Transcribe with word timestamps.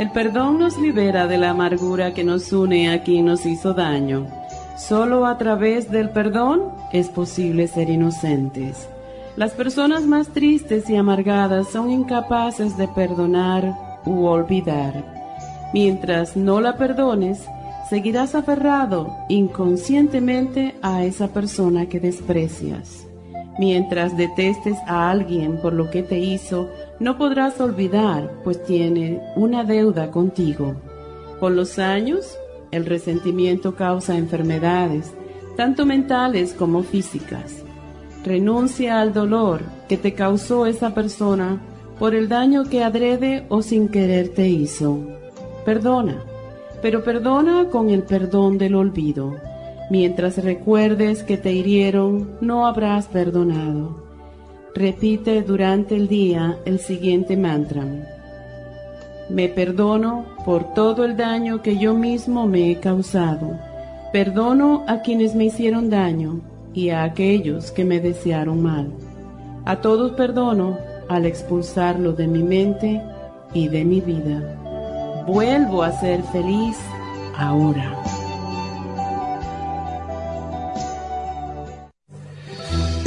El 0.00 0.10
perdón 0.12 0.58
nos 0.58 0.78
libera 0.78 1.26
de 1.26 1.36
la 1.36 1.50
amargura 1.50 2.14
que 2.14 2.24
nos 2.24 2.54
une 2.54 2.90
a 2.90 3.02
quien 3.02 3.26
nos 3.26 3.44
hizo 3.44 3.74
daño. 3.74 4.28
Solo 4.78 5.26
a 5.26 5.36
través 5.36 5.90
del 5.90 6.08
perdón 6.08 6.72
es 6.90 7.10
posible 7.10 7.68
ser 7.68 7.90
inocentes. 7.90 8.88
Las 9.36 9.50
personas 9.50 10.04
más 10.04 10.28
tristes 10.28 10.88
y 10.88 10.96
amargadas 10.96 11.68
son 11.68 11.90
incapaces 11.90 12.78
de 12.78 12.88
perdonar 12.88 13.74
u 14.06 14.24
olvidar. 14.24 15.04
Mientras 15.74 16.34
no 16.34 16.62
la 16.62 16.78
perdones, 16.78 17.44
seguirás 17.90 18.34
aferrado 18.34 19.14
inconscientemente 19.28 20.76
a 20.80 21.04
esa 21.04 21.28
persona 21.28 21.90
que 21.90 22.00
desprecias. 22.00 23.06
Mientras 23.58 24.16
detestes 24.16 24.78
a 24.86 25.10
alguien 25.10 25.60
por 25.60 25.74
lo 25.74 25.90
que 25.90 26.02
te 26.02 26.18
hizo, 26.18 26.70
no 27.00 27.16
podrás 27.16 27.58
olvidar, 27.60 28.30
pues 28.44 28.62
tiene 28.62 29.20
una 29.34 29.64
deuda 29.64 30.10
contigo. 30.10 30.76
Con 31.40 31.56
los 31.56 31.78
años, 31.78 32.36
el 32.70 32.84
resentimiento 32.84 33.74
causa 33.74 34.18
enfermedades, 34.18 35.12
tanto 35.56 35.86
mentales 35.86 36.52
como 36.52 36.82
físicas. 36.82 37.64
Renuncia 38.22 39.00
al 39.00 39.14
dolor 39.14 39.62
que 39.88 39.96
te 39.96 40.12
causó 40.12 40.66
esa 40.66 40.94
persona 40.94 41.58
por 41.98 42.14
el 42.14 42.28
daño 42.28 42.64
que 42.64 42.84
adrede 42.84 43.46
o 43.48 43.62
sin 43.62 43.88
querer 43.88 44.28
te 44.28 44.48
hizo. 44.48 44.98
Perdona, 45.64 46.22
pero 46.82 47.02
perdona 47.02 47.68
con 47.70 47.88
el 47.88 48.02
perdón 48.02 48.58
del 48.58 48.74
olvido. 48.74 49.36
Mientras 49.90 50.42
recuerdes 50.44 51.22
que 51.22 51.38
te 51.38 51.52
hirieron, 51.52 52.36
no 52.42 52.66
habrás 52.66 53.08
perdonado. 53.08 54.09
Repite 54.74 55.42
durante 55.42 55.96
el 55.96 56.06
día 56.06 56.58
el 56.64 56.78
siguiente 56.78 57.36
mantra. 57.36 57.84
Me 59.28 59.48
perdono 59.48 60.26
por 60.44 60.74
todo 60.74 61.04
el 61.04 61.16
daño 61.16 61.60
que 61.60 61.76
yo 61.76 61.94
mismo 61.94 62.46
me 62.46 62.70
he 62.70 62.80
causado. 62.80 63.58
Perdono 64.12 64.84
a 64.86 65.02
quienes 65.02 65.34
me 65.34 65.46
hicieron 65.46 65.90
daño 65.90 66.40
y 66.72 66.90
a 66.90 67.02
aquellos 67.02 67.72
que 67.72 67.84
me 67.84 68.00
desearon 68.00 68.62
mal. 68.62 68.92
A 69.64 69.80
todos 69.80 70.12
perdono 70.12 70.78
al 71.08 71.26
expulsarlo 71.26 72.12
de 72.12 72.28
mi 72.28 72.42
mente 72.42 73.02
y 73.52 73.68
de 73.68 73.84
mi 73.84 74.00
vida. 74.00 75.24
Vuelvo 75.26 75.82
a 75.82 75.92
ser 75.92 76.22
feliz 76.24 76.76
ahora. 77.36 77.96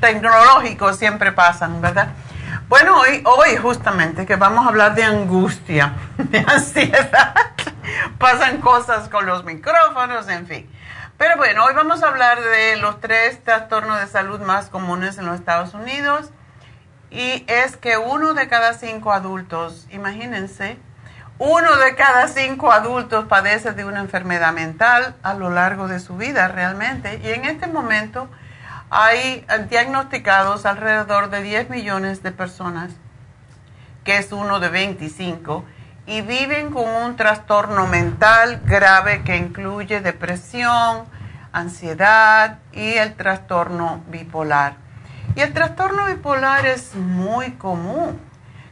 Tecnológicos 0.00 0.96
siempre 0.96 1.32
pasan, 1.32 1.80
¿verdad? 1.80 2.08
Bueno, 2.68 3.00
hoy, 3.00 3.22
hoy 3.24 3.56
justamente 3.56 4.26
que 4.26 4.36
vamos 4.36 4.64
a 4.64 4.68
hablar 4.68 4.94
de 4.94 5.02
angustia, 5.02 5.94
de 6.18 6.38
ansiedad, 6.38 7.34
pasan 8.18 8.58
cosas 8.60 9.08
con 9.08 9.26
los 9.26 9.44
micrófonos, 9.44 10.28
en 10.28 10.46
fin. 10.46 10.70
Pero 11.18 11.36
bueno, 11.36 11.64
hoy 11.64 11.74
vamos 11.74 12.02
a 12.02 12.08
hablar 12.08 12.40
de 12.40 12.76
los 12.76 13.00
tres 13.00 13.42
trastornos 13.44 14.00
de 14.00 14.06
salud 14.06 14.40
más 14.40 14.70
comunes 14.70 15.18
en 15.18 15.26
los 15.26 15.34
Estados 15.34 15.74
Unidos 15.74 16.30
y 17.10 17.44
es 17.46 17.76
que 17.76 17.98
uno 17.98 18.34
de 18.34 18.48
cada 18.48 18.72
cinco 18.74 19.12
adultos, 19.12 19.86
imagínense, 19.90 20.78
uno 21.38 21.76
de 21.76 21.94
cada 21.94 22.28
cinco 22.28 22.70
adultos 22.70 23.26
padece 23.26 23.72
de 23.72 23.84
una 23.84 24.00
enfermedad 24.00 24.52
mental 24.52 25.16
a 25.22 25.34
lo 25.34 25.50
largo 25.50 25.88
de 25.88 25.98
su 25.98 26.16
vida 26.16 26.48
realmente 26.48 27.20
y 27.24 27.30
en 27.30 27.44
este 27.46 27.66
momento 27.66 28.28
hay 28.90 29.46
diagnosticados 29.68 30.66
alrededor 30.66 31.30
de 31.30 31.42
10 31.42 31.70
millones 31.70 32.22
de 32.24 32.32
personas, 32.32 32.90
que 34.04 34.18
es 34.18 34.32
uno 34.32 34.58
de 34.58 34.68
25, 34.68 35.64
y 36.06 36.22
viven 36.22 36.72
con 36.72 36.88
un 36.88 37.14
trastorno 37.14 37.86
mental 37.86 38.60
grave 38.64 39.22
que 39.22 39.36
incluye 39.36 40.00
depresión, 40.00 41.04
ansiedad 41.52 42.58
y 42.72 42.94
el 42.94 43.14
trastorno 43.14 44.02
bipolar. 44.08 44.74
Y 45.36 45.40
el 45.40 45.52
trastorno 45.52 46.06
bipolar 46.06 46.66
es 46.66 46.96
muy 46.96 47.52
común. 47.52 48.20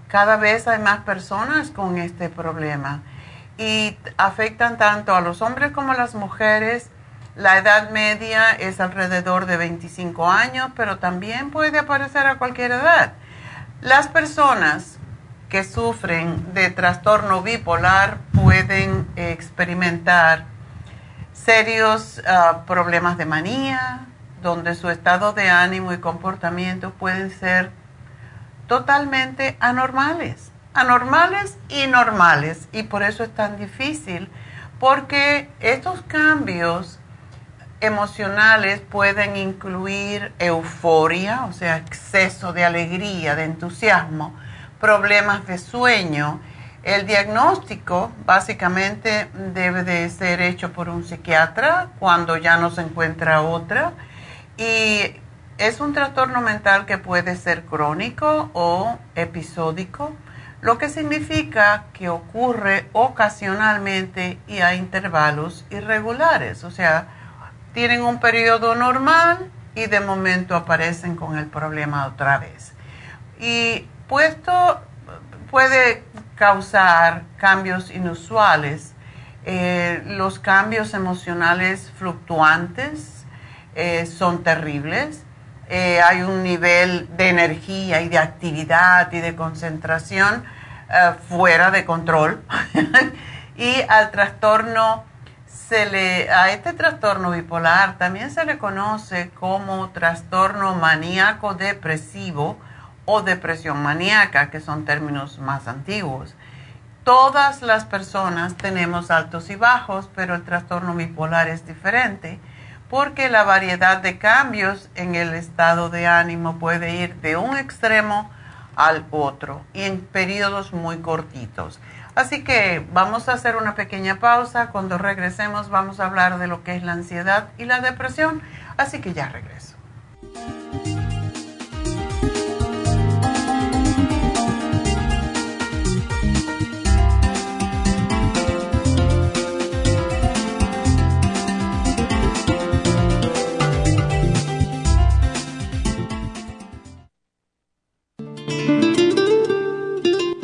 Cada 0.08 0.36
vez 0.36 0.66
hay 0.66 0.80
más 0.80 1.00
personas 1.00 1.70
con 1.70 1.98
este 1.98 2.28
problema 2.28 3.02
y 3.56 3.96
afectan 4.16 4.78
tanto 4.78 5.14
a 5.14 5.20
los 5.20 5.42
hombres 5.42 5.70
como 5.70 5.92
a 5.92 5.96
las 5.96 6.14
mujeres 6.14 6.90
la 7.38 7.56
edad 7.56 7.90
media 7.90 8.50
es 8.50 8.80
alrededor 8.80 9.46
de 9.46 9.56
25 9.56 10.28
años, 10.28 10.70
pero 10.74 10.98
también 10.98 11.52
puede 11.52 11.78
aparecer 11.78 12.26
a 12.26 12.36
cualquier 12.36 12.72
edad. 12.72 13.12
Las 13.80 14.08
personas 14.08 14.98
que 15.48 15.62
sufren 15.62 16.52
de 16.52 16.70
trastorno 16.70 17.42
bipolar 17.42 18.18
pueden 18.34 19.06
experimentar 19.14 20.46
serios 21.32 22.20
ah, 22.26 22.64
problemas 22.66 23.16
de 23.18 23.26
manía, 23.26 24.00
donde 24.42 24.74
su 24.74 24.90
estado 24.90 25.32
de 25.32 25.48
ánimo 25.48 25.92
y 25.92 25.98
comportamiento 25.98 26.90
pueden 26.90 27.30
ser 27.30 27.70
totalmente 28.66 29.56
anormales, 29.60 30.50
anormales 30.74 31.56
y 31.68 31.86
normales. 31.86 32.68
Y 32.72 32.82
por 32.82 33.04
eso 33.04 33.22
es 33.22 33.32
tan 33.32 33.58
difícil, 33.58 34.28
porque 34.80 35.48
estos 35.60 36.02
cambios 36.02 36.97
emocionales 37.80 38.80
pueden 38.80 39.36
incluir 39.36 40.32
euforia, 40.38 41.44
o 41.44 41.52
sea, 41.52 41.76
exceso 41.76 42.52
de 42.52 42.64
alegría, 42.64 43.36
de 43.36 43.44
entusiasmo, 43.44 44.34
problemas 44.80 45.46
de 45.46 45.58
sueño. 45.58 46.40
El 46.82 47.06
diagnóstico 47.06 48.12
básicamente 48.24 49.28
debe 49.54 49.84
de 49.84 50.08
ser 50.10 50.40
hecho 50.40 50.72
por 50.72 50.88
un 50.88 51.04
psiquiatra 51.04 51.90
cuando 51.98 52.36
ya 52.36 52.56
no 52.56 52.70
se 52.70 52.82
encuentra 52.82 53.42
otra 53.42 53.92
y 54.56 55.14
es 55.58 55.80
un 55.80 55.92
trastorno 55.92 56.40
mental 56.40 56.86
que 56.86 56.98
puede 56.98 57.36
ser 57.36 57.64
crónico 57.64 58.50
o 58.54 58.98
episódico, 59.16 60.12
lo 60.60 60.78
que 60.78 60.88
significa 60.88 61.84
que 61.92 62.08
ocurre 62.08 62.88
ocasionalmente 62.92 64.38
y 64.46 64.60
a 64.60 64.74
intervalos 64.74 65.64
irregulares, 65.70 66.64
o 66.64 66.70
sea, 66.70 67.08
tienen 67.78 68.02
un 68.02 68.18
periodo 68.18 68.74
normal 68.74 69.52
y 69.76 69.86
de 69.86 70.00
momento 70.00 70.56
aparecen 70.56 71.14
con 71.14 71.38
el 71.38 71.46
problema 71.46 72.08
otra 72.08 72.36
vez. 72.38 72.72
Y 73.38 73.86
puesto 74.08 74.80
puede 75.48 76.02
causar 76.34 77.22
cambios 77.36 77.92
inusuales. 77.92 78.94
Eh, 79.44 80.02
los 80.06 80.40
cambios 80.40 80.92
emocionales 80.92 81.92
fluctuantes 81.96 83.24
eh, 83.76 84.06
son 84.06 84.42
terribles. 84.42 85.22
Eh, 85.68 86.00
hay 86.02 86.22
un 86.22 86.42
nivel 86.42 87.16
de 87.16 87.28
energía 87.28 88.00
y 88.00 88.08
de 88.08 88.18
actividad 88.18 89.12
y 89.12 89.20
de 89.20 89.36
concentración 89.36 90.42
fuera 91.28 91.70
de 91.70 91.84
control. 91.84 92.42
y 93.56 93.82
al 93.88 94.10
trastorno 94.10 95.04
se 95.68 95.84
le, 95.90 96.30
a 96.30 96.50
este 96.50 96.72
trastorno 96.72 97.30
bipolar 97.30 97.98
también 97.98 98.30
se 98.30 98.46
le 98.46 98.56
conoce 98.56 99.30
como 99.38 99.90
trastorno 99.90 100.74
maníaco 100.74 101.52
depresivo 101.54 102.56
o 103.04 103.20
depresión 103.20 103.82
maníaca, 103.82 104.50
que 104.50 104.60
son 104.60 104.86
términos 104.86 105.38
más 105.38 105.68
antiguos. 105.68 106.34
Todas 107.04 107.60
las 107.60 107.84
personas 107.84 108.54
tenemos 108.56 109.10
altos 109.10 109.50
y 109.50 109.56
bajos, 109.56 110.08
pero 110.14 110.34
el 110.34 110.42
trastorno 110.42 110.94
bipolar 110.94 111.48
es 111.48 111.66
diferente 111.66 112.38
porque 112.88 113.28
la 113.28 113.44
variedad 113.44 113.98
de 113.98 114.16
cambios 114.16 114.88
en 114.94 115.14
el 115.14 115.34
estado 115.34 115.90
de 115.90 116.06
ánimo 116.06 116.58
puede 116.58 116.96
ir 116.96 117.14
de 117.16 117.36
un 117.36 117.58
extremo 117.58 118.30
al 118.74 119.04
otro 119.10 119.62
y 119.74 119.82
en 119.82 120.00
periodos 120.00 120.72
muy 120.72 120.98
cortitos. 120.98 121.78
Así 122.18 122.42
que 122.42 122.84
vamos 122.92 123.28
a 123.28 123.34
hacer 123.34 123.54
una 123.54 123.76
pequeña 123.76 124.18
pausa. 124.18 124.72
Cuando 124.72 124.98
regresemos 124.98 125.70
vamos 125.70 126.00
a 126.00 126.06
hablar 126.06 126.40
de 126.40 126.48
lo 126.48 126.64
que 126.64 126.74
es 126.74 126.82
la 126.82 126.94
ansiedad 126.94 127.50
y 127.58 127.64
la 127.64 127.78
depresión. 127.78 128.42
Así 128.76 129.00
que 129.00 129.12
ya 129.12 129.28
regreso. 129.28 129.76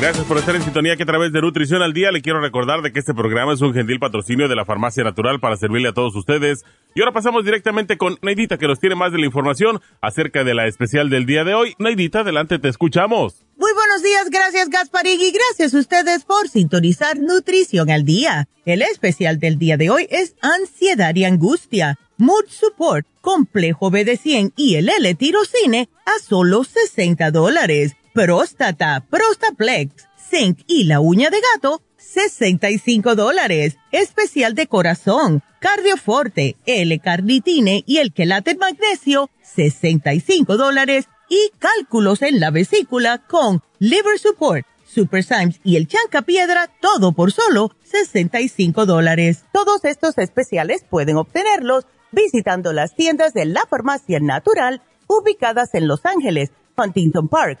Gracias 0.00 0.24
por 0.24 0.38
estar 0.38 0.56
en 0.56 0.62
sintonía 0.62 0.96
que 0.96 1.02
a 1.02 1.06
través 1.06 1.30
de 1.30 1.42
Nutrición 1.42 1.82
al 1.82 1.92
Día 1.92 2.10
le 2.10 2.22
quiero 2.22 2.40
recordar 2.40 2.80
de 2.80 2.90
que 2.90 3.00
este 3.00 3.12
programa 3.12 3.52
es 3.52 3.60
un 3.60 3.74
gentil 3.74 3.98
patrocinio 3.98 4.48
de 4.48 4.56
la 4.56 4.64
Farmacia 4.64 5.04
Natural 5.04 5.40
para 5.40 5.58
servirle 5.58 5.88
a 5.88 5.92
todos 5.92 6.16
ustedes. 6.16 6.64
Y 6.94 7.00
ahora 7.02 7.12
pasamos 7.12 7.44
directamente 7.44 7.98
con 7.98 8.16
Neidita 8.22 8.56
que 8.56 8.66
nos 8.66 8.80
tiene 8.80 8.94
más 8.94 9.12
de 9.12 9.18
la 9.18 9.26
información 9.26 9.82
acerca 10.00 10.42
de 10.42 10.54
la 10.54 10.66
especial 10.66 11.10
del 11.10 11.26
día 11.26 11.44
de 11.44 11.52
hoy. 11.52 11.74
Neidita, 11.78 12.20
adelante, 12.20 12.58
te 12.58 12.68
escuchamos. 12.68 13.44
Muy 13.58 13.74
buenos 13.74 14.02
días, 14.02 14.30
gracias 14.30 14.70
Gasparig 14.70 15.20
y 15.20 15.32
gracias 15.32 15.74
a 15.74 15.78
ustedes 15.78 16.24
por 16.24 16.48
sintonizar 16.48 17.18
Nutrición 17.18 17.90
al 17.90 18.06
Día. 18.06 18.48
El 18.64 18.80
especial 18.80 19.38
del 19.38 19.58
día 19.58 19.76
de 19.76 19.90
hoy 19.90 20.06
es 20.08 20.34
Ansiedad 20.40 21.14
y 21.14 21.24
Angustia, 21.24 21.98
Mood 22.16 22.46
Support, 22.48 23.06
Complejo 23.20 23.90
BD100 23.90 24.54
y 24.56 24.76
el 24.76 24.88
L-Tirocine 24.88 25.90
a 26.06 26.18
solo 26.26 26.64
60 26.64 27.30
dólares 27.32 27.96
próstata, 28.12 29.04
Prostaplex, 29.08 30.08
Zinc 30.30 30.60
y 30.66 30.84
la 30.84 31.00
uña 31.00 31.30
de 31.30 31.38
gato, 31.54 31.82
65 31.96 33.14
dólares. 33.14 33.76
Especial 33.92 34.54
de 34.54 34.66
corazón, 34.66 35.42
cardioforte, 35.60 36.56
L-carnitine 36.66 37.84
y 37.86 37.98
el 37.98 38.12
quelate 38.12 38.56
magnesio, 38.56 39.30
65 39.42 40.56
dólares. 40.56 41.08
Y 41.28 41.52
cálculos 41.58 42.22
en 42.22 42.40
la 42.40 42.50
vesícula 42.50 43.18
con 43.18 43.62
liver 43.78 44.18
support, 44.18 44.66
super 44.84 45.22
Symes 45.22 45.60
y 45.62 45.76
el 45.76 45.86
chanca 45.86 46.22
piedra, 46.22 46.68
todo 46.80 47.12
por 47.12 47.30
solo 47.30 47.70
65 47.84 48.84
dólares. 48.84 49.44
Todos 49.52 49.84
estos 49.84 50.18
especiales 50.18 50.84
pueden 50.88 51.16
obtenerlos 51.16 51.86
visitando 52.10 52.72
las 52.72 52.96
tiendas 52.96 53.32
de 53.32 53.44
la 53.44 53.64
farmacia 53.66 54.18
natural 54.20 54.82
ubicadas 55.06 55.74
en 55.74 55.86
Los 55.86 56.04
Ángeles, 56.04 56.50
Huntington 56.76 57.28
Park, 57.28 57.60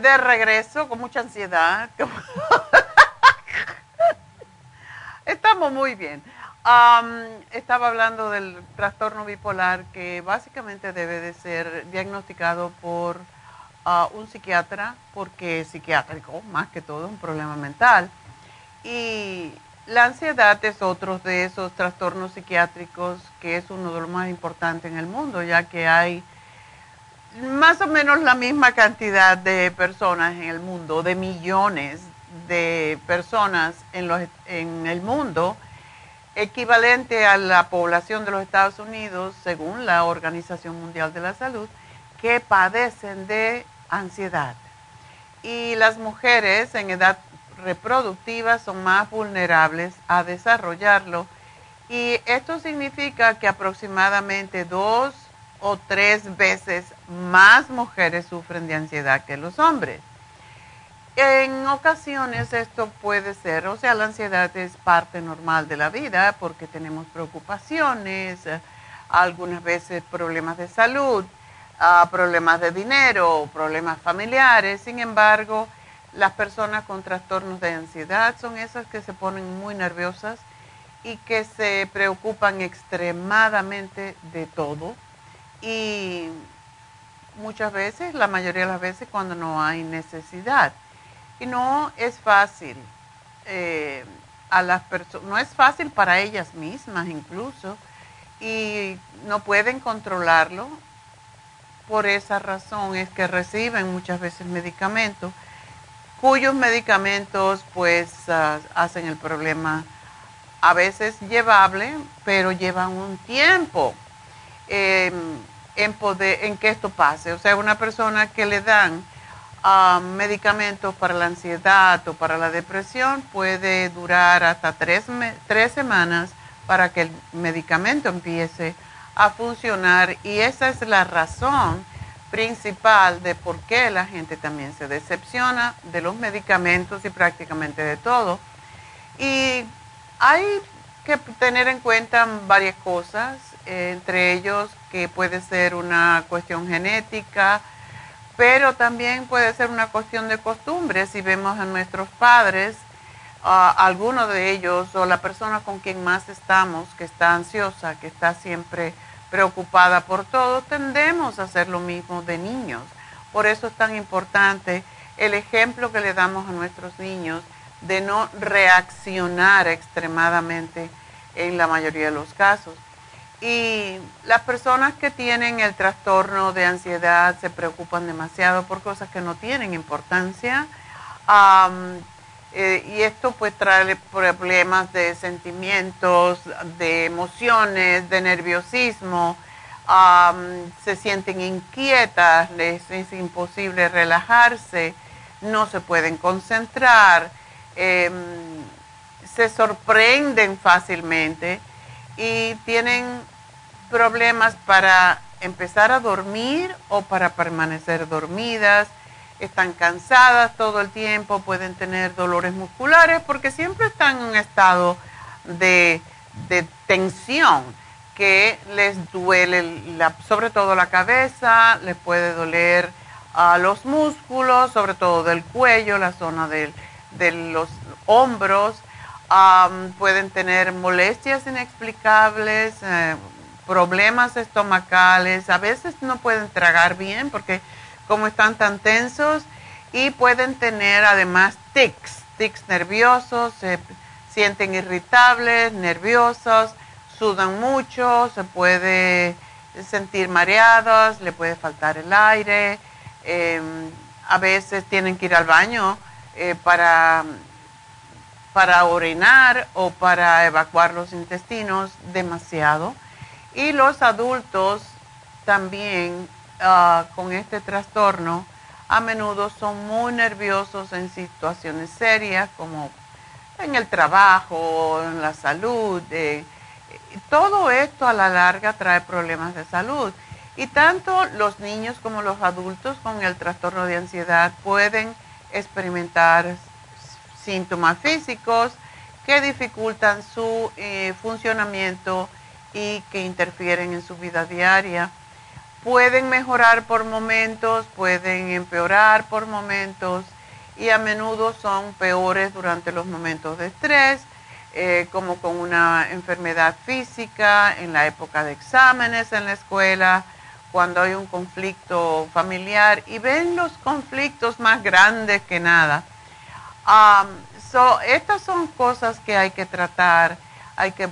De 0.00 0.16
regreso 0.16 0.88
con 0.88 0.98
mucha 0.98 1.20
ansiedad. 1.20 1.90
Estamos 5.24 5.72
muy 5.72 5.94
bien. 5.94 6.22
estaba 7.52 7.88
hablando 7.88 8.30
del 8.30 8.58
trastorno 8.76 9.24
bipolar 9.24 9.84
que 9.92 10.20
básicamente 10.20 10.92
debe 10.92 11.20
de 11.20 11.32
ser 11.34 11.90
diagnosticado 11.90 12.70
por 12.80 13.20
ah, 13.84 14.08
un 14.12 14.28
psiquiatra 14.28 14.94
porque 15.12 15.60
es 15.60 15.68
psiquiátrico, 15.68 16.42
más 16.50 16.68
que 16.68 16.82
todo, 16.82 17.08
un 17.08 17.18
problema 17.18 17.56
mental. 17.56 18.10
Y 18.82 19.52
la 19.86 20.04
ansiedad 20.04 20.62
es 20.64 20.82
otro 20.82 21.18
de 21.18 21.44
esos 21.44 21.72
trastornos 21.72 22.32
psiquiátricos 22.32 23.20
que 23.40 23.56
es 23.56 23.70
uno 23.70 23.92
de 23.92 24.00
los 24.00 24.08
más 24.10 24.28
importantes 24.28 24.90
en 24.90 24.98
el 24.98 25.06
mundo, 25.06 25.42
ya 25.42 25.64
que 25.64 25.88
hay 25.88 26.22
más 27.42 27.80
o 27.80 27.86
menos 27.86 28.20
la 28.22 28.34
misma 28.34 28.72
cantidad 28.72 29.36
de 29.36 29.72
personas 29.76 30.34
en 30.34 30.44
el 30.44 30.60
mundo, 30.60 31.02
de 31.02 31.14
millones 31.14 32.00
de 32.48 32.98
personas 33.06 33.74
en, 33.92 34.08
los, 34.08 34.20
en 34.46 34.86
el 34.86 35.00
mundo, 35.02 35.56
equivalente 36.36 37.26
a 37.26 37.36
la 37.36 37.68
población 37.68 38.24
de 38.24 38.32
los 38.32 38.42
Estados 38.42 38.78
Unidos, 38.78 39.34
según 39.42 39.86
la 39.86 40.04
Organización 40.04 40.80
Mundial 40.80 41.12
de 41.12 41.20
la 41.20 41.34
Salud, 41.34 41.68
que 42.20 42.40
padecen 42.40 43.26
de 43.26 43.64
ansiedad. 43.88 44.54
Y 45.42 45.74
las 45.76 45.98
mujeres 45.98 46.74
en 46.74 46.90
edad 46.90 47.18
reproductiva 47.62 48.58
son 48.58 48.82
más 48.82 49.10
vulnerables 49.10 49.94
a 50.08 50.24
desarrollarlo. 50.24 51.26
Y 51.88 52.20
esto 52.26 52.58
significa 52.58 53.38
que 53.38 53.46
aproximadamente 53.46 54.64
dos 54.64 55.14
o 55.66 55.78
tres 55.78 56.36
veces 56.36 56.84
más 57.08 57.70
mujeres 57.70 58.26
sufren 58.26 58.68
de 58.68 58.74
ansiedad 58.74 59.24
que 59.24 59.38
los 59.38 59.58
hombres. 59.58 59.98
En 61.16 61.66
ocasiones 61.68 62.52
esto 62.52 62.90
puede 63.00 63.32
ser, 63.32 63.66
o 63.68 63.78
sea, 63.78 63.94
la 63.94 64.04
ansiedad 64.04 64.54
es 64.58 64.76
parte 64.76 65.22
normal 65.22 65.66
de 65.66 65.78
la 65.78 65.88
vida 65.88 66.36
porque 66.38 66.66
tenemos 66.66 67.06
preocupaciones, 67.06 68.40
algunas 69.08 69.62
veces 69.62 70.02
problemas 70.10 70.58
de 70.58 70.68
salud, 70.68 71.24
ah, 71.80 72.06
problemas 72.10 72.60
de 72.60 72.70
dinero, 72.70 73.48
problemas 73.50 73.98
familiares. 74.02 74.82
Sin 74.82 74.98
embargo, 74.98 75.66
las 76.12 76.32
personas 76.32 76.84
con 76.84 77.02
trastornos 77.02 77.58
de 77.60 77.72
ansiedad 77.72 78.34
son 78.38 78.58
esas 78.58 78.86
que 78.88 79.00
se 79.00 79.14
ponen 79.14 79.60
muy 79.60 79.74
nerviosas 79.74 80.38
y 81.04 81.16
que 81.16 81.42
se 81.42 81.88
preocupan 81.90 82.60
extremadamente 82.60 84.14
de 84.34 84.44
todo 84.44 84.94
y 85.64 86.28
muchas 87.36 87.72
veces, 87.72 88.14
la 88.14 88.26
mayoría 88.26 88.66
de 88.66 88.72
las 88.72 88.80
veces 88.80 89.08
cuando 89.10 89.34
no 89.34 89.62
hay 89.62 89.82
necesidad. 89.82 90.72
Y 91.40 91.46
no 91.46 91.90
es 91.96 92.18
fácil 92.18 92.76
eh, 93.46 94.04
a 94.50 94.62
las 94.62 94.82
personas, 94.82 95.26
no 95.28 95.38
es 95.38 95.48
fácil 95.48 95.90
para 95.90 96.20
ellas 96.20 96.54
mismas 96.54 97.08
incluso, 97.08 97.76
y 98.40 98.98
no 99.26 99.40
pueden 99.40 99.80
controlarlo. 99.80 100.68
Por 101.88 102.06
esa 102.06 102.38
razón 102.38 102.96
es 102.96 103.08
que 103.10 103.26
reciben 103.26 103.92
muchas 103.92 104.20
veces 104.20 104.46
medicamentos, 104.46 105.32
cuyos 106.20 106.54
medicamentos 106.54 107.64
pues 107.74 108.10
ah, 108.28 108.58
hacen 108.74 109.06
el 109.06 109.16
problema 109.16 109.84
a 110.62 110.72
veces 110.72 111.20
llevable, 111.20 111.94
pero 112.24 112.52
llevan 112.52 112.92
un 112.92 113.18
tiempo. 113.18 113.94
Em, 114.66 115.36
en, 115.76 115.92
poder, 115.92 116.44
en 116.44 116.56
que 116.56 116.68
esto 116.68 116.90
pase. 116.90 117.32
O 117.32 117.38
sea, 117.38 117.56
una 117.56 117.78
persona 117.78 118.28
que 118.28 118.46
le 118.46 118.60
dan 118.60 119.04
ah, 119.62 120.00
medicamentos 120.16 120.94
para 120.94 121.14
la 121.14 121.26
ansiedad 121.26 122.06
o 122.08 122.14
para 122.14 122.38
la 122.38 122.50
depresión 122.50 123.22
puede 123.32 123.88
durar 123.90 124.44
hasta 124.44 124.72
tres, 124.72 125.04
tres 125.46 125.72
semanas 125.72 126.30
para 126.66 126.90
que 126.90 127.02
el 127.02 127.10
medicamento 127.32 128.08
empiece 128.08 128.74
a 129.14 129.30
funcionar 129.30 130.16
y 130.24 130.38
esa 130.38 130.68
es 130.68 130.80
la 130.86 131.04
razón 131.04 131.84
principal 132.30 133.22
de 133.22 133.34
por 133.36 133.60
qué 133.60 133.90
la 133.90 134.06
gente 134.06 134.36
también 134.36 134.74
se 134.76 134.88
decepciona 134.88 135.74
de 135.84 136.00
los 136.00 136.16
medicamentos 136.16 137.04
y 137.04 137.10
prácticamente 137.10 137.82
de 137.82 137.96
todo. 137.96 138.40
Y 139.18 139.64
hay 140.18 140.44
que 141.04 141.16
tener 141.38 141.68
en 141.68 141.78
cuenta 141.78 142.26
varias 142.48 142.74
cosas, 142.82 143.36
entre 143.66 144.32
ellos 144.32 144.70
que 144.90 145.08
puede 145.08 145.40
ser 145.40 145.74
una 145.74 146.24
cuestión 146.28 146.68
genética, 146.68 147.60
pero 148.36 148.74
también 148.74 149.26
puede 149.26 149.54
ser 149.54 149.70
una 149.70 149.88
cuestión 149.88 150.28
de 150.28 150.38
costumbre. 150.38 151.06
Si 151.06 151.20
vemos 151.20 151.58
a 151.58 151.64
nuestros 151.64 152.08
padres, 152.18 152.76
uh, 153.44 153.48
alguno 153.76 154.26
de 154.26 154.50
ellos 154.50 154.94
o 154.94 155.06
la 155.06 155.18
persona 155.18 155.60
con 155.60 155.78
quien 155.78 156.02
más 156.02 156.28
estamos, 156.28 156.88
que 156.98 157.04
está 157.04 157.34
ansiosa, 157.34 157.98
que 158.00 158.08
está 158.08 158.34
siempre 158.34 158.92
preocupada 159.30 160.02
por 160.02 160.24
todo, 160.24 160.62
tendemos 160.62 161.38
a 161.38 161.44
hacer 161.44 161.68
lo 161.68 161.80
mismo 161.80 162.22
de 162.22 162.38
niños. 162.38 162.82
Por 163.32 163.46
eso 163.46 163.66
es 163.66 163.72
tan 163.74 163.96
importante 163.96 164.84
el 165.16 165.34
ejemplo 165.34 165.92
que 165.92 166.00
le 166.00 166.14
damos 166.14 166.48
a 166.48 166.52
nuestros 166.52 166.98
niños 166.98 167.42
de 167.80 168.00
no 168.00 168.28
reaccionar 168.38 169.68
extremadamente 169.68 170.88
en 171.34 171.58
la 171.58 171.66
mayoría 171.66 172.06
de 172.06 172.10
los 172.12 172.32
casos. 172.34 172.74
Y 173.40 173.98
las 174.24 174.42
personas 174.42 174.94
que 174.94 175.10
tienen 175.10 175.60
el 175.60 175.74
trastorno 175.74 176.52
de 176.52 176.64
ansiedad 176.64 177.38
se 177.40 177.50
preocupan 177.50 178.06
demasiado 178.06 178.62
por 178.64 178.80
cosas 178.82 179.08
que 179.10 179.20
no 179.20 179.34
tienen 179.34 179.74
importancia. 179.74 180.66
Eh, 182.56 182.84
y 182.88 183.02
esto 183.02 183.32
pues 183.32 183.52
trae 183.54 183.96
problemas 183.96 184.92
de 184.92 185.14
sentimientos, 185.16 186.38
de 186.78 187.06
emociones, 187.06 188.08
de 188.08 188.20
nerviosismo. 188.20 189.36
se 190.84 190.96
sienten 190.96 191.40
inquietas, 191.42 192.50
les 192.52 192.90
es 192.90 193.12
imposible 193.12 193.88
relajarse, 193.90 194.94
no 195.42 195.66
se 195.66 195.80
pueden 195.80 196.16
concentrar, 196.16 197.30
em, 197.76 198.14
se 199.34 199.50
sorprenden 199.50 200.56
fácilmente 200.56 201.60
y 202.16 202.54
tienen 202.64 203.04
problemas 203.90 204.56
para 204.66 205.20
empezar 205.40 205.92
a 205.92 206.00
dormir 206.00 206.74
o 206.88 207.02
para 207.02 207.30
permanecer 207.30 208.08
dormidas, 208.08 208.88
están 209.40 209.72
cansadas 209.72 210.56
todo 210.56 210.80
el 210.80 210.90
tiempo, 210.90 211.40
pueden 211.40 211.74
tener 211.74 212.14
dolores 212.14 212.52
musculares 212.52 213.20
porque 213.26 213.50
siempre 213.50 213.86
están 213.86 214.18
en 214.18 214.24
un 214.24 214.36
estado 214.36 214.96
de, 215.44 216.00
tensión 216.86 217.64
que 218.14 218.58
les 218.74 219.10
duele 219.10 219.82
sobre 220.28 220.50
todo 220.50 220.74
la 220.74 220.86
cabeza, 220.86 221.76
les 221.82 221.96
puede 221.96 222.32
doler 222.34 222.90
a 223.34 223.58
los 223.58 223.84
músculos, 223.84 224.72
sobre 224.72 224.94
todo 224.94 225.24
del 225.24 225.42
cuello, 225.42 225.98
la 225.98 226.12
zona 226.12 226.48
de 226.48 226.72
los 227.32 227.68
hombros, 228.06 228.76
pueden 229.98 230.30
tener 230.30 230.72
molestias 230.72 231.46
inexplicables, 231.46 232.74
eh, 232.82 233.16
problemas 233.66 234.36
estomacales, 234.36 235.48
a 235.50 235.58
veces 235.58 235.94
no 236.00 236.16
pueden 236.18 236.48
tragar 236.50 236.96
bien 236.96 237.30
porque 237.30 237.60
como 238.06 238.26
están 238.26 238.54
tan 238.54 238.78
tensos 238.78 239.42
y 239.92 240.10
pueden 240.10 240.54
tener 240.54 241.04
además 241.04 241.56
tics, 241.72 242.22
tics 242.36 242.68
nerviosos, 242.68 243.54
se 243.58 243.78
sienten 244.30 244.74
irritables, 244.74 245.72
nerviosos, 245.72 246.72
sudan 247.18 247.60
mucho, 247.60 248.30
se 248.34 248.44
puede 248.44 249.36
sentir 249.88 250.28
mareados, 250.28 251.20
le 251.20 251.32
puede 251.32 251.56
faltar 251.56 251.96
el 251.96 252.12
aire, 252.12 252.78
em, 253.24 253.90
a 254.28 254.38
veces 254.38 254.84
tienen 254.84 255.16
que 255.16 255.26
ir 255.26 255.34
al 255.34 255.44
baño 255.44 255.96
eh, 256.36 256.56
para, 256.62 257.24
para 258.54 258.84
orinar 258.84 259.66
o 259.74 259.90
para 259.90 260.46
evacuar 260.46 260.94
los 260.94 261.12
intestinos 261.12 261.90
demasiado. 262.14 262.94
Y 263.52 263.72
los 263.72 264.00
adultos 264.00 264.80
también 265.44 266.28
ah, 266.60 267.04
con 267.14 267.32
este 267.32 267.60
trastorno 267.60 268.46
a 268.88 269.00
menudo 269.00 269.50
son 269.50 269.86
muy 269.86 270.12
nerviosos 270.12 270.92
en 270.92 271.10
situaciones 271.10 271.90
serias 271.90 272.48
como 272.56 272.90
en 273.58 273.74
el 273.74 273.88
trabajo, 273.88 275.02
en 275.02 275.20
la 275.20 275.34
salud. 275.34 276.00
todo 277.28 277.70
esto 277.70 278.06
a 278.06 278.12
la 278.12 278.28
larga 278.28 278.72
trae 278.74 279.00
problemas 279.00 279.54
de 279.56 279.64
salud. 279.64 280.12
Y 280.56 280.68
tanto 280.68 281.24
los 281.36 281.58
niños 281.58 281.96
como 282.00 282.22
los 282.22 282.40
adultos 282.40 282.96
con 283.02 283.20
el 283.24 283.34
trastorno 283.34 283.86
de 283.86 283.96
ansiedad 283.96 284.52
pueden 284.62 285.12
experimentar 285.52 286.56
síntomas 287.44 287.98
físicos 287.98 288.72
que 289.26 289.40
dificultan 289.40 290.22
su 290.22 290.70
eh, 290.76 291.14
funcionamiento 291.22 292.28
y 292.72 293.00
que 293.12 293.24
interfieren 293.24 293.92
en 293.92 294.02
su 294.02 294.16
vida 294.16 294.44
diaria. 294.44 295.10
Pueden 295.82 296.28
mejorar 296.28 296.84
por 296.84 297.04
momentos, 297.04 297.86
pueden 297.96 298.50
empeorar 298.50 299.28
por 299.28 299.46
momentos 299.46 300.24
y 300.76 300.88
a 300.88 300.98
menudo 300.98 301.52
son 301.52 301.92
peores 301.94 302.52
durante 302.52 302.90
los 302.90 303.06
momentos 303.06 303.58
de 303.58 303.66
estrés, 303.68 304.20
eh, 304.72 305.06
como 305.12 305.36
con 305.36 305.56
una 305.56 306.08
enfermedad 306.10 306.74
física, 306.84 307.74
en 307.78 307.92
la 307.92 308.06
época 308.06 308.42
de 308.42 308.52
exámenes 308.52 309.32
en 309.32 309.44
la 309.44 309.52
escuela, 309.52 310.24
cuando 310.72 311.00
hay 311.00 311.14
un 311.14 311.26
conflicto 311.26 312.28
familiar 312.32 313.04
y 313.06 313.18
ven 313.20 313.54
los 313.54 313.70
conflictos 313.84 314.58
más 314.58 314.82
grandes 314.82 315.40
que 315.42 315.60
nada. 315.60 316.02
Estas 318.06 318.42
son 318.42 318.66
cosas 318.68 319.18
que 319.20 319.36
hay 319.36 319.50
que 319.50 319.66
tratar, 319.66 320.36
hay 320.76 320.92
que 320.92 321.08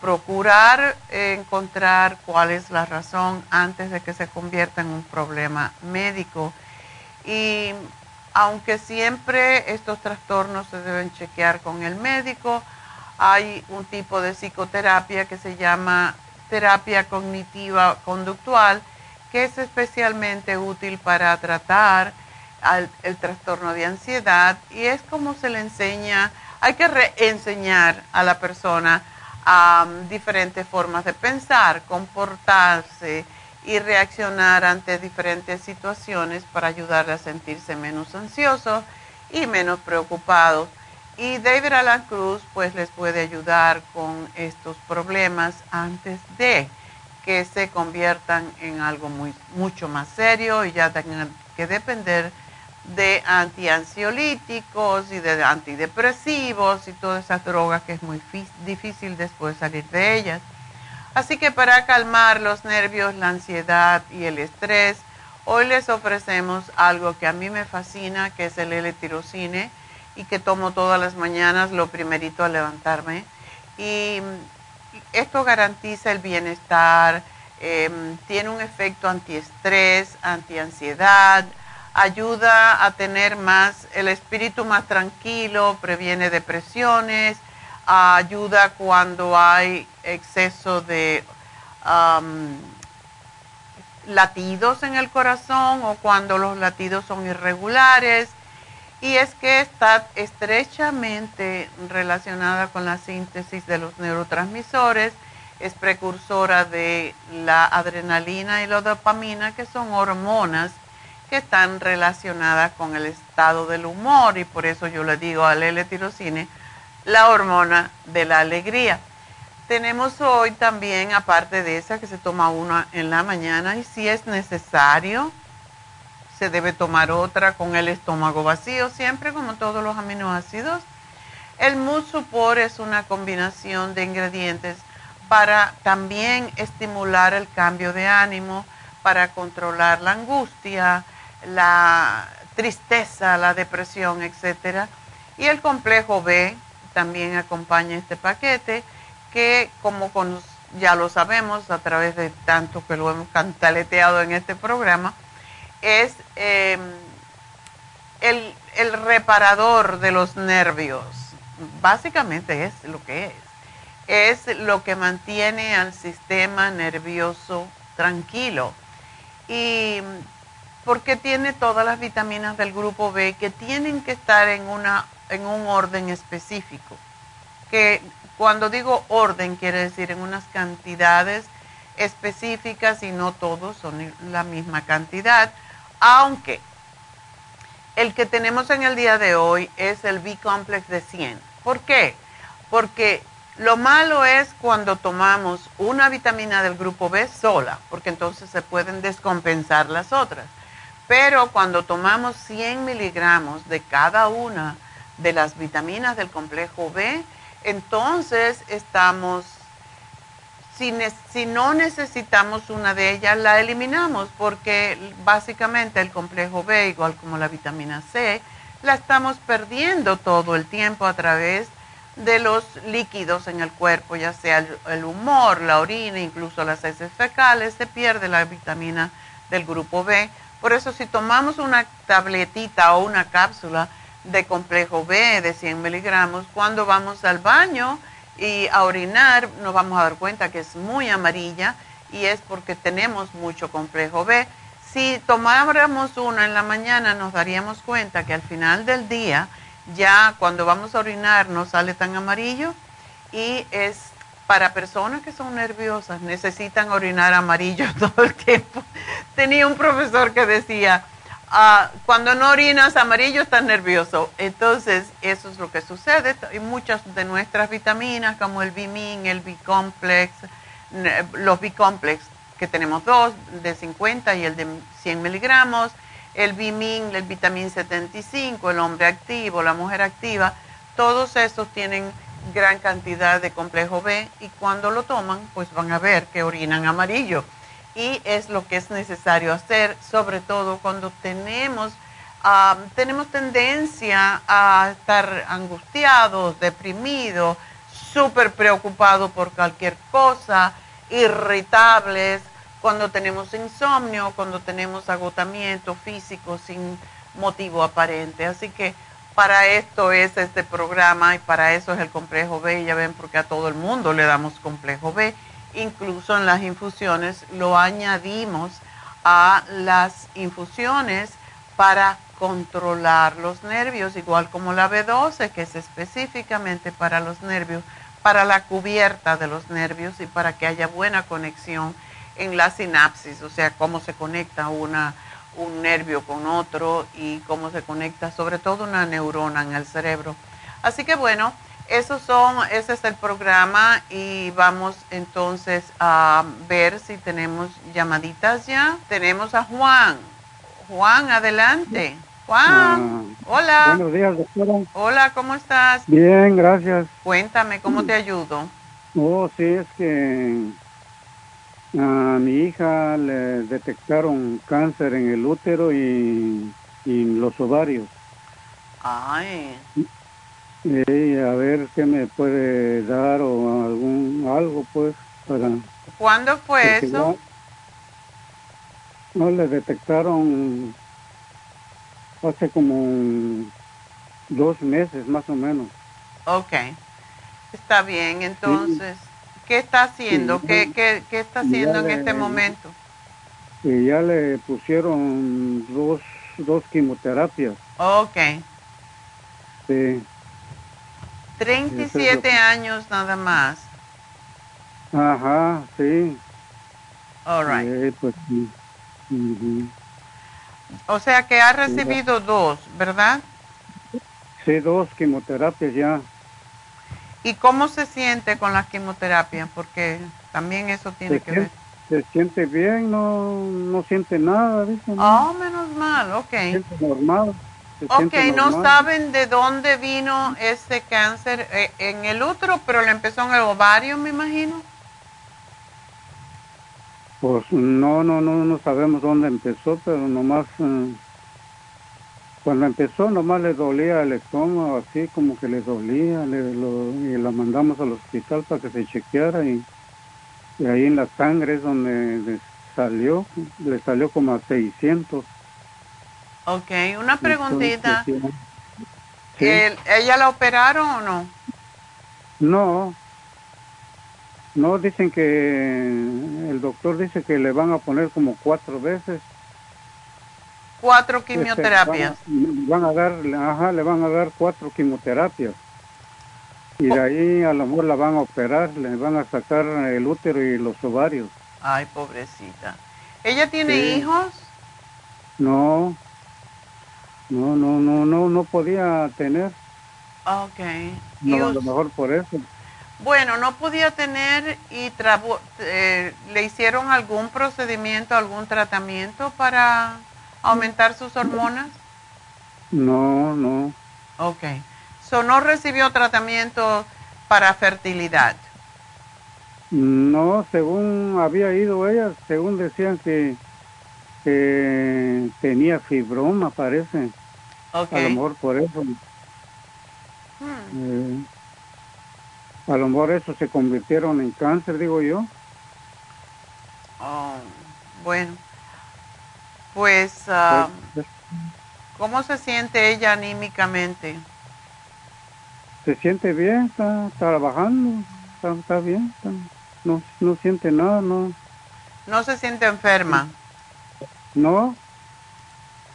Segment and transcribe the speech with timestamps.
[0.00, 6.52] procurar encontrar cuál es la razón antes de que se convierta en un problema médico.
[7.24, 7.72] Y
[8.32, 12.62] aunque siempre estos trastornos se deben chequear con el médico,
[13.18, 16.14] hay un tipo de psicoterapia que se llama
[16.48, 18.80] terapia cognitiva conductual,
[19.30, 22.12] que es especialmente útil para tratar
[23.02, 28.38] el trastorno de ansiedad y es como se le enseña, hay que reenseñar a la
[28.38, 29.02] persona
[29.44, 33.24] a diferentes formas de pensar, comportarse
[33.64, 38.84] y reaccionar ante diferentes situaciones para ayudarle a sentirse menos ansioso
[39.30, 40.68] y menos preocupado.
[41.16, 46.68] Y David Alan Cruz pues les puede ayudar con estos problemas antes de
[47.24, 52.32] que se conviertan en algo muy, mucho más serio y ya tengan que depender
[52.84, 58.20] de antiansiolíticos y de antidepresivos y todas esas drogas que es muy
[58.64, 60.40] difícil después salir de ellas.
[61.14, 64.98] Así que para calmar los nervios, la ansiedad y el estrés,
[65.44, 69.70] hoy les ofrecemos algo que a mí me fascina, que es el L-tirocine
[70.16, 73.24] y que tomo todas las mañanas, lo primerito al levantarme.
[73.76, 74.20] Y
[75.12, 77.22] esto garantiza el bienestar,
[77.60, 81.44] em, tiene un efecto antiestrés, antiansiedad,
[81.94, 87.36] ayuda a tener más el espíritu más tranquilo, previene depresiones,
[87.86, 91.24] ayuda cuando hay exceso de
[94.06, 98.28] latidos en el corazón o cuando los latidos son irregulares.
[99.02, 105.14] Y es que está estrechamente relacionada con la síntesis de los neurotransmisores,
[105.58, 110.70] es precursora de la adrenalina y la dopamina, que son hormonas
[111.30, 115.62] que están relacionadas con el estado del humor y por eso yo le digo al
[115.62, 116.48] L-tirocine
[117.04, 118.98] la hormona de la alegría.
[119.68, 124.08] Tenemos hoy también, aparte de esa, que se toma una en la mañana y si
[124.08, 125.30] es necesario,
[126.36, 130.82] se debe tomar otra con el estómago vacío, siempre como todos los aminoácidos.
[131.58, 132.04] El Mood
[132.58, 134.78] es una combinación de ingredientes
[135.28, 138.66] para también estimular el cambio de ánimo,
[139.02, 141.04] para controlar la angustia,
[141.46, 144.86] la tristeza, la depresión, etc.
[145.38, 146.56] Y el complejo B
[146.92, 148.82] también acompaña este paquete
[149.32, 150.10] que como
[150.78, 155.14] ya lo sabemos a través de tanto que lo hemos cantaleteado en este programa,
[155.82, 156.80] es em,
[158.20, 161.04] el, el reparador de los nervios.
[161.80, 163.32] Básicamente es lo que es.
[164.06, 168.72] Es lo que mantiene al sistema nervioso tranquilo.
[169.48, 170.02] Y
[170.84, 175.46] porque tiene todas las vitaminas del grupo B que tienen que estar en, una, en
[175.46, 176.96] un orden específico.
[177.70, 178.02] Que
[178.38, 181.44] cuando digo orden quiere decir en unas cantidades
[181.96, 185.52] específicas y no todos son la misma cantidad,
[186.00, 186.60] aunque
[187.96, 191.40] el que tenemos en el día de hoy es el B-complex de 100.
[191.62, 192.14] ¿Por qué?
[192.70, 193.22] Porque
[193.58, 199.02] lo malo es cuando tomamos una vitamina del grupo B sola, porque entonces se pueden
[199.02, 200.46] descompensar las otras.
[201.10, 204.76] Pero cuando tomamos 100 miligramos de cada una
[205.18, 207.24] de las vitaminas del complejo B,
[207.64, 209.44] entonces estamos,
[210.78, 210.92] si,
[211.46, 217.48] no necesitamos una de ellas, la eliminamos porque básicamente el complejo B, igual como la
[217.48, 218.40] vitamina C,
[218.84, 221.66] la estamos perdiendo todo el tiempo a través
[222.14, 227.10] de los líquidos en el cuerpo, ya sea el, humor, la orina, incluso las heces
[227.10, 229.10] fecales, se pierde la vitamina
[229.50, 230.30] del grupo B.
[230.60, 233.88] Por eso si tomamos una tabletita o una cápsula
[234.24, 237.98] de complejo B de 100 miligramos, cuando vamos al baño
[238.36, 241.74] y a orinar nos vamos a dar cuenta que es muy amarilla
[242.12, 244.46] y es porque tenemos mucho complejo B.
[244.92, 249.48] Si tomáramos una en la mañana nos daríamos cuenta que al final del día
[249.94, 252.74] ya cuando vamos a orinar no sale tan amarillo
[253.32, 254.09] y es
[254.50, 258.82] para personas que son nerviosas, necesitan orinar amarillo todo el tiempo.
[259.36, 261.04] Tenía un profesor que decía,
[261.52, 264.28] ah, cuando no orinas amarillo estás nervioso.
[264.38, 266.34] Entonces, eso es lo que sucede.
[266.52, 270.32] Y muchas de nuestras vitaminas, como el Bimin, el B-Complex,
[271.34, 272.20] los B-Complex,
[272.58, 273.32] que tenemos dos,
[273.62, 274.66] de 50 y el de
[275.02, 275.92] 100 miligramos,
[276.34, 280.54] el Bimin, el vitamín 75, el hombre activo, la mujer activa,
[280.96, 282.10] todos esos tienen
[282.54, 286.86] gran cantidad de complejo B y cuando lo toman, pues van a ver que orinan
[286.86, 287.44] amarillo.
[287.94, 291.92] Y es lo que es necesario hacer, sobre todo cuando tenemos,
[292.94, 297.56] tenemos tendencia a estar angustiados, deprimidos,
[298.12, 300.72] súper preocupados por cualquier cosa,
[301.10, 302.42] irritables,
[302.80, 306.98] cuando tenemos insomnio, cuando tenemos agotamiento físico sin
[307.34, 308.46] motivo aparente.
[308.46, 308.94] Así que
[309.34, 312.84] para esto es este programa y para eso es el complejo B.
[312.84, 315.34] Ya ven, porque a todo el mundo le damos complejo B.
[315.74, 318.72] Incluso en las infusiones lo añadimos
[319.24, 321.30] a las infusiones
[321.76, 327.82] para controlar los nervios, igual como la B12, que es específicamente para los nervios,
[328.22, 331.94] para la cubierta de los nervios y para que haya buena conexión
[332.36, 335.14] en la sinapsis, o sea, cómo se conecta una,
[335.60, 340.34] un nervio con otro y cómo se conecta sobre todo una neurona en el cerebro.
[340.82, 341.52] Así que bueno,
[341.88, 348.96] esos son, ese es el programa y vamos entonces a ver si tenemos llamaditas ya.
[349.08, 350.16] Tenemos a Juan.
[350.88, 352.16] Juan, adelante.
[352.46, 353.84] Juan, ah, hola.
[353.96, 354.72] Buenos días, doctora.
[354.92, 356.02] Hola, ¿cómo estás?
[356.06, 357.06] Bien, gracias.
[357.22, 358.68] Cuéntame, ¿cómo te ayudo?
[359.16, 360.70] Oh, sí, es que
[361.98, 366.72] a mi hija le detectaron cáncer en el útero y,
[367.04, 368.08] en los ovarios.
[369.02, 369.76] Ay.
[370.84, 375.14] Y a ver qué me puede dar o algún algo pues
[375.46, 375.70] para.
[376.18, 377.38] ¿Cuándo fue eso?
[379.34, 380.94] no le detectaron
[382.42, 383.64] hace como
[384.48, 385.88] dos meses más o menos.
[386.46, 386.72] Ok,
[387.72, 389.29] está bien, entonces.
[389.70, 390.64] ¿Qué está haciendo?
[390.66, 392.92] ¿Qué, qué, qué está haciendo en este momento?
[393.82, 396.22] Y ya le pusieron dos,
[396.58, 397.78] dos quimioterapias.
[397.98, 398.36] Ok.
[399.88, 400.26] Sí.
[401.58, 403.90] 37 años nada más.
[405.12, 406.42] Ajá, sí.
[407.44, 407.86] All right.
[408.18, 408.34] pues,
[411.06, 413.42] O sea que ha recibido dos, ¿verdad?
[414.64, 416.29] Sí, dos quimioterapias ya.
[417.42, 419.68] ¿Y cómo se siente con la quimioterapia?
[419.74, 420.18] Porque
[420.52, 421.70] también eso tiene que ver.
[422.08, 424.86] Se siente bien, no, no siente nada.
[425.06, 426.50] Oh, menos mal, ok.
[426.50, 427.54] Se siente normal.
[428.08, 433.42] ok, no saben de dónde vino ese cáncer eh, en el útero, pero le empezó
[433.46, 434.82] en el ovario, me imagino.
[437.40, 440.66] Pues no, no, no, no sabemos dónde empezó, pero nomás...
[440.78, 441.14] Eh,
[442.64, 447.98] cuando empezó nomás le dolía el estómago, así como que le dolía, y la mandamos
[448.00, 449.82] al hospital para que se chequeara y,
[450.80, 452.58] ahí en la sangre es donde
[452.94, 453.46] salió,
[453.78, 455.44] le salió como a 600.
[456.66, 458.24] Ok, una preguntita.
[459.58, 461.46] ¿Ella la operaron o no?
[462.60, 463.14] No,
[464.74, 469.40] no, dicen que el doctor dice que le van a poner como cuatro veces
[471.00, 472.34] cuatro este, quimioterapias.
[472.46, 475.74] van, a dar, ajá, le van a dar cuatro quimioterapias.
[476.98, 480.26] Y de ahí a lo mejor la van a operar, le van a sacar el
[480.26, 481.48] útero y los ovarios.
[481.80, 482.96] Ay, pobrecita.
[483.42, 484.52] ¿Ella tiene hijos?
[485.58, 486.14] No.
[487.48, 489.72] No, no, no, no, no podía tener.
[490.44, 490.80] Ok.
[491.40, 492.58] No, a lo mejor por eso.
[493.20, 495.12] Bueno, no podía tener y
[495.80, 500.16] eh, le hicieron algún procedimiento, algún tratamiento para
[500.62, 501.88] aumentar sus hormonas?
[502.90, 503.92] No, no.
[504.38, 504.64] Ok.
[505.28, 507.04] So, ¿No recibió tratamiento
[507.48, 508.56] para fertilidad?
[509.90, 513.56] No, según había ido ella, según decían que,
[515.60, 517.30] tenía fibroma, parece.
[517.92, 519.02] A lo mejor por eso.
[520.60, 520.84] Hmm.
[520.94, 521.44] Eh,
[522.86, 525.44] a lo mejor eso se convirtieron en cáncer, digo yo.
[527.20, 527.54] Oh,
[528.24, 528.56] bueno,
[530.00, 530.88] pues, ah,
[532.16, 534.34] ¿cómo se siente ella anímicamente?
[536.06, 538.24] Se siente bien, está, trabajando,
[538.62, 539.34] está, bien,
[540.02, 541.52] no, no siente nada, no.
[542.26, 543.48] ¿No se siente enferma?
[544.54, 544.96] No,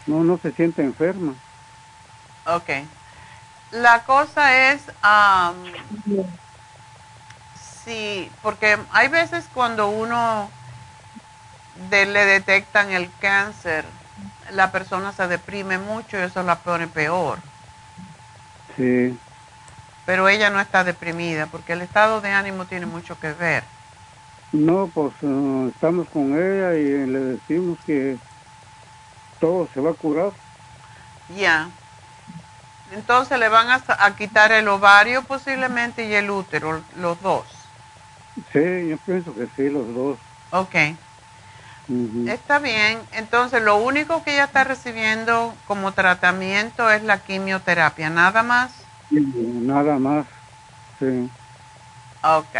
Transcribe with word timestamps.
no, 0.07 0.23
no 0.23 0.39
se 0.39 0.51
siente 0.51 0.81
enferma. 0.81 1.35
Ok. 2.47 2.69
La 3.69 4.01
cosa 4.01 4.71
es, 4.71 4.81
sí, 7.85 8.31
porque 8.41 8.79
hay 8.93 9.09
veces 9.09 9.45
cuando 9.53 9.89
uno 9.89 10.49
le 11.89 12.25
detectan 12.25 12.91
el 12.91 13.09
cáncer, 13.19 13.85
la 14.51 14.71
persona 14.71 15.11
se 15.11 15.27
deprime 15.27 15.77
mucho 15.77 16.17
y 16.17 16.21
eso 16.21 16.43
la 16.43 16.55
pone 16.55 16.87
peor. 16.87 17.39
Sí. 18.75 19.17
Pero 20.05 20.29
ella 20.29 20.49
no 20.49 20.59
está 20.59 20.83
deprimida 20.83 21.47
porque 21.47 21.73
el 21.73 21.81
estado 21.81 22.21
de 22.21 22.31
ánimo 22.31 22.65
tiene 22.65 22.85
mucho 22.85 23.19
que 23.19 23.33
ver. 23.33 23.63
No, 24.51 24.89
pues 24.93 25.13
uh, 25.21 25.69
estamos 25.73 26.07
con 26.09 26.33
ella 26.33 26.75
y 26.75 27.07
le 27.07 27.19
decimos 27.19 27.77
que 27.85 28.17
todo 29.39 29.67
se 29.73 29.81
va 29.81 29.91
a 29.91 29.95
curar. 29.95 30.31
Ya. 31.35 31.69
Entonces 32.91 33.39
le 33.39 33.49
van 33.49 33.67
a, 33.69 34.15
quitar 34.15 34.51
el 34.51 34.67
ovario 34.67 35.23
posiblemente 35.23 36.05
y 36.05 36.13
el 36.13 36.29
útero, 36.29 36.81
los 36.97 37.21
dos. 37.21 37.43
Sí, 38.53 38.89
yo 38.89 38.97
pienso 39.05 39.33
que 39.33 39.47
sí, 39.55 39.69
los 39.69 39.93
dos. 39.93 40.17
Ok. 40.51 40.75
Está 42.27 42.59
bien. 42.59 42.99
Entonces 43.13 43.61
lo 43.61 43.77
único 43.77 44.23
que 44.23 44.33
ella 44.33 44.45
está 44.45 44.63
recibiendo 44.63 45.53
como 45.67 45.91
tratamiento 45.91 46.89
es 46.89 47.03
la 47.03 47.19
quimioterapia, 47.19 48.09
nada 48.09 48.43
más. 48.43 48.71
nada 49.09 49.99
más, 49.99 50.27
sí. 50.99 51.29
Ok. 52.23 52.55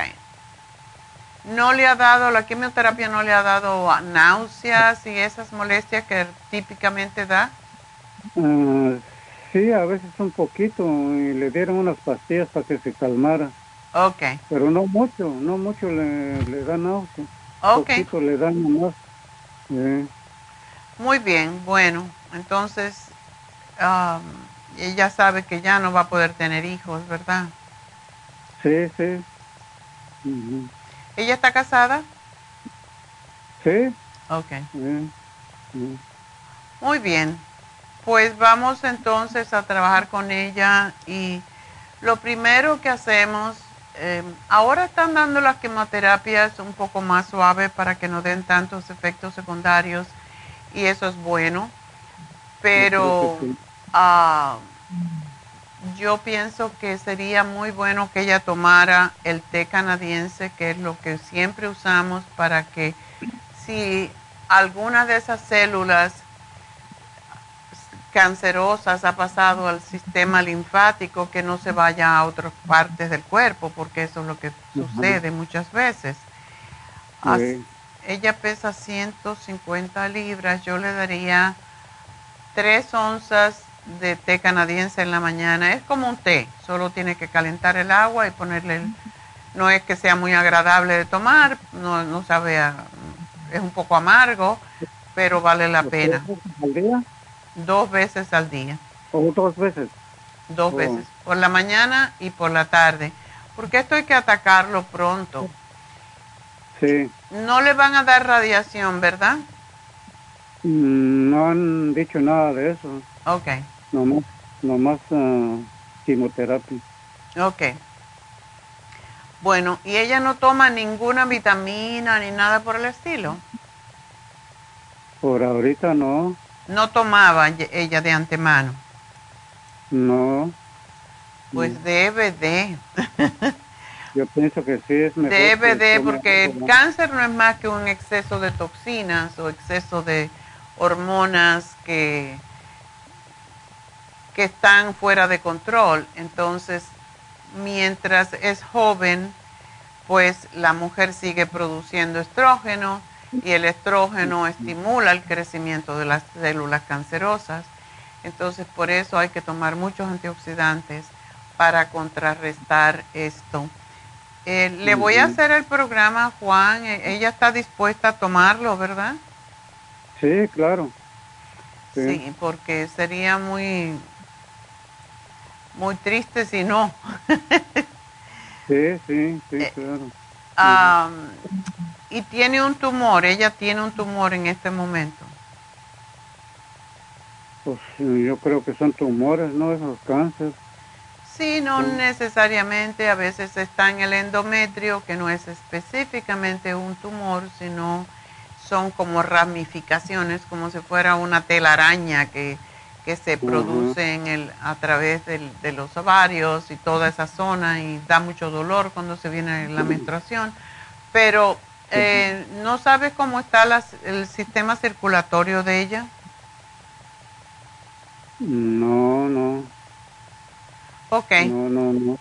¿No 1.56 1.74
le 1.74 1.86
ha 1.86 1.96
dado, 1.96 2.32
la 2.32 2.46
quimioterapia 2.46 3.08
no 3.08 3.22
le 3.24 3.32
ha 3.32 3.44
dado 3.44 3.90
náuseas 4.02 5.06
y 5.06 5.18
esas 5.18 5.54
molestias 5.54 6.04
que 6.06 6.26
típicamente 6.50 7.26
da? 7.26 7.52
Ah, 8.36 9.00
sí, 9.52 9.72
a 9.72 9.86
veces 9.86 10.12
un 10.20 10.32
poquito 10.32 10.84
y 11.16 11.34
le 11.34 11.52
dieron 11.52 11.78
unas 11.78 12.00
pastillas 12.02 12.50
para 12.50 12.66
que 12.66 12.80
se 12.80 12.94
calmara. 12.96 13.54
Ok. 13.94 14.24
Pero 14.50 14.72
no 14.72 14.88
mucho, 14.88 15.30
no 15.30 15.58
mucho 15.58 15.88
le, 15.90 16.44
le 16.46 16.64
da 16.64 16.78
náuseas. 16.78 17.28
Ok. 17.62 17.90
Poquito 17.96 18.20
le 18.22 18.38
da 18.38 18.52
Muy 20.98 21.20
bien, 21.20 21.66
bueno, 21.66 22.10
entonces 22.34 23.10
ella 24.78 25.10
sabe 25.10 25.44
que 25.44 25.62
ya 25.62 25.80
no 25.80 25.92
va 25.92 26.02
a 26.02 26.10
poder 26.10 26.34
tener 26.34 26.66
hijos, 26.66 27.08
¿verdad? 27.08 27.46
Sí, 28.62 28.90
sí. 28.98 29.24
¿Ella 31.18 31.36
está 31.36 31.52
casada? 31.52 32.04
Sí. 33.64 33.96
Ok. 34.30 34.52
Muy 36.82 37.00
bien. 37.00 37.38
Pues 38.04 38.38
vamos 38.38 38.84
entonces 38.84 39.54
a 39.54 39.64
trabajar 39.64 40.08
con 40.08 40.30
ella 40.30 40.94
y 41.08 41.42
lo 42.02 42.16
primero 42.18 42.80
que 42.82 42.90
hacemos, 42.90 43.58
eh, 43.98 44.24
ahora 44.50 44.86
están 44.86 45.14
dando 45.14 45.42
las 45.42 45.58
quimioterapias 45.58 46.60
un 46.60 46.74
poco 46.74 47.02
más 47.02 47.28
suaves 47.28 47.72
para 47.72 47.96
que 47.96 48.08
no 48.08 48.22
den 48.22 48.44
tantos 48.44 48.90
efectos 48.90 49.34
secundarios 49.34 50.08
y 50.74 50.86
eso 50.86 51.08
es 51.08 51.16
bueno, 51.16 51.70
pero 52.62 53.40
ah, 53.94 54.58
yo 55.98 56.18
pienso 56.18 56.72
que 56.80 56.98
sería 56.98 57.44
muy 57.44 57.72
bueno 57.72 58.10
que 58.12 58.22
ella 58.22 58.40
tomara 58.40 59.14
el 59.24 59.42
té 59.42 59.66
canadiense, 59.66 60.52
que 60.58 60.72
es 60.72 60.78
lo 60.78 61.00
que 61.00 61.18
siempre 61.18 61.68
usamos 61.68 62.24
para 62.36 62.64
que 62.64 62.94
si 63.66 64.12
alguna 64.48 65.06
de 65.06 65.16
esas 65.16 65.42
células 65.42 66.14
cancerosas 68.16 69.04
ha 69.04 69.18
pasado 69.18 69.68
al 69.68 69.82
sistema 69.82 70.42
linfático, 70.42 71.30
que 71.30 71.44
no 71.44 71.58
se 71.58 71.74
vaya 71.74 72.18
a 72.18 72.24
otras 72.24 72.54
partes 72.66 73.10
del 73.10 73.22
cuerpo, 73.22 73.74
porque 73.76 74.04
eso 74.04 74.22
es 74.22 74.28
lo 74.28 74.40
que 74.40 74.54
sucede 74.74 75.32
muchas 75.32 75.70
veces. 75.74 76.16
ella 78.08 78.32
pesa 78.32 78.72
150 78.72 80.08
libras, 80.08 80.64
yo 80.64 80.78
le 80.78 80.94
daría 80.94 81.56
3 82.54 82.94
onzas 82.94 83.64
de 84.00 84.16
té 84.16 84.40
canadiense 84.40 85.02
en 85.02 85.12
la 85.12 85.20
mañana. 85.20 85.74
Es 85.74 85.84
como 85.84 86.08
un 86.08 86.16
té, 86.16 86.48
solo 86.66 86.92
tiene 86.92 87.16
que 87.16 87.28
calentar 87.28 87.76
el 87.76 87.92
agua 87.92 88.30
y 88.30 88.32
ponerle... 88.32 88.80
no 89.56 89.70
es 89.70 89.82
que 89.82 89.98
sea 89.98 90.16
muy 90.16 90.32
agradable 90.32 90.94
de 90.94 91.04
tomar, 91.04 91.58
no, 91.74 92.06
no 92.06 92.24
sabe, 92.24 92.58
es 93.52 93.60
un 93.60 93.72
poco 93.72 93.98
amargo, 93.98 94.58
pero 95.16 95.42
vale 95.42 95.68
la 95.68 95.84
pena. 95.84 96.24
Dos 97.56 97.90
veces 97.90 98.34
al 98.34 98.50
día. 98.50 98.78
¿O 99.12 99.32
dos 99.34 99.56
veces? 99.56 99.90
Dos 100.50 100.74
oh. 100.74 100.78
veces, 100.78 101.06
por 101.24 101.38
la 101.38 101.50
mañana 101.50 102.14
y 102.20 102.30
por 102.30 102.52
la 102.52 102.66
tarde. 102.66 103.12
Porque 103.56 103.80
esto 103.80 103.96
hay 103.96 104.04
que 104.04 104.14
atacarlo 104.14 104.84
pronto. 104.84 105.50
Sí. 106.80 107.10
No 107.32 107.62
le 107.62 107.74
van 107.74 107.96
a 107.96 108.04
dar 108.04 108.28
radiación, 108.28 109.00
¿verdad? 109.00 109.38
Mm, 110.64 111.30
no 111.30 111.48
han 111.48 111.94
dicho 111.94 112.20
nada 112.20 112.54
de 112.54 112.72
eso. 112.72 113.02
Ok. 113.26 113.48
Nomás, 113.92 114.24
nomás 114.62 115.00
uh, 115.10 115.64
quimioterapia. 116.06 116.80
Ok. 117.38 117.62
Bueno, 119.42 119.80
¿y 119.84 119.96
ella 119.96 120.20
no 120.20 120.36
toma 120.36 120.70
ninguna 120.70 121.26
vitamina 121.26 122.20
ni 122.20 122.32
nada 122.32 122.62
por 122.62 122.76
el 122.78 122.86
estilo? 122.86 123.38
Por 125.22 125.44
ahorita 125.44 125.94
no. 125.94 126.36
¿No 126.68 126.90
tomaba 126.90 127.50
ella 127.50 128.02
de 128.02 128.12
antemano? 128.12 128.74
No. 129.92 130.52
Pues 131.54 131.84
debe 131.84 132.32
de. 132.32 132.78
Yo 134.16 134.26
pienso 134.28 134.64
que 134.64 134.78
sí 134.88 134.94
es 134.94 135.18
mejor. 135.18 135.38
Debe 135.38 135.76
de, 135.76 136.00
porque 136.00 136.46
el 136.46 136.66
cáncer 136.66 137.14
no 137.14 137.20
es 137.20 137.30
más 137.30 137.60
que 137.60 137.68
un 137.68 137.88
exceso 137.88 138.40
de 138.40 138.52
toxinas 138.52 139.38
o 139.38 139.50
exceso 139.50 140.02
de 140.02 140.30
hormonas 140.78 141.76
que 141.86 142.38
que 144.36 144.44
están 144.44 144.94
fuera 144.94 145.28
de 145.28 145.40
control. 145.40 146.06
Entonces, 146.16 146.84
mientras 147.64 148.34
es 148.34 148.62
joven, 148.62 149.34
pues 150.08 150.48
la 150.54 150.74
mujer 150.74 151.14
sigue 151.14 151.48
produciendo 151.48 152.20
estrógeno 152.20 153.02
y 153.44 153.52
el 153.52 153.66
estrógeno 153.66 154.48
estimula 154.48 155.12
el 155.12 155.22
crecimiento 155.22 155.98
de 155.98 156.06
las 156.06 156.24
células 156.34 156.82
cancerosas. 156.88 157.66
Entonces, 158.24 158.66
por 158.76 158.90
eso 158.90 159.18
hay 159.18 159.30
que 159.30 159.42
tomar 159.42 159.76
muchos 159.76 160.08
antioxidantes 160.10 161.06
para 161.58 161.90
contrarrestar 161.90 163.04
esto. 163.14 163.68
Eh, 164.46 164.72
le 164.84 164.96
voy 164.96 165.16
a 165.16 165.26
hacer 165.26 165.52
el 165.52 165.64
programa, 165.64 166.32
Juan. 166.40 166.86
E, 166.86 167.16
ella 167.16 167.30
está 167.30 167.52
dispuesta 167.52 168.10
a 168.10 168.14
tomarlo, 168.14 168.78
¿verdad? 168.78 169.16
Sí, 170.20 170.48
claro. 170.52 170.92
sí 171.94 172.34
porque 172.40 172.88
sería 172.96 173.38
muy 173.38 173.92
muy 175.78 175.96
triste 175.96 176.46
si 176.46 176.64
no. 176.64 176.92
sí, 178.68 179.00
sí, 179.08 179.40
sí, 179.50 179.56
eh, 179.60 179.72
claro. 179.74 180.10
Y 182.16 182.22
tiene 182.22 182.62
un 182.62 182.76
tumor, 182.76 183.26
ella 183.26 183.50
tiene 183.50 183.82
un 183.82 183.92
tumor 183.92 184.34
en 184.34 184.48
este 184.48 184.72
momento. 184.72 185.26
Pues 187.64 187.80
yo 187.98 188.38
creo 188.38 188.64
que 188.64 188.74
son 188.76 188.94
tumores, 188.94 189.52
¿no? 189.54 189.74
Esos 189.74 189.98
cánceres. 190.06 190.54
Sí, 191.36 191.60
no 191.62 191.82
necesariamente, 191.82 193.10
a 193.10 193.16
veces 193.16 193.58
está 193.58 193.90
en 193.90 194.00
el 194.00 194.14
endometrio, 194.14 195.04
que 195.06 195.16
no 195.16 195.30
es 195.30 195.48
específicamente 195.48 196.74
un 196.74 196.96
tumor, 196.96 197.44
sino 197.60 198.06
son 198.66 198.92
como 198.92 199.22
ramificaciones, 199.22 200.42
como 200.50 200.70
si 200.70 200.80
fuera 200.80 201.16
una 201.16 201.42
telaraña 201.42 202.28
que 202.28 202.58
que 203.06 203.16
se 203.16 203.38
produce 203.38 204.16
en 204.16 204.26
el, 204.26 204.52
a 204.64 204.74
través 204.74 205.22
de 205.26 205.72
los 205.74 205.96
ovarios 205.96 206.72
y 206.72 206.76
toda 206.76 207.08
esa 207.08 207.28
zona 207.28 207.80
y 207.80 208.02
da 208.08 208.20
mucho 208.20 208.50
dolor 208.50 208.90
cuando 208.96 209.16
se 209.16 209.30
viene 209.30 209.70
la 209.70 209.84
menstruación. 209.84 210.52
Pero, 211.14 211.60
eh, 211.96 212.46
¿no 212.64 212.78
sabes 212.78 213.14
cómo 213.14 213.40
está 213.40 213.84
el 214.04 214.28
sistema 214.28 214.76
circulatorio 214.76 215.64
de 215.64 215.82
ella? 215.82 216.06
No, 218.40 219.30
no. 219.30 219.64
Ok. 221.10 221.32
No, 221.48 221.70
no, 221.70 221.94
no. 221.94 222.20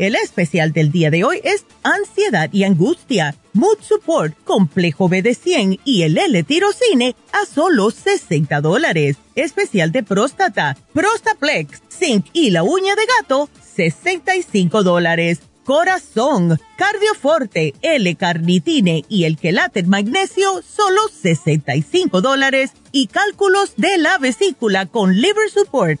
El 0.00 0.14
especial 0.14 0.72
del 0.72 0.90
día 0.90 1.10
de 1.10 1.24
hoy 1.24 1.42
es 1.44 1.66
ansiedad 1.82 2.48
y 2.54 2.64
angustia, 2.64 3.36
mood 3.52 3.76
support, 3.82 4.34
complejo 4.44 5.10
BD100 5.10 5.78
y 5.84 6.04
el 6.04 6.16
L-tirocine 6.16 7.14
a 7.32 7.44
solo 7.44 7.90
60 7.90 8.62
dólares. 8.62 9.18
Especial 9.34 9.92
de 9.92 10.02
próstata, 10.02 10.78
Prostaplex, 10.94 11.82
zinc 11.90 12.28
y 12.32 12.48
la 12.48 12.62
uña 12.62 12.94
de 12.96 13.02
gato, 13.18 13.50
65 13.74 14.82
dólares 14.82 15.40
corazón, 15.70 16.58
cardioforte, 16.76 17.74
L-carnitine 17.82 19.04
y 19.08 19.22
el 19.22 19.36
quelate 19.36 19.84
magnesio, 19.84 20.62
solo 20.62 21.00
65 21.22 22.20
dólares. 22.22 22.72
Y 22.90 23.06
cálculos 23.06 23.74
de 23.76 23.96
la 23.98 24.18
vesícula 24.18 24.86
con 24.86 25.14
liver 25.14 25.48
support, 25.48 26.00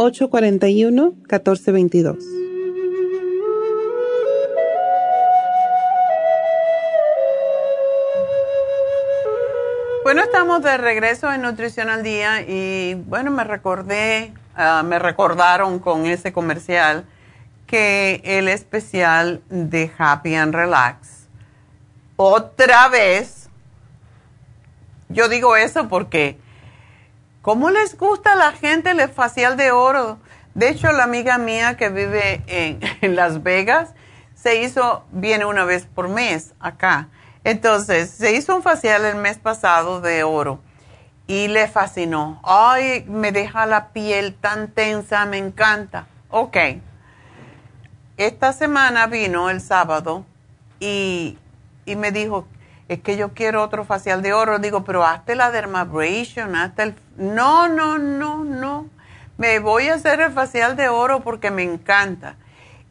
818-841-1422. 0.00 2.18
Bueno, 10.02 10.22
estamos 10.22 10.62
de 10.62 10.76
regreso 10.76 11.32
en 11.32 11.42
Nutrición 11.42 11.88
al 11.88 12.02
Día 12.02 12.42
y 12.42 12.94
bueno, 13.06 13.30
me 13.30 13.44
recordé 13.44 14.32
Ah, 14.62 14.82
me 14.82 14.98
recordaron 14.98 15.78
con 15.78 16.04
ese 16.04 16.34
comercial 16.34 17.06
que 17.66 18.20
el 18.24 18.46
especial 18.46 19.40
de 19.48 19.90
Happy 19.96 20.34
and 20.34 20.54
Relax, 20.54 21.28
otra 22.16 22.88
vez, 22.88 23.48
yo 25.08 25.30
digo 25.30 25.56
eso 25.56 25.88
porque, 25.88 26.36
¿cómo 27.42 27.70
les 27.70 27.96
gusta 27.96 28.32
a 28.32 28.36
la 28.36 28.52
gente 28.52 28.90
el 28.90 29.08
facial 29.08 29.56
de 29.56 29.70
oro? 29.70 30.18
De 30.54 30.68
hecho, 30.68 30.90
la 30.92 31.04
amiga 31.04 31.38
mía 31.38 31.76
que 31.76 31.88
vive 31.88 32.42
en, 33.00 33.16
Las 33.16 33.42
Vegas 33.42 33.90
se 34.34 34.62
hizo, 34.62 35.04
viene 35.10 35.44
una 35.44 35.64
vez 35.64 35.86
por 35.86 36.08
mes 36.08 36.54
acá. 36.60 37.08
Entonces, 37.44 38.10
se 38.10 38.34
hizo 38.34 38.54
un 38.54 38.62
facial 38.62 39.04
el 39.04 39.16
mes 39.16 39.38
pasado 39.38 40.00
de 40.00 40.24
oro 40.24 40.60
y 41.26 41.48
le 41.48 41.68
fascinó. 41.68 42.40
Ay, 42.42 43.04
me 43.08 43.32
deja 43.32 43.64
la 43.66 43.88
piel 43.88 44.34
tan 44.34 44.68
tensa, 44.68 45.24
me 45.26 45.38
encanta. 45.38 46.06
Ok. 46.28 46.56
Esta 48.16 48.52
semana 48.52 49.06
vino 49.06 49.48
el 49.48 49.60
sábado 49.60 50.26
y, 50.80 51.38
me 51.86 52.10
dijo, 52.10 52.46
es 52.90 53.00
que 53.00 53.16
yo 53.16 53.34
quiero 53.34 53.62
otro 53.62 53.84
facial 53.84 54.20
de 54.20 54.32
oro. 54.32 54.58
Digo, 54.58 54.82
pero 54.82 55.06
hazte 55.06 55.36
la 55.36 55.52
dermabrasion, 55.52 56.56
hazte 56.56 56.82
el... 56.82 56.94
No, 57.16 57.68
no, 57.68 57.98
no, 57.98 58.42
no. 58.42 58.88
Me 59.38 59.60
voy 59.60 59.86
a 59.86 59.94
hacer 59.94 60.20
el 60.20 60.32
facial 60.32 60.74
de 60.74 60.88
oro 60.88 61.20
porque 61.20 61.52
me 61.52 61.62
encanta. 61.62 62.34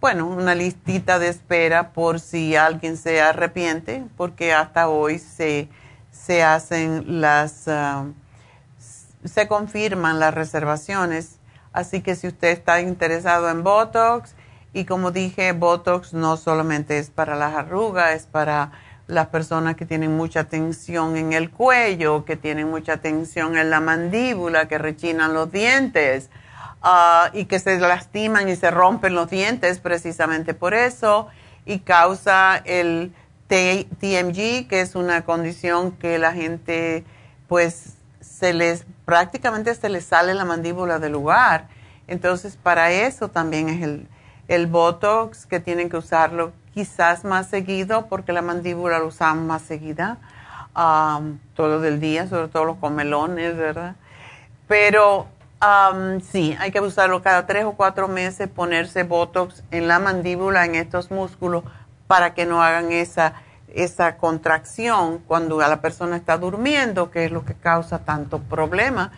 bueno, 0.00 0.26
una 0.26 0.54
listita 0.54 1.18
de 1.18 1.28
espera 1.28 1.92
por 1.92 2.20
si 2.20 2.56
alguien 2.56 2.96
se 2.96 3.20
arrepiente, 3.20 4.04
porque 4.16 4.52
hasta 4.52 4.88
hoy 4.88 5.18
se 5.18 5.68
se 6.12 6.42
hacen 6.42 7.20
las, 7.20 7.66
ah, 7.66 8.06
se 9.24 9.48
confirman 9.48 10.20
las 10.20 10.34
reservaciones. 10.34 11.38
Así 11.72 12.02
que 12.02 12.14
si 12.14 12.28
usted 12.28 12.48
está 12.48 12.80
interesado 12.80 13.48
en 13.48 13.64
Botox, 13.64 14.34
y 14.74 14.84
como 14.84 15.10
dije, 15.10 15.52
Botox 15.52 16.12
no 16.12 16.36
solamente 16.36 16.98
es 16.98 17.10
para 17.10 17.34
las 17.34 17.54
arrugas, 17.54 18.14
es 18.14 18.26
para 18.26 18.72
las 19.12 19.26
personas 19.26 19.76
que 19.76 19.84
tienen 19.84 20.16
mucha 20.16 20.44
tensión 20.44 21.16
en 21.16 21.34
el 21.34 21.50
cuello, 21.50 22.24
que 22.24 22.36
tienen 22.36 22.70
mucha 22.70 22.96
tensión 22.96 23.58
en 23.58 23.68
la 23.68 23.80
mandíbula, 23.80 24.68
que 24.68 24.78
rechinan 24.78 25.34
los 25.34 25.52
dientes 25.52 26.30
ah, 26.80 27.28
y 27.34 27.44
que 27.44 27.58
se 27.58 27.78
lastiman 27.78 28.48
y 28.48 28.56
se 28.56 28.70
rompen 28.70 29.14
los 29.14 29.28
dientes 29.28 29.80
precisamente 29.80 30.54
por 30.54 30.72
eso 30.72 31.28
y 31.66 31.80
causa 31.80 32.56
el 32.64 33.12
TMG, 33.48 34.66
que 34.66 34.80
es 34.80 34.94
una 34.94 35.26
condición 35.26 35.92
que 35.92 36.18
la 36.18 36.32
gente, 36.32 37.04
pues, 37.48 37.96
se 38.20 38.54
les, 38.54 38.86
prácticamente 39.04 39.74
se 39.74 39.90
les 39.90 40.06
sale 40.06 40.32
la 40.32 40.46
mandíbula 40.46 40.98
del 40.98 41.12
lugar. 41.12 41.68
Entonces, 42.08 42.56
para 42.56 42.90
eso 42.90 43.28
también 43.28 43.68
es 43.68 43.82
el, 43.82 44.08
el 44.48 44.68
Botox, 44.68 45.44
que 45.44 45.60
tienen 45.60 45.90
que 45.90 45.98
usarlo 45.98 46.52
quizás 46.74 47.24
más 47.24 47.48
seguido, 47.48 48.06
porque 48.06 48.32
la 48.32 48.42
mandíbula 48.42 48.98
lo 48.98 49.06
usan 49.08 49.46
más 49.46 49.62
seguida, 49.62 50.18
todo 51.54 51.84
el 51.84 52.00
día, 52.00 52.26
sobre 52.26 52.48
todo 52.48 52.64
los 52.64 52.76
comelones, 52.78 53.56
¿verdad? 53.56 53.94
Pero 54.68 55.26
um, 55.60 56.20
sí, 56.20 56.56
hay 56.58 56.70
que 56.70 56.80
usarlo 56.80 57.22
cada 57.22 57.46
tres 57.46 57.64
o 57.64 57.72
cuatro 57.72 58.08
meses, 58.08 58.48
ponerse 58.48 59.02
Botox 59.02 59.62
en 59.70 59.86
la 59.86 59.98
mandíbula, 59.98 60.64
en 60.64 60.74
estos 60.74 61.10
músculos, 61.10 61.64
para 62.06 62.32
que 62.32 62.46
no 62.46 62.62
hagan 62.62 62.90
esa, 62.90 63.34
esa 63.74 64.16
contracción 64.16 65.18
cuando 65.26 65.58
la 65.58 65.80
persona 65.80 66.16
está 66.16 66.38
durmiendo, 66.38 67.10
que 67.10 67.26
es 67.26 67.32
lo 67.32 67.44
que 67.44 67.54
causa 67.54 67.98
tanto 67.98 68.38
problema. 68.38 69.12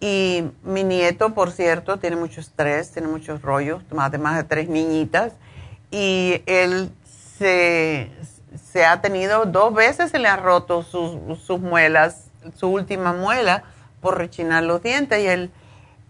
Y 0.00 0.50
mi 0.62 0.84
nieto, 0.84 1.34
por 1.34 1.50
cierto, 1.50 1.98
tiene 1.98 2.16
mucho 2.16 2.40
estrés, 2.40 2.92
tiene 2.92 3.08
muchos 3.08 3.42
rollos, 3.42 3.82
además 3.96 4.36
de 4.36 4.44
tres 4.44 4.68
niñitas, 4.68 5.32
y 5.90 6.42
él 6.46 6.90
se, 7.38 8.10
se 8.72 8.84
ha 8.84 9.00
tenido, 9.00 9.46
dos 9.46 9.74
veces 9.74 10.10
se 10.10 10.18
le 10.18 10.28
han 10.28 10.42
roto 10.42 10.82
sus, 10.82 11.38
sus 11.38 11.60
muelas, 11.60 12.26
su 12.54 12.68
última 12.68 13.12
muela, 13.12 13.64
por 14.00 14.18
rechinar 14.18 14.62
los 14.62 14.82
dientes, 14.82 15.22
y 15.22 15.26
él 15.26 15.50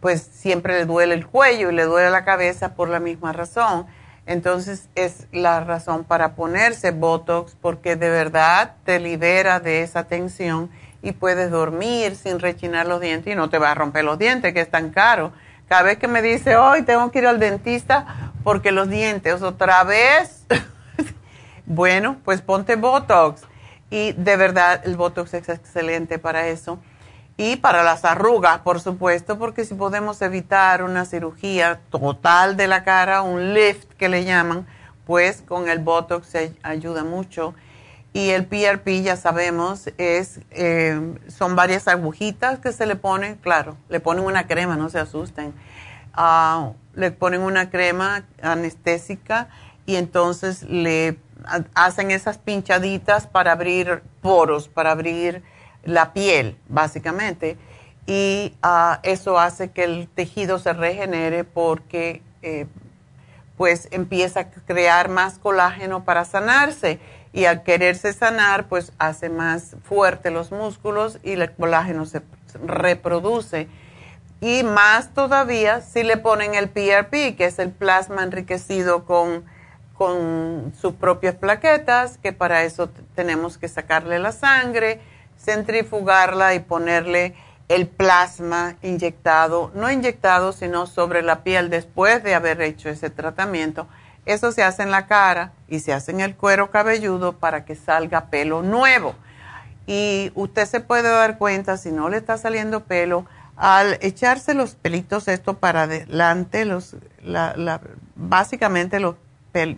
pues 0.01 0.22
siempre 0.22 0.79
le 0.79 0.85
duele 0.85 1.14
el 1.14 1.27
cuello 1.27 1.70
y 1.70 1.74
le 1.74 1.85
duele 1.85 2.11
la 2.11 2.24
cabeza 2.24 2.74
por 2.74 2.89
la 2.89 3.01
misma 3.01 3.33
razón. 3.33 3.87
Entonces 4.27 4.89
es 4.95 5.27
la 5.33 5.61
razón 5.61 6.05
para 6.05 6.35
ponerse 6.35 6.91
Botox 6.91 7.57
porque 7.61 7.97
de 7.97 8.11
verdad 8.11 8.74
te 8.85 8.99
libera 8.99 9.61
de 9.61 9.83
esa 9.83 10.05
tensión 10.05 10.70
y 11.01 11.12
puedes 11.12 11.51
dormir 11.51 12.16
sin 12.16 12.41
rechinar 12.41 12.87
los 12.87 13.01
dientes 13.01 13.33
y 13.33 13.37
no 13.37 13.49
te 13.49 13.59
va 13.59 13.70
a 13.70 13.74
romper 13.74 14.05
los 14.05 14.18
dientes, 14.18 14.53
que 14.53 14.61
es 14.61 14.70
tan 14.70 14.91
caro. 14.91 15.33
Cada 15.69 15.83
vez 15.83 15.99
que 15.99 16.09
me 16.09 16.23
dice, 16.23 16.57
hoy 16.57 16.83
tengo 16.83 17.11
que 17.11 17.19
ir 17.19 17.27
al 17.27 17.41
dentista 17.41 18.33
porque 18.45 18.71
los 18.71 18.89
dientes 18.89 19.43
otra 19.43 19.83
vez, 19.83 20.47
bueno, 21.67 22.17
pues 22.25 22.41
ponte 22.41 22.77
Botox. 22.77 23.43
Y 23.91 24.12
de 24.12 24.37
verdad 24.37 24.81
el 24.85 24.97
Botox 24.97 25.35
es 25.35 25.49
excelente 25.49 26.19
para 26.19 26.49
eso 26.49 26.79
y 27.37 27.57
para 27.57 27.83
las 27.83 28.05
arrugas, 28.05 28.61
por 28.61 28.81
supuesto, 28.81 29.39
porque 29.39 29.64
si 29.64 29.75
podemos 29.75 30.23
evitar 30.23 30.83
una 30.83 31.05
cirugía 31.05 31.81
total 31.91 32.57
de 32.57 32.67
la 32.67 32.83
cara, 32.83 33.23
un 33.23 33.53
lift 33.53 33.93
que 33.99 34.09
le 34.09 34.25
llaman, 34.25 34.67
pues 35.05 35.43
con 35.43 35.69
el 35.69 35.81
Botox 35.81 36.27
se 36.29 36.55
ayuda 36.62 37.05
mucho. 37.05 37.55
Y 38.17 38.31
el 38.31 38.47
PRP, 38.47 39.03
ya 39.03 39.14
sabemos, 39.14 39.91
es, 39.99 40.41
eh, 40.53 40.99
son 41.29 41.55
varias 41.55 41.87
agujitas 41.87 42.59
que 42.61 42.73
se 42.73 42.87
le 42.87 42.97
ponen, 42.97 43.35
claro, 43.35 43.77
le 43.91 44.01
ponen 44.01 44.25
una 44.25 44.47
crema, 44.47 44.75
no 44.75 44.89
se 44.89 44.99
asusten. 44.99 45.53
Ah, 46.14 46.71
le 46.95 47.11
ponen 47.11 47.43
una 47.43 47.69
crema 47.69 48.25
anestésica 48.41 49.49
y 49.85 49.97
entonces 49.97 50.62
le 50.62 51.19
hacen 51.75 52.11
esas 52.11 52.39
pinchaditas 52.39 53.27
para 53.27 53.53
abrir 53.53 54.03
poros, 54.23 54.67
para 54.67 54.93
abrir 54.93 55.43
la 55.85 56.14
piel, 56.14 56.57
básicamente, 56.71 57.59
y 58.07 58.55
ah, 58.62 58.99
eso 59.03 59.39
hace 59.39 59.73
que 59.73 59.85
el 59.85 60.09
tejido 60.09 60.59
se 60.59 60.73
regenere 60.73 61.45
porque, 61.45 62.23
eh, 62.41 62.67
pues 63.59 63.89
empieza 63.91 64.41
a 64.41 64.51
crear 64.51 65.11
más 65.11 65.39
colágeno 65.39 66.05
para 66.05 66.25
sanarse 66.25 66.99
y 67.37 67.45
al 67.45 67.62
quererse 67.62 68.14
sanar, 68.14 68.66
pues 68.66 68.95
hace 68.99 69.28
más 69.28 69.76
fuerte 69.84 70.30
los 70.30 70.53
músculos 70.53 71.18
y 71.22 71.32
el 71.32 71.53
colágeno 71.53 72.07
se 72.07 72.22
reproduce. 72.64 73.68
Y 74.41 74.62
más 74.62 75.12
todavía 75.12 75.82
si 75.82 76.03
le 76.03 76.16
ponen 76.16 76.55
el 76.55 76.70
PRP, 76.70 77.37
que 77.37 77.45
es 77.45 77.59
el 77.59 77.72
plasma 77.72 78.22
enriquecido 78.22 79.05
con, 79.05 79.45
con 79.93 80.72
sus 80.80 80.95
propias 80.95 81.34
plaquetas, 81.34 82.16
que 82.16 82.32
para 82.32 82.64
eso 82.64 82.89
tenemos 83.14 83.59
que 83.59 83.68
sacarle 83.68 84.18
la 84.18 84.32
sangre, 84.32 85.03
centrifugarla 85.39 86.55
y 86.55 86.61
ponerle 86.61 87.34
el 87.68 87.87
plasma 87.87 88.76
inyectado, 88.80 89.72
no 89.74 89.91
inyectado, 89.91 90.53
sino 90.53 90.87
sobre 90.87 91.20
la 91.20 91.43
piel 91.43 91.68
después 91.68 92.22
de 92.22 92.34
haber 92.34 92.62
hecho 92.62 92.89
ese 92.89 93.11
tratamiento. 93.11 93.89
Eso 94.27 94.53
se 94.53 94.62
hace 94.62 94.83
en 94.83 94.91
la 94.91 95.07
cara 95.07 95.53
y 95.68 95.81
se 95.81 95.93
hace 95.93 96.12
en 96.12 96.20
el 96.20 96.37
cuero 96.37 96.70
cabelludo 96.70 97.39
para 97.39 97.64
que 97.64 97.74
salga 97.74 98.27
pelo 98.27 98.62
nuevo. 98.62 99.14
Y 99.87 100.33
usted 100.35 100.66
se 100.66 100.81
puede 100.81 101.09
dar 101.09 101.39
cuenta 101.39 101.79
si 101.79 101.93
no 101.93 102.09
le 102.09 102.18
está 102.18 102.37
saliendo 102.37 102.85
pelo 102.85 103.24
al 103.57 103.99
echarse 104.03 104.53
los 104.53 104.74
pelitos 104.74 105.29
esto 105.29 105.55
para 105.55 105.83
adelante, 105.83 106.66
los, 106.66 106.97
básicamente 108.14 109.01
los 109.01 109.14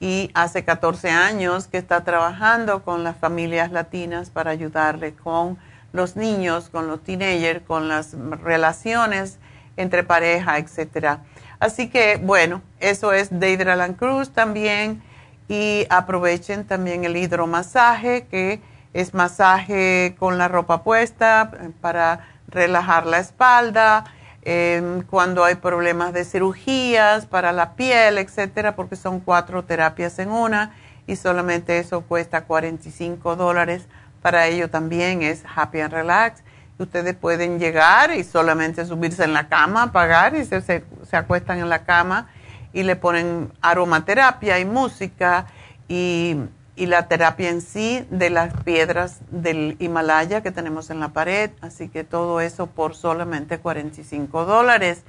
Y 0.00 0.30
hace 0.34 0.64
14 0.64 1.10
años 1.10 1.66
que 1.66 1.78
está 1.78 2.04
trabajando 2.04 2.82
con 2.82 3.04
las 3.04 3.16
familias 3.16 3.70
latinas 3.70 4.30
para 4.30 4.50
ayudarle 4.50 5.14
con 5.14 5.58
los 5.92 6.16
niños, 6.16 6.70
con 6.70 6.88
los 6.88 7.02
teenagers, 7.02 7.62
con 7.66 7.88
las 7.88 8.14
relaciones 8.42 9.38
entre 9.76 10.02
pareja, 10.02 10.58
etc. 10.58 11.18
Así 11.58 11.90
que, 11.90 12.16
bueno, 12.16 12.62
eso 12.80 13.12
es 13.12 13.28
David 13.30 13.68
Alan 13.68 13.94
Cruz 13.94 14.30
también. 14.30 15.02
Y 15.48 15.86
aprovechen 15.90 16.64
también 16.64 17.04
el 17.04 17.16
hidromasaje 17.16 18.26
que 18.30 18.60
es 18.92 19.14
masaje 19.14 20.16
con 20.18 20.38
la 20.38 20.48
ropa 20.48 20.82
puesta 20.82 21.50
eh, 21.60 21.70
para 21.80 22.28
relajar 22.48 23.06
la 23.06 23.18
espalda, 23.18 24.04
em, 24.42 25.02
cuando 25.02 25.44
hay 25.44 25.56
problemas 25.56 26.12
de 26.12 26.24
cirugías 26.24 27.26
para 27.26 27.52
la 27.52 27.74
piel, 27.74 28.18
etcétera, 28.18 28.74
porque 28.76 28.96
son 28.96 29.20
cuatro 29.20 29.64
terapias 29.64 30.18
en 30.18 30.30
una 30.30 30.74
y 31.06 31.16
solamente 31.16 31.78
eso 31.78 32.02
cuesta 32.02 32.44
45 32.44 33.36
dólares. 33.36 33.86
Para 34.22 34.46
ello 34.46 34.70
también 34.70 35.22
es 35.22 35.42
Happy 35.54 35.80
and 35.80 35.92
Relax. 35.92 36.42
Ustedes 36.78 37.14
pueden 37.14 37.58
llegar 37.58 38.14
y 38.14 38.24
solamente 38.24 38.84
subirse 38.86 39.24
en 39.24 39.32
la 39.32 39.48
cama, 39.48 39.92
pagar 39.92 40.34
y 40.34 40.44
se, 40.44 40.62
se 40.62 41.16
acuestan 41.16 41.58
en 41.58 41.68
la 41.68 41.84
cama 41.84 42.28
y 42.72 42.84
le 42.84 42.96
ponen 42.96 43.52
aromaterapia 43.60 44.58
y 44.58 44.64
música 44.64 45.46
y 45.88 46.36
y 46.80 46.86
la 46.86 47.06
terapia 47.08 47.50
en 47.50 47.60
sí 47.60 48.06
de 48.08 48.30
las 48.30 48.54
piedras 48.64 49.18
del 49.30 49.76
Himalaya 49.80 50.42
que 50.42 50.50
tenemos 50.50 50.88
en 50.88 50.98
la 50.98 51.10
pared. 51.10 51.50
Así 51.60 51.90
que 51.90 52.04
todo 52.04 52.40
eso 52.40 52.68
por 52.68 52.94
solamente 52.94 53.58
45 53.58 54.46
dólares. 54.46 55.02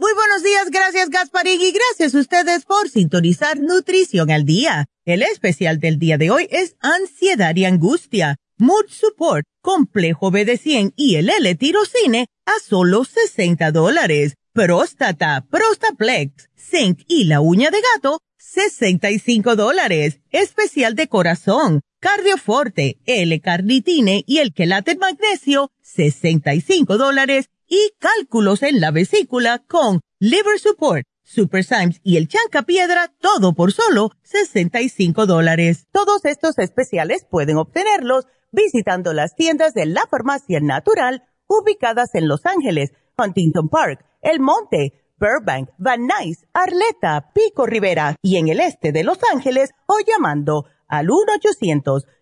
Muy 0.00 0.14
buenos 0.14 0.42
días, 0.42 0.70
gracias 0.70 1.10
Gasparín 1.10 1.60
y 1.60 1.72
gracias 1.72 2.14
a 2.14 2.20
ustedes 2.20 2.64
por 2.64 2.88
sintonizar 2.88 3.60
Nutrición 3.60 4.30
al 4.30 4.46
Día. 4.46 4.86
El 5.04 5.22
especial 5.22 5.78
del 5.78 5.98
día 5.98 6.16
de 6.16 6.30
hoy 6.30 6.48
es 6.50 6.74
Ansiedad 6.80 7.54
y 7.54 7.66
Angustia, 7.66 8.38
Mood 8.56 8.86
Support, 8.88 9.44
Complejo 9.60 10.32
BD100 10.32 10.94
y 10.96 11.16
el 11.16 11.28
L-Tirocine 11.28 12.28
a 12.46 12.52
solo 12.66 13.04
60 13.04 13.72
dólares. 13.72 14.36
Próstata, 14.54 15.44
Prostaplex 15.50 16.48
zinc 16.56 17.00
y 17.06 17.24
la 17.24 17.42
uña 17.42 17.70
de 17.70 17.82
gato, 17.94 18.22
65 18.38 19.54
dólares. 19.54 20.20
Especial 20.30 20.94
de 20.94 21.08
corazón, 21.08 21.82
cardioforte, 22.00 22.96
L-carnitine 23.04 24.24
y 24.26 24.38
el 24.38 24.54
quelate 24.54 24.96
magnesio, 24.96 25.70
65 25.82 26.96
dólares. 26.96 27.50
Y 27.72 27.92
cálculos 28.00 28.64
en 28.64 28.80
la 28.80 28.90
vesícula 28.90 29.60
con 29.60 30.00
liver 30.18 30.58
support, 30.58 31.04
super 31.22 31.62
Symes 31.62 32.00
y 32.02 32.16
el 32.16 32.26
chanca 32.26 32.62
piedra, 32.62 33.14
todo 33.20 33.52
por 33.52 33.70
solo 33.70 34.10
65 34.24 35.24
dólares. 35.24 35.86
Todos 35.92 36.24
estos 36.24 36.58
especiales 36.58 37.24
pueden 37.30 37.58
obtenerlos 37.58 38.26
visitando 38.50 39.12
las 39.12 39.36
tiendas 39.36 39.72
de 39.72 39.86
la 39.86 40.04
farmacia 40.10 40.58
natural 40.60 41.22
ubicadas 41.46 42.12
en 42.16 42.26
Los 42.26 42.44
Ángeles, 42.44 42.90
Huntington 43.16 43.68
Park, 43.68 44.04
El 44.20 44.40
Monte, 44.40 45.04
Burbank, 45.20 45.68
Van 45.78 46.08
Nuys, 46.08 46.48
Arleta, 46.52 47.30
Pico 47.32 47.66
Rivera 47.66 48.16
y 48.20 48.38
en 48.38 48.48
el 48.48 48.58
este 48.58 48.90
de 48.90 49.04
Los 49.04 49.20
Ángeles 49.32 49.70
o 49.86 49.94
llamando 50.04 50.64
al 50.88 51.06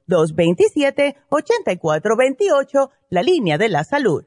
1-800-227-8428, 0.09 2.90
la 3.09 3.22
línea 3.22 3.57
de 3.57 3.70
la 3.70 3.84
salud. 3.84 4.26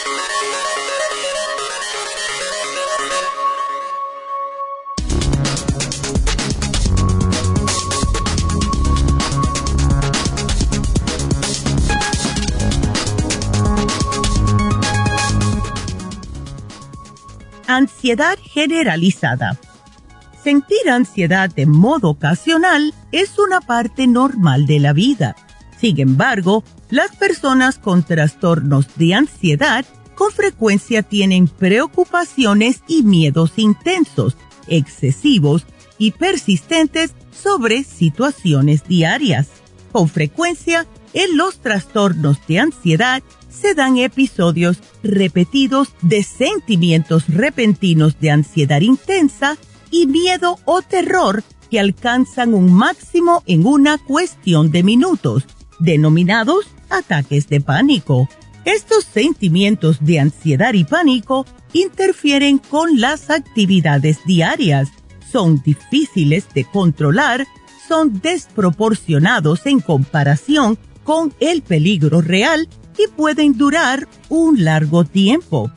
Ansiedad 17.73 18.37
generalizada. 18.37 19.57
Sentir 20.43 20.89
ansiedad 20.89 21.49
de 21.49 21.65
modo 21.65 22.09
ocasional 22.09 22.93
es 23.13 23.39
una 23.39 23.61
parte 23.61 24.07
normal 24.07 24.65
de 24.65 24.81
la 24.81 24.91
vida. 24.91 25.37
Sin 25.79 25.97
embargo, 26.01 26.65
las 26.89 27.15
personas 27.15 27.77
con 27.77 28.03
trastornos 28.03 28.87
de 28.97 29.13
ansiedad 29.13 29.85
con 30.15 30.33
frecuencia 30.33 31.01
tienen 31.01 31.47
preocupaciones 31.47 32.83
y 32.89 33.03
miedos 33.03 33.53
intensos, 33.55 34.35
excesivos 34.67 35.65
y 35.97 36.11
persistentes 36.11 37.13
sobre 37.31 37.85
situaciones 37.85 38.85
diarias. 38.85 39.47
Con 39.93 40.09
frecuencia, 40.09 40.85
en 41.13 41.37
los 41.37 41.59
trastornos 41.59 42.37
de 42.47 42.59
ansiedad 42.59 43.23
se 43.51 43.75
dan 43.75 43.97
episodios 43.97 44.77
repetidos 45.03 45.89
de 46.01 46.23
sentimientos 46.23 47.27
repentinos 47.27 48.19
de 48.19 48.31
ansiedad 48.31 48.81
intensa 48.81 49.57
y 49.91 50.07
miedo 50.07 50.59
o 50.65 50.81
terror 50.81 51.43
que 51.69 51.79
alcanzan 51.79 52.53
un 52.53 52.73
máximo 52.73 53.43
en 53.45 53.65
una 53.65 53.97
cuestión 53.97 54.71
de 54.71 54.83
minutos, 54.83 55.45
denominados 55.79 56.67
ataques 56.89 57.47
de 57.47 57.61
pánico. 57.61 58.27
Estos 58.65 59.05
sentimientos 59.05 59.97
de 60.01 60.19
ansiedad 60.19 60.73
y 60.73 60.83
pánico 60.83 61.45
interfieren 61.73 62.57
con 62.57 62.99
las 62.99 63.29
actividades 63.29 64.19
diarias, 64.25 64.89
son 65.31 65.61
difíciles 65.63 66.45
de 66.53 66.65
controlar, 66.65 67.47
son 67.87 68.19
desproporcionados 68.21 69.65
en 69.65 69.79
comparación 69.79 70.77
con 71.03 71.33
el 71.39 71.61
peligro 71.61 72.21
real 72.21 72.67
y 72.97 73.07
pueden 73.15 73.57
durar 73.57 74.07
un 74.29 74.63
largo 74.63 75.03
tiempo. 75.03 75.71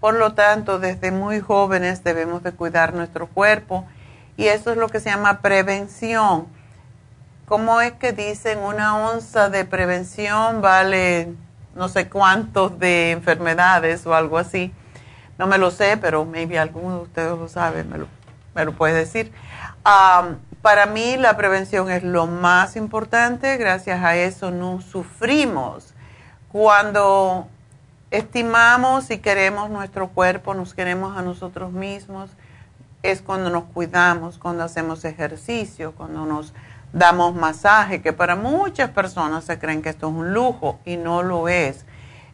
Por 0.00 0.14
lo 0.14 0.34
tanto, 0.34 0.78
desde 0.78 1.10
muy 1.10 1.40
jóvenes 1.40 2.04
debemos 2.04 2.42
de 2.42 2.52
cuidar 2.52 2.92
nuestro 2.92 3.26
cuerpo 3.26 3.86
y 4.36 4.46
eso 4.46 4.70
es 4.70 4.76
lo 4.76 4.88
que 4.88 5.00
se 5.00 5.08
llama 5.08 5.40
prevención. 5.40 6.46
¿Cómo 7.46 7.80
es 7.80 7.92
que 7.92 8.12
dicen 8.12 8.58
una 8.58 8.96
onza 8.98 9.48
de 9.48 9.64
prevención 9.64 10.60
vale 10.60 11.32
no 11.74 11.88
sé 11.88 12.08
cuántos 12.08 12.78
de 12.78 13.12
enfermedades 13.12 14.06
o 14.06 14.14
algo 14.14 14.36
así? 14.36 14.74
No 15.38 15.46
me 15.46 15.56
lo 15.56 15.70
sé, 15.70 15.96
pero 15.96 16.24
maybe 16.24 16.58
alguno 16.58 16.96
de 16.96 17.02
ustedes 17.02 17.38
lo 17.38 17.48
sabe, 17.48 17.84
me 17.84 17.98
lo, 17.98 18.08
me 18.54 18.64
lo 18.64 18.72
puede 18.72 18.94
decir. 18.94 19.32
Para 20.66 20.86
mí 20.86 21.16
la 21.16 21.36
prevención 21.36 21.92
es 21.92 22.02
lo 22.02 22.26
más 22.26 22.74
importante, 22.74 23.56
gracias 23.56 24.02
a 24.02 24.16
eso 24.16 24.50
no 24.50 24.80
sufrimos. 24.80 25.94
Cuando 26.50 27.46
estimamos 28.10 29.12
y 29.12 29.18
queremos 29.18 29.70
nuestro 29.70 30.08
cuerpo, 30.08 30.54
nos 30.54 30.74
queremos 30.74 31.16
a 31.16 31.22
nosotros 31.22 31.70
mismos, 31.70 32.30
es 33.04 33.22
cuando 33.22 33.48
nos 33.48 33.62
cuidamos, 33.66 34.38
cuando 34.38 34.64
hacemos 34.64 35.04
ejercicio, 35.04 35.92
cuando 35.92 36.26
nos 36.26 36.52
damos 36.92 37.36
masaje, 37.36 38.02
que 38.02 38.12
para 38.12 38.34
muchas 38.34 38.90
personas 38.90 39.44
se 39.44 39.60
creen 39.60 39.82
que 39.82 39.90
esto 39.90 40.08
es 40.08 40.14
un 40.14 40.34
lujo 40.34 40.80
y 40.84 40.96
no 40.96 41.22
lo 41.22 41.48
es. 41.48 41.84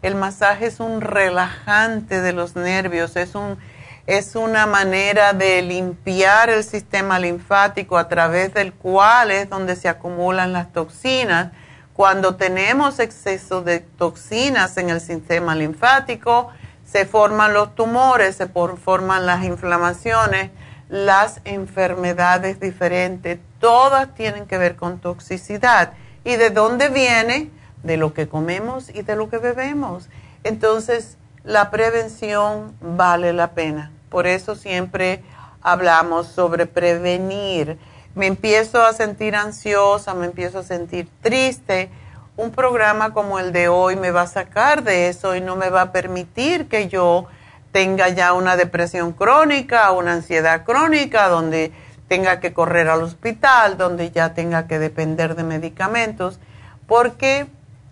El 0.01 0.15
masaje 0.15 0.69
es 0.69 0.81
un 0.81 1.03
relajante 1.03 2.23
de 2.23 2.33
los 2.33 2.57
nervios, 2.57 3.15
es, 3.17 3.35
un, 3.35 3.59
es 4.07 4.35
una 4.35 4.67
manera 4.67 5.33
de 5.33 5.63
limpiar 5.63 6.51
el 6.51 6.65
sistema 6.65 7.19
linfático 7.19 7.97
a 7.97 8.09
través 8.09 8.53
del 8.53 8.73
cual 8.73 9.31
es 9.31 9.49
donde 9.49 9.77
se 9.77 9.89
acumulan 9.89 10.53
las 10.53 10.73
toxinas. 10.73 11.53
Cuando 11.95 12.35
tenemos 12.35 12.99
exceso 12.99 13.63
de 13.63 13.81
toxinas 13.81 14.77
en 14.77 14.91
el 14.91 15.01
sistema 15.01 15.55
linfático, 15.55 16.51
se 16.85 17.07
forman 17.07 17.55
los 17.55 17.75
tumores, 17.75 18.37
se 18.37 18.49
forman 18.49 19.25
las 19.25 19.45
inflamaciones, 19.45 20.51
las 20.89 21.41
enfermedades 21.45 22.61
diferentes, 22.61 23.39
todas 23.61 24.15
tienen 24.15 24.47
que 24.47 24.59
ver 24.59 24.77
con 24.77 24.99
toxicidad. 24.99 25.93
¿Y 26.25 26.37
de 26.37 26.51
dónde 26.51 26.89
viene? 26.89 27.51
De 27.83 27.97
lo 27.97 28.15
que 28.15 28.29
comemos 28.29 28.91
y 28.91 29.03
de 29.03 29.17
lo 29.17 29.31
que 29.31 29.39
bebemos. 29.39 30.09
Entonces, 30.45 31.17
la 31.45 31.71
prevención 31.71 32.77
vale 32.81 33.33
la 33.33 33.53
pena. 33.53 33.91
Por 34.09 34.27
eso 34.27 34.55
siempre 34.55 35.23
hablamos 35.63 36.27
sobre 36.29 36.67
prevenir. 36.67 37.79
Me 38.15 38.27
empiezo 38.27 38.83
a 38.83 38.93
sentir 38.93 39.35
ansiosa, 39.35 40.15
me 40.15 40.27
empiezo 40.27 40.61
a 40.61 40.63
sentir 40.63 41.09
triste. 41.21 41.91
Un 42.37 42.51
programa 42.51 43.13
como 43.13 43.39
el 43.39 43.53
de 43.53 43.69
hoy 43.69 43.97
me 43.97 44.11
va 44.11 44.23
a 44.23 44.27
sacar 44.27 44.85
de 44.85 45.09
eso 45.09 45.35
y 45.35 45.41
no 45.41 45.57
me 45.57 45.71
va 45.71 45.83
a 45.83 45.93
permitir 45.93 46.69
que 46.69 46.89
yo 46.89 47.27
tenga 47.73 48.09
ya 48.11 48.35
una 48.35 48.57
depresión 48.57 49.13
crónica, 49.13 49.91
una 49.93 50.13
ansiedad 50.13 50.65
crónica, 50.65 51.29
donde 51.29 51.73
tenga 52.09 52.41
que 52.41 52.53
correr 52.53 52.89
al 52.89 53.03
hospital, 53.03 53.79
donde 53.79 54.11
ya 54.11 54.35
tenga 54.35 54.67
que 54.67 54.79
depender 54.79 55.35
de 55.35 55.45
medicamentos, 55.45 56.39
porque 56.87 57.47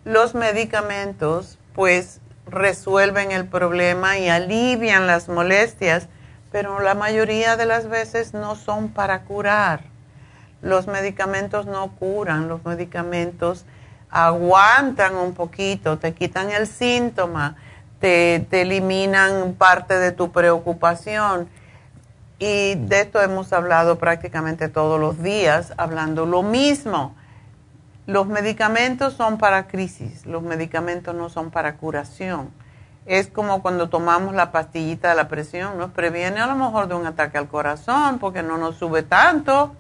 los 0.05 0.35
medicamentos 0.35 1.59
pues 1.75 2.20
resuelven 2.47 3.33
el 3.33 3.47
problema 3.47 4.19
y 4.19 4.29
alivian 4.29 5.07
las 5.07 5.29
molestias, 5.29 6.09
pero 6.53 6.81
la 6.81 6.95
mayoría 6.95 7.57
de 7.57 7.67
las 7.67 7.89
veces 7.89 8.35
no 8.35 8.57
son 8.57 8.89
para 8.89 9.23
curar. 9.23 9.85
Los 10.63 10.87
medicamentos 10.87 11.67
no 11.67 11.93
curan, 11.93 12.49
los 12.49 12.65
medicamentos 12.65 13.65
aguantan 14.11 15.15
un 15.17 15.35
poquito, 15.35 15.99
te 15.99 16.13
quitan 16.13 16.51
el 16.51 16.67
síntoma, 16.67 17.57
te, 18.01 18.47
eliminan 18.51 19.55
parte 19.55 19.99
de 19.99 20.13
tu 20.13 20.33
preocupación. 20.33 21.49
Y 22.39 22.75
de 22.75 23.03
esto 23.03 23.23
hemos 23.23 23.53
hablado 23.53 23.99
prácticamente 23.99 24.69
todos 24.69 24.99
los 24.99 25.23
días, 25.23 25.73
hablando 25.77 26.27
lo 26.27 26.43
mismo. 26.43 27.15
Los 28.11 28.27
medicamentos 28.27 29.15
son 29.15 29.39
para 29.39 29.69
crisis, 29.69 30.27
los 30.27 30.43
medicamentos 30.43 31.15
no 31.15 31.29
son 31.29 31.53
para 31.53 31.77
curación. 31.77 32.51
Es 33.07 33.29
como 33.29 33.63
cuando 33.63 33.89
tomamos 33.89 34.35
la 34.35 34.51
pastillita 34.51 35.11
de 35.11 35.15
la 35.15 35.29
presión, 35.29 35.79
nos 35.79 35.93
previene 35.93 36.41
a 36.41 36.49
lo 36.49 36.57
mejor 36.57 36.89
de 36.89 36.97
un 36.97 37.07
ataque 37.07 37.39
al 37.39 37.47
corazón 37.47 38.19
porque 38.19 38.43
no 38.43 38.59
nos 38.59 38.75
sube 38.75 39.05
tanto 39.05 39.77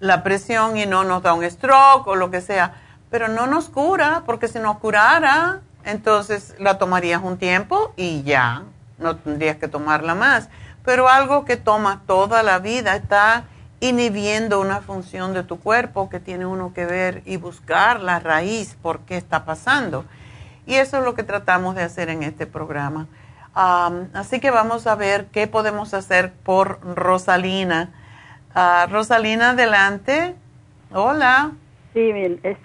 la 0.00 0.22
presión 0.22 0.78
y 0.78 0.86
no 0.86 1.04
nos 1.04 1.22
da 1.22 1.34
un 1.34 1.44
stroke 1.44 2.06
o 2.06 2.16
lo 2.16 2.30
que 2.30 2.40
sea, 2.40 2.76
pero 3.10 3.28
no 3.28 3.46
nos 3.46 3.68
cura 3.68 4.22
porque 4.24 4.48
si 4.48 4.58
nos 4.58 4.78
curara 4.78 5.60
entonces 5.84 6.54
la 6.58 6.78
tomarías 6.78 7.20
un 7.22 7.36
tiempo 7.36 7.92
y 7.98 8.22
ya, 8.22 8.62
no 8.96 9.16
tendrías 9.16 9.58
que 9.58 9.68
tomarla 9.68 10.14
más. 10.14 10.48
Pero 10.86 11.10
algo 11.10 11.44
que 11.44 11.58
toma 11.58 12.00
toda 12.06 12.42
la 12.42 12.60
vida 12.60 12.96
está 12.96 13.44
inhibiendo 13.82 14.60
una 14.60 14.80
función 14.80 15.34
de 15.34 15.42
tu 15.42 15.58
cuerpo 15.58 16.08
que 16.08 16.20
tiene 16.20 16.46
uno 16.46 16.72
que 16.72 16.86
ver 16.86 17.20
y 17.26 17.36
buscar 17.36 18.00
la 18.00 18.20
raíz 18.20 18.76
por 18.80 19.00
qué 19.00 19.16
está 19.16 19.44
pasando. 19.44 20.04
Y 20.66 20.74
eso 20.76 20.98
es 20.98 21.04
lo 21.04 21.14
que 21.14 21.24
tratamos 21.24 21.74
de 21.74 21.82
hacer 21.82 22.08
en 22.08 22.22
este 22.22 22.46
programa. 22.46 23.08
así 23.54 24.38
que 24.38 24.52
vamos 24.52 24.86
a 24.86 24.94
ver 24.94 25.26
qué 25.32 25.48
podemos 25.48 25.94
hacer 25.94 26.32
por 26.32 26.78
Rosalina. 26.96 27.90
Ah, 28.54 28.86
Rosalina, 28.88 29.50
adelante. 29.50 30.36
Hola. 30.92 31.50
Sí, 31.92 32.12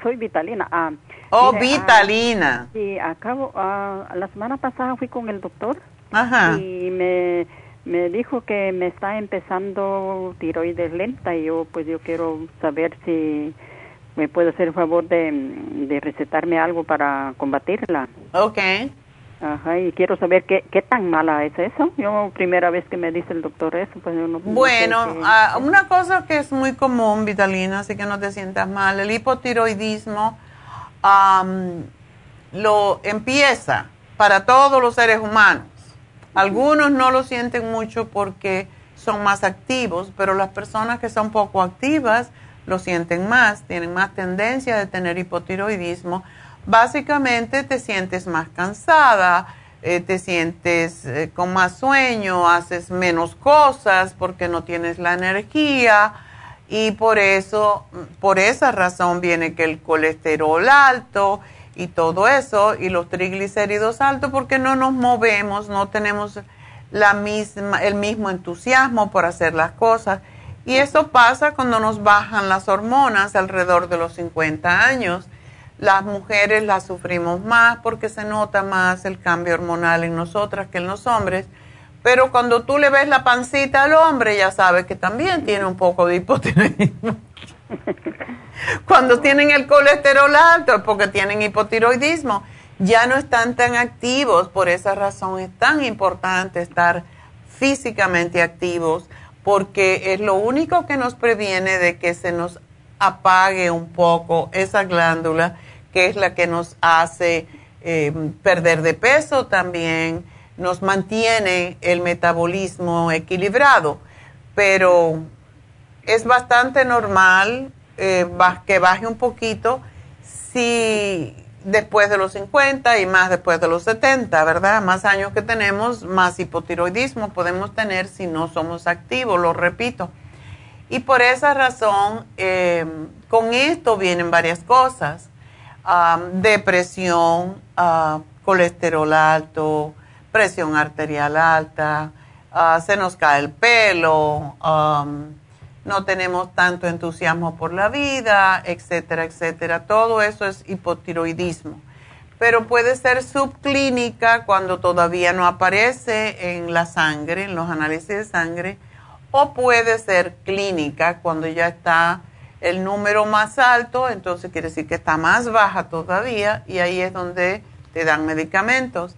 soy 0.04 0.18
Vitalina. 0.18 0.68
Ah, 0.72 0.92
Oh, 1.30 1.52
ah, 1.54 1.60
Vitalina. 1.60 2.68
sí, 2.72 2.98
acabo, 3.00 3.52
ah, 3.56 4.08
la 4.16 4.28
semana 4.30 4.56
pasada 4.56 4.96
fui 4.96 5.10
con 5.10 5.28
el 5.28 5.42
doctor 5.42 5.78
Ajá. 6.12 6.54
y 6.58 6.90
me, 6.90 7.48
me 7.88 8.10
dijo 8.10 8.42
que 8.42 8.72
me 8.74 8.88
está 8.88 9.18
empezando 9.18 10.36
tiroides 10.40 10.92
lenta 10.94 11.36
y 11.36 11.46
yo 11.46 11.66
pues 11.72 11.88
yo 11.88 12.00
quiero 12.00 12.40
saber 12.62 12.96
si 13.06 13.54
me 14.16 14.28
puede 14.28 14.50
hacer 14.50 14.68
el 14.68 14.74
favor 14.74 15.08
de, 15.08 15.32
de 15.32 16.00
recetarme 16.00 16.60
algo 16.60 16.84
para 16.84 17.34
combatirla. 17.38 18.10
Ok. 18.34 18.60
Ajá, 19.40 19.78
y 19.80 19.92
quiero 19.92 20.18
saber 20.18 20.46
qué, 20.46 20.66
qué 20.72 20.82
tan 20.82 21.12
mala 21.12 21.46
es 21.46 21.58
eso. 21.60 21.92
Yo, 21.98 22.32
primera 22.34 22.72
vez 22.72 22.84
que 22.90 22.98
me 22.98 23.12
dice 23.12 23.34
el 23.34 23.44
doctor 23.44 23.76
eso, 23.76 24.00
pues 24.02 24.16
yo 24.16 24.28
no... 24.28 24.40
Bueno, 24.40 24.98
ah, 25.24 25.60
una 25.62 25.88
cosa 25.88 26.26
que 26.26 26.38
es 26.38 26.52
muy 26.52 26.74
común, 26.74 27.24
Vitalina, 27.24 27.82
así 27.82 27.96
que 27.96 28.06
no 28.06 28.20
te 28.20 28.32
sientas 28.32 28.68
mal, 28.68 29.00
el 29.00 29.12
hipotiroidismo 29.12 30.38
lo 32.54 33.00
empieza 33.04 33.86
para 34.18 34.46
todos 34.46 34.82
los 34.82 34.96
seres 34.96 35.20
humanos. 35.20 35.66
Algunos 36.38 36.92
no 36.92 37.10
lo 37.10 37.24
sienten 37.24 37.72
mucho 37.72 38.10
porque 38.10 38.68
son 38.96 39.24
más 39.24 39.44
activos, 39.44 40.12
pero 40.16 40.36
las 40.36 40.50
personas 40.50 41.00
que 41.00 41.10
son 41.10 41.32
poco 41.32 41.64
activas 41.64 42.30
lo 42.68 42.78
sienten 42.78 43.28
más, 43.28 43.64
tienen 43.64 43.92
más 43.92 44.14
tendencia 44.14 44.78
de 44.78 44.86
tener 44.86 45.18
hipotiroidismo. 45.18 46.24
Básicamente 46.68 47.64
te 47.64 47.80
sientes 47.80 48.28
más 48.28 48.50
cansada, 48.50 49.48
eh, 49.82 50.00
te 50.00 50.20
sientes 50.20 51.06
eh, 51.06 51.32
con 51.34 51.54
más 51.54 51.80
sueño, 51.80 52.48
haces 52.48 52.92
menos 52.92 53.34
cosas 53.34 54.14
porque 54.14 54.48
no 54.48 54.64
tienes 54.64 55.00
la 55.00 55.14
energía 55.14 56.14
y 56.70 56.92
por 56.92 57.18
eso, 57.18 57.88
por 58.20 58.38
esa 58.38 58.72
razón 58.72 59.22
viene 59.22 59.56
que 59.56 59.64
el 59.64 59.80
colesterol 59.80 60.70
alto 60.70 61.42
y 61.78 61.88
todo 61.88 62.28
eso 62.28 62.76
y 62.76 62.90
los 62.90 63.08
triglicéridos 63.08 64.02
altos 64.02 64.32
porque 64.32 64.58
no 64.58 64.76
nos 64.76 64.94
movemos, 64.94 65.70
no 65.70 65.88
tenemos 65.88 66.40
la 66.92 67.14
misma, 67.14 67.84
el 67.84 67.96
mismo 67.96 68.30
entusiasmo 68.30 69.12
por 69.12 69.26
hacer 69.26 69.54
las 69.54 69.72
cosas. 69.74 70.20
Y 70.66 70.76
eso 70.76 71.10
pasa 71.10 71.54
cuando 71.54 71.80
nos 71.80 72.04
bajan 72.04 72.50
las 72.50 72.68
hormonas 72.68 73.36
alrededor 73.36 73.88
de 73.88 73.98
los 73.98 74.14
50 74.16 74.86
años. 74.86 75.28
Las 75.78 76.04
mujeres 76.04 76.64
las 76.64 76.86
sufrimos 76.86 77.40
más 77.46 77.78
porque 77.84 78.10
se 78.10 78.24
nota 78.24 78.64
más 78.64 79.06
el 79.06 79.20
cambio 79.20 79.54
hormonal 79.54 80.04
en 80.04 80.16
nosotras 80.16 80.68
que 80.68 80.80
en 80.80 80.88
los 80.88 81.06
hombres 81.06 81.46
Pero 82.02 82.32
cuando 82.32 82.64
tú 82.64 82.80
le 82.80 82.90
ves 82.90 83.08
la 83.08 83.24
pancita 83.24 83.84
al 83.84 83.94
hombre, 83.94 84.38
ya 84.38 84.52
sabes 84.52 84.86
que 84.86 84.96
también 84.96 85.46
tiene 85.46 85.66
un 85.66 85.76
poco 85.78 86.06
de 86.06 86.16
hipotiroidismo. 86.16 87.18
Cuando 88.86 89.20
tienen 89.20 89.52
el 89.52 89.68
colesterol 89.68 90.36
alto 90.36 90.76
es 90.76 90.82
porque 90.82 91.08
tienen 91.08 91.42
hipotiroidismo. 91.42 92.44
Ya 92.80 93.08
no 93.08 93.16
están 93.16 93.56
tan 93.56 93.76
activos, 93.76 94.50
por 94.50 94.70
esa 94.70 94.94
razón 94.94 95.40
es 95.40 95.50
tan 95.58 95.84
importante 95.84 96.62
estar 96.62 97.04
físicamente 97.50 98.42
activos 98.42 99.10
porque 99.44 100.14
es 100.14 100.20
lo 100.20 100.36
único 100.36 100.86
que 100.86 100.98
nos 100.98 101.16
previene 101.16 101.78
de 101.78 101.98
que 101.98 102.14
se 102.14 102.32
nos 102.32 102.60
apague 103.00 103.72
un 103.72 103.90
poco 103.90 104.50
esa 104.52 104.84
glándula 104.84 105.58
que 105.94 106.08
es 106.08 106.16
la 106.16 106.36
que 106.36 106.48
nos 106.48 106.76
hace 106.82 107.48
eh, 107.82 108.12
perder 108.44 108.82
de 108.82 108.94
peso 108.94 109.48
también, 109.48 110.26
nos 110.58 110.82
mantiene 110.82 111.78
el 111.82 112.02
metabolismo 112.02 113.12
equilibrado, 113.12 114.00
pero 114.54 115.24
es 116.08 116.24
bastante 116.24 116.86
normal 116.86 117.72
eh, 117.98 118.28
que 118.66 118.80
baje 118.80 119.06
un 119.06 119.18
poquito 119.18 119.82
si 120.24 121.36
después 121.64 122.10
de 122.10 122.18
los 122.18 122.34
50 122.34 123.00
y 123.00 123.06
más 123.06 123.30
después 123.30 123.60
de 123.60 123.68
los 123.68 123.84
70, 123.84 124.44
¿verdad? 124.46 124.82
Más 124.82 125.06
años 125.06 125.34
que 125.34 125.42
tenemos, 125.42 126.04
más 126.04 126.40
hipotiroidismo 126.40 127.30
podemos 127.30 127.76
tener 127.76 128.08
si 128.08 128.26
no 128.26 128.48
somos 128.48 128.88
activos, 128.88 129.40
lo 129.40 129.54
repito. 129.54 130.10
Y 130.90 131.00
por 131.00 131.22
esa 131.22 131.54
razón, 131.54 132.26
eh, 132.38 132.86
con 133.28 133.54
esto 133.54 133.98
vienen 133.98 134.32
varias 134.32 134.60
cosas. 134.60 135.30
depresión, 136.34 137.62
uh, 137.78 138.22
colesterol 138.44 139.12
alto, 139.14 139.94
presión 140.32 140.76
arterial 140.76 141.36
alta, 141.38 142.12
ah, 142.52 142.80
se 142.86 142.96
nos 142.98 143.16
cae 143.16 143.40
el 143.40 143.52
pelo, 143.52 144.56
no 145.88 146.04
tenemos 146.04 146.54
tanto 146.54 146.86
entusiasmo 146.86 147.56
por 147.56 147.74
la 147.74 147.90
vida, 147.90 148.62
etcétera, 148.66 149.24
etcétera. 149.24 149.88
Todo 149.88 150.22
eso 150.22 150.46
es 150.46 150.64
hipotiroidismo. 150.68 151.82
Pero 152.38 152.68
puede 152.68 152.96
ser 152.96 153.24
subclínica 153.24 154.46
cuando 154.46 154.80
todavía 154.80 155.34
no 155.34 155.48
aparece 155.48 156.56
en 156.56 156.74
la 156.74 156.86
sangre, 156.86 157.46
en 157.46 157.56
los 157.56 157.70
análisis 157.70 158.10
de 158.10 158.26
sangre, 158.26 158.78
o 159.32 159.54
puede 159.54 159.98
ser 159.98 160.36
clínica 160.44 161.20
cuando 161.22 161.48
ya 161.48 161.70
está 161.70 162.22
el 162.60 162.84
número 162.84 163.26
más 163.26 163.58
alto, 163.58 164.10
entonces 164.10 164.52
quiere 164.52 164.70
decir 164.70 164.88
que 164.88 164.96
está 164.96 165.18
más 165.18 165.50
baja 165.52 165.90
todavía 165.90 166.64
y 166.68 166.80
ahí 166.80 167.02
es 167.02 167.14
donde 167.14 167.64
te 167.94 168.04
dan 168.04 168.26
medicamentos. 168.26 169.16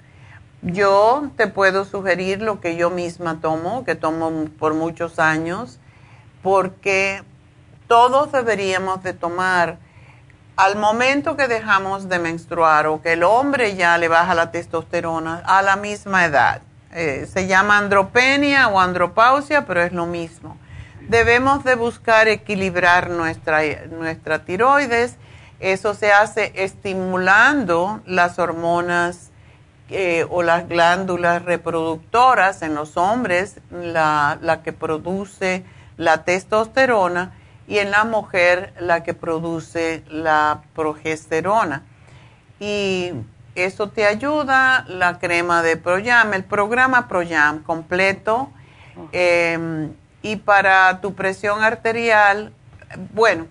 Yo 0.61 1.30
te 1.36 1.47
puedo 1.47 1.86
sugerir 1.86 2.41
lo 2.41 2.59
que 2.59 2.76
yo 2.76 2.89
misma 2.89 3.39
tomo, 3.41 3.86
que 3.86 3.95
tomo 3.95 4.45
por 4.59 4.74
muchos 4.74 5.17
años, 5.17 5.80
porque 6.41 7.23
todos 7.87 8.31
deberíamos 8.31 9.03
de 9.03 9.13
tomar 9.13 9.77
al 10.55 10.75
momento 10.75 11.37
que 11.37 11.47
dejamos 11.47 12.09
de 12.09 12.19
menstruar 12.19 12.87
o 12.87 13.01
que 13.01 13.13
el 13.13 13.23
hombre 13.23 13.75
ya 13.75 13.97
le 13.97 14.09
baja 14.09 14.35
la 14.35 14.51
testosterona 14.51 15.41
a 15.45 15.61
la 15.61 15.77
misma 15.77 16.25
edad. 16.25 16.61
Eh, 16.91 17.27
se 17.31 17.47
llama 17.47 17.77
andropenia 17.77 18.67
o 18.67 18.79
andropausia, 18.79 19.65
pero 19.65 19.81
es 19.81 19.93
lo 19.93 20.05
mismo. 20.05 20.57
Debemos 21.07 21.63
de 21.63 21.75
buscar 21.75 22.27
equilibrar 22.27 23.09
nuestra, 23.09 23.61
nuestra 23.89 24.43
tiroides. 24.43 25.15
Eso 25.59 25.93
se 25.93 26.11
hace 26.11 26.51
estimulando 26.55 28.01
las 28.05 28.37
hormonas 28.37 29.31
eh, 29.89 30.25
o 30.29 30.43
las 30.43 30.67
glándulas 30.67 31.43
reproductoras 31.45 32.61
en 32.61 32.75
los 32.75 32.97
hombres, 32.97 33.59
la, 33.71 34.37
la 34.41 34.61
que 34.61 34.73
produce 34.73 35.63
la 36.00 36.24
testosterona 36.24 37.34
y 37.68 37.78
en 37.78 37.91
la 37.91 38.06
mujer 38.06 38.74
la 38.80 39.04
que 39.04 39.14
produce 39.14 40.02
la 40.10 40.64
progesterona. 40.74 41.84
Y 42.60 43.12
eso 43.54 43.89
te 43.89 44.06
ayuda, 44.06 44.86
la 44.88 45.20
crema 45.20 45.62
de 45.62 45.76
Proyam, 45.76 46.34
el 46.34 46.45
programa 46.45 47.08
Proyam 47.10 47.64
completo. 47.64 48.50
Em, 49.12 49.93
y 50.22 50.38
para 50.38 51.02
tu 51.02 51.16
presión 51.16 51.64
arterial, 51.64 52.54
bueno, 53.14 53.47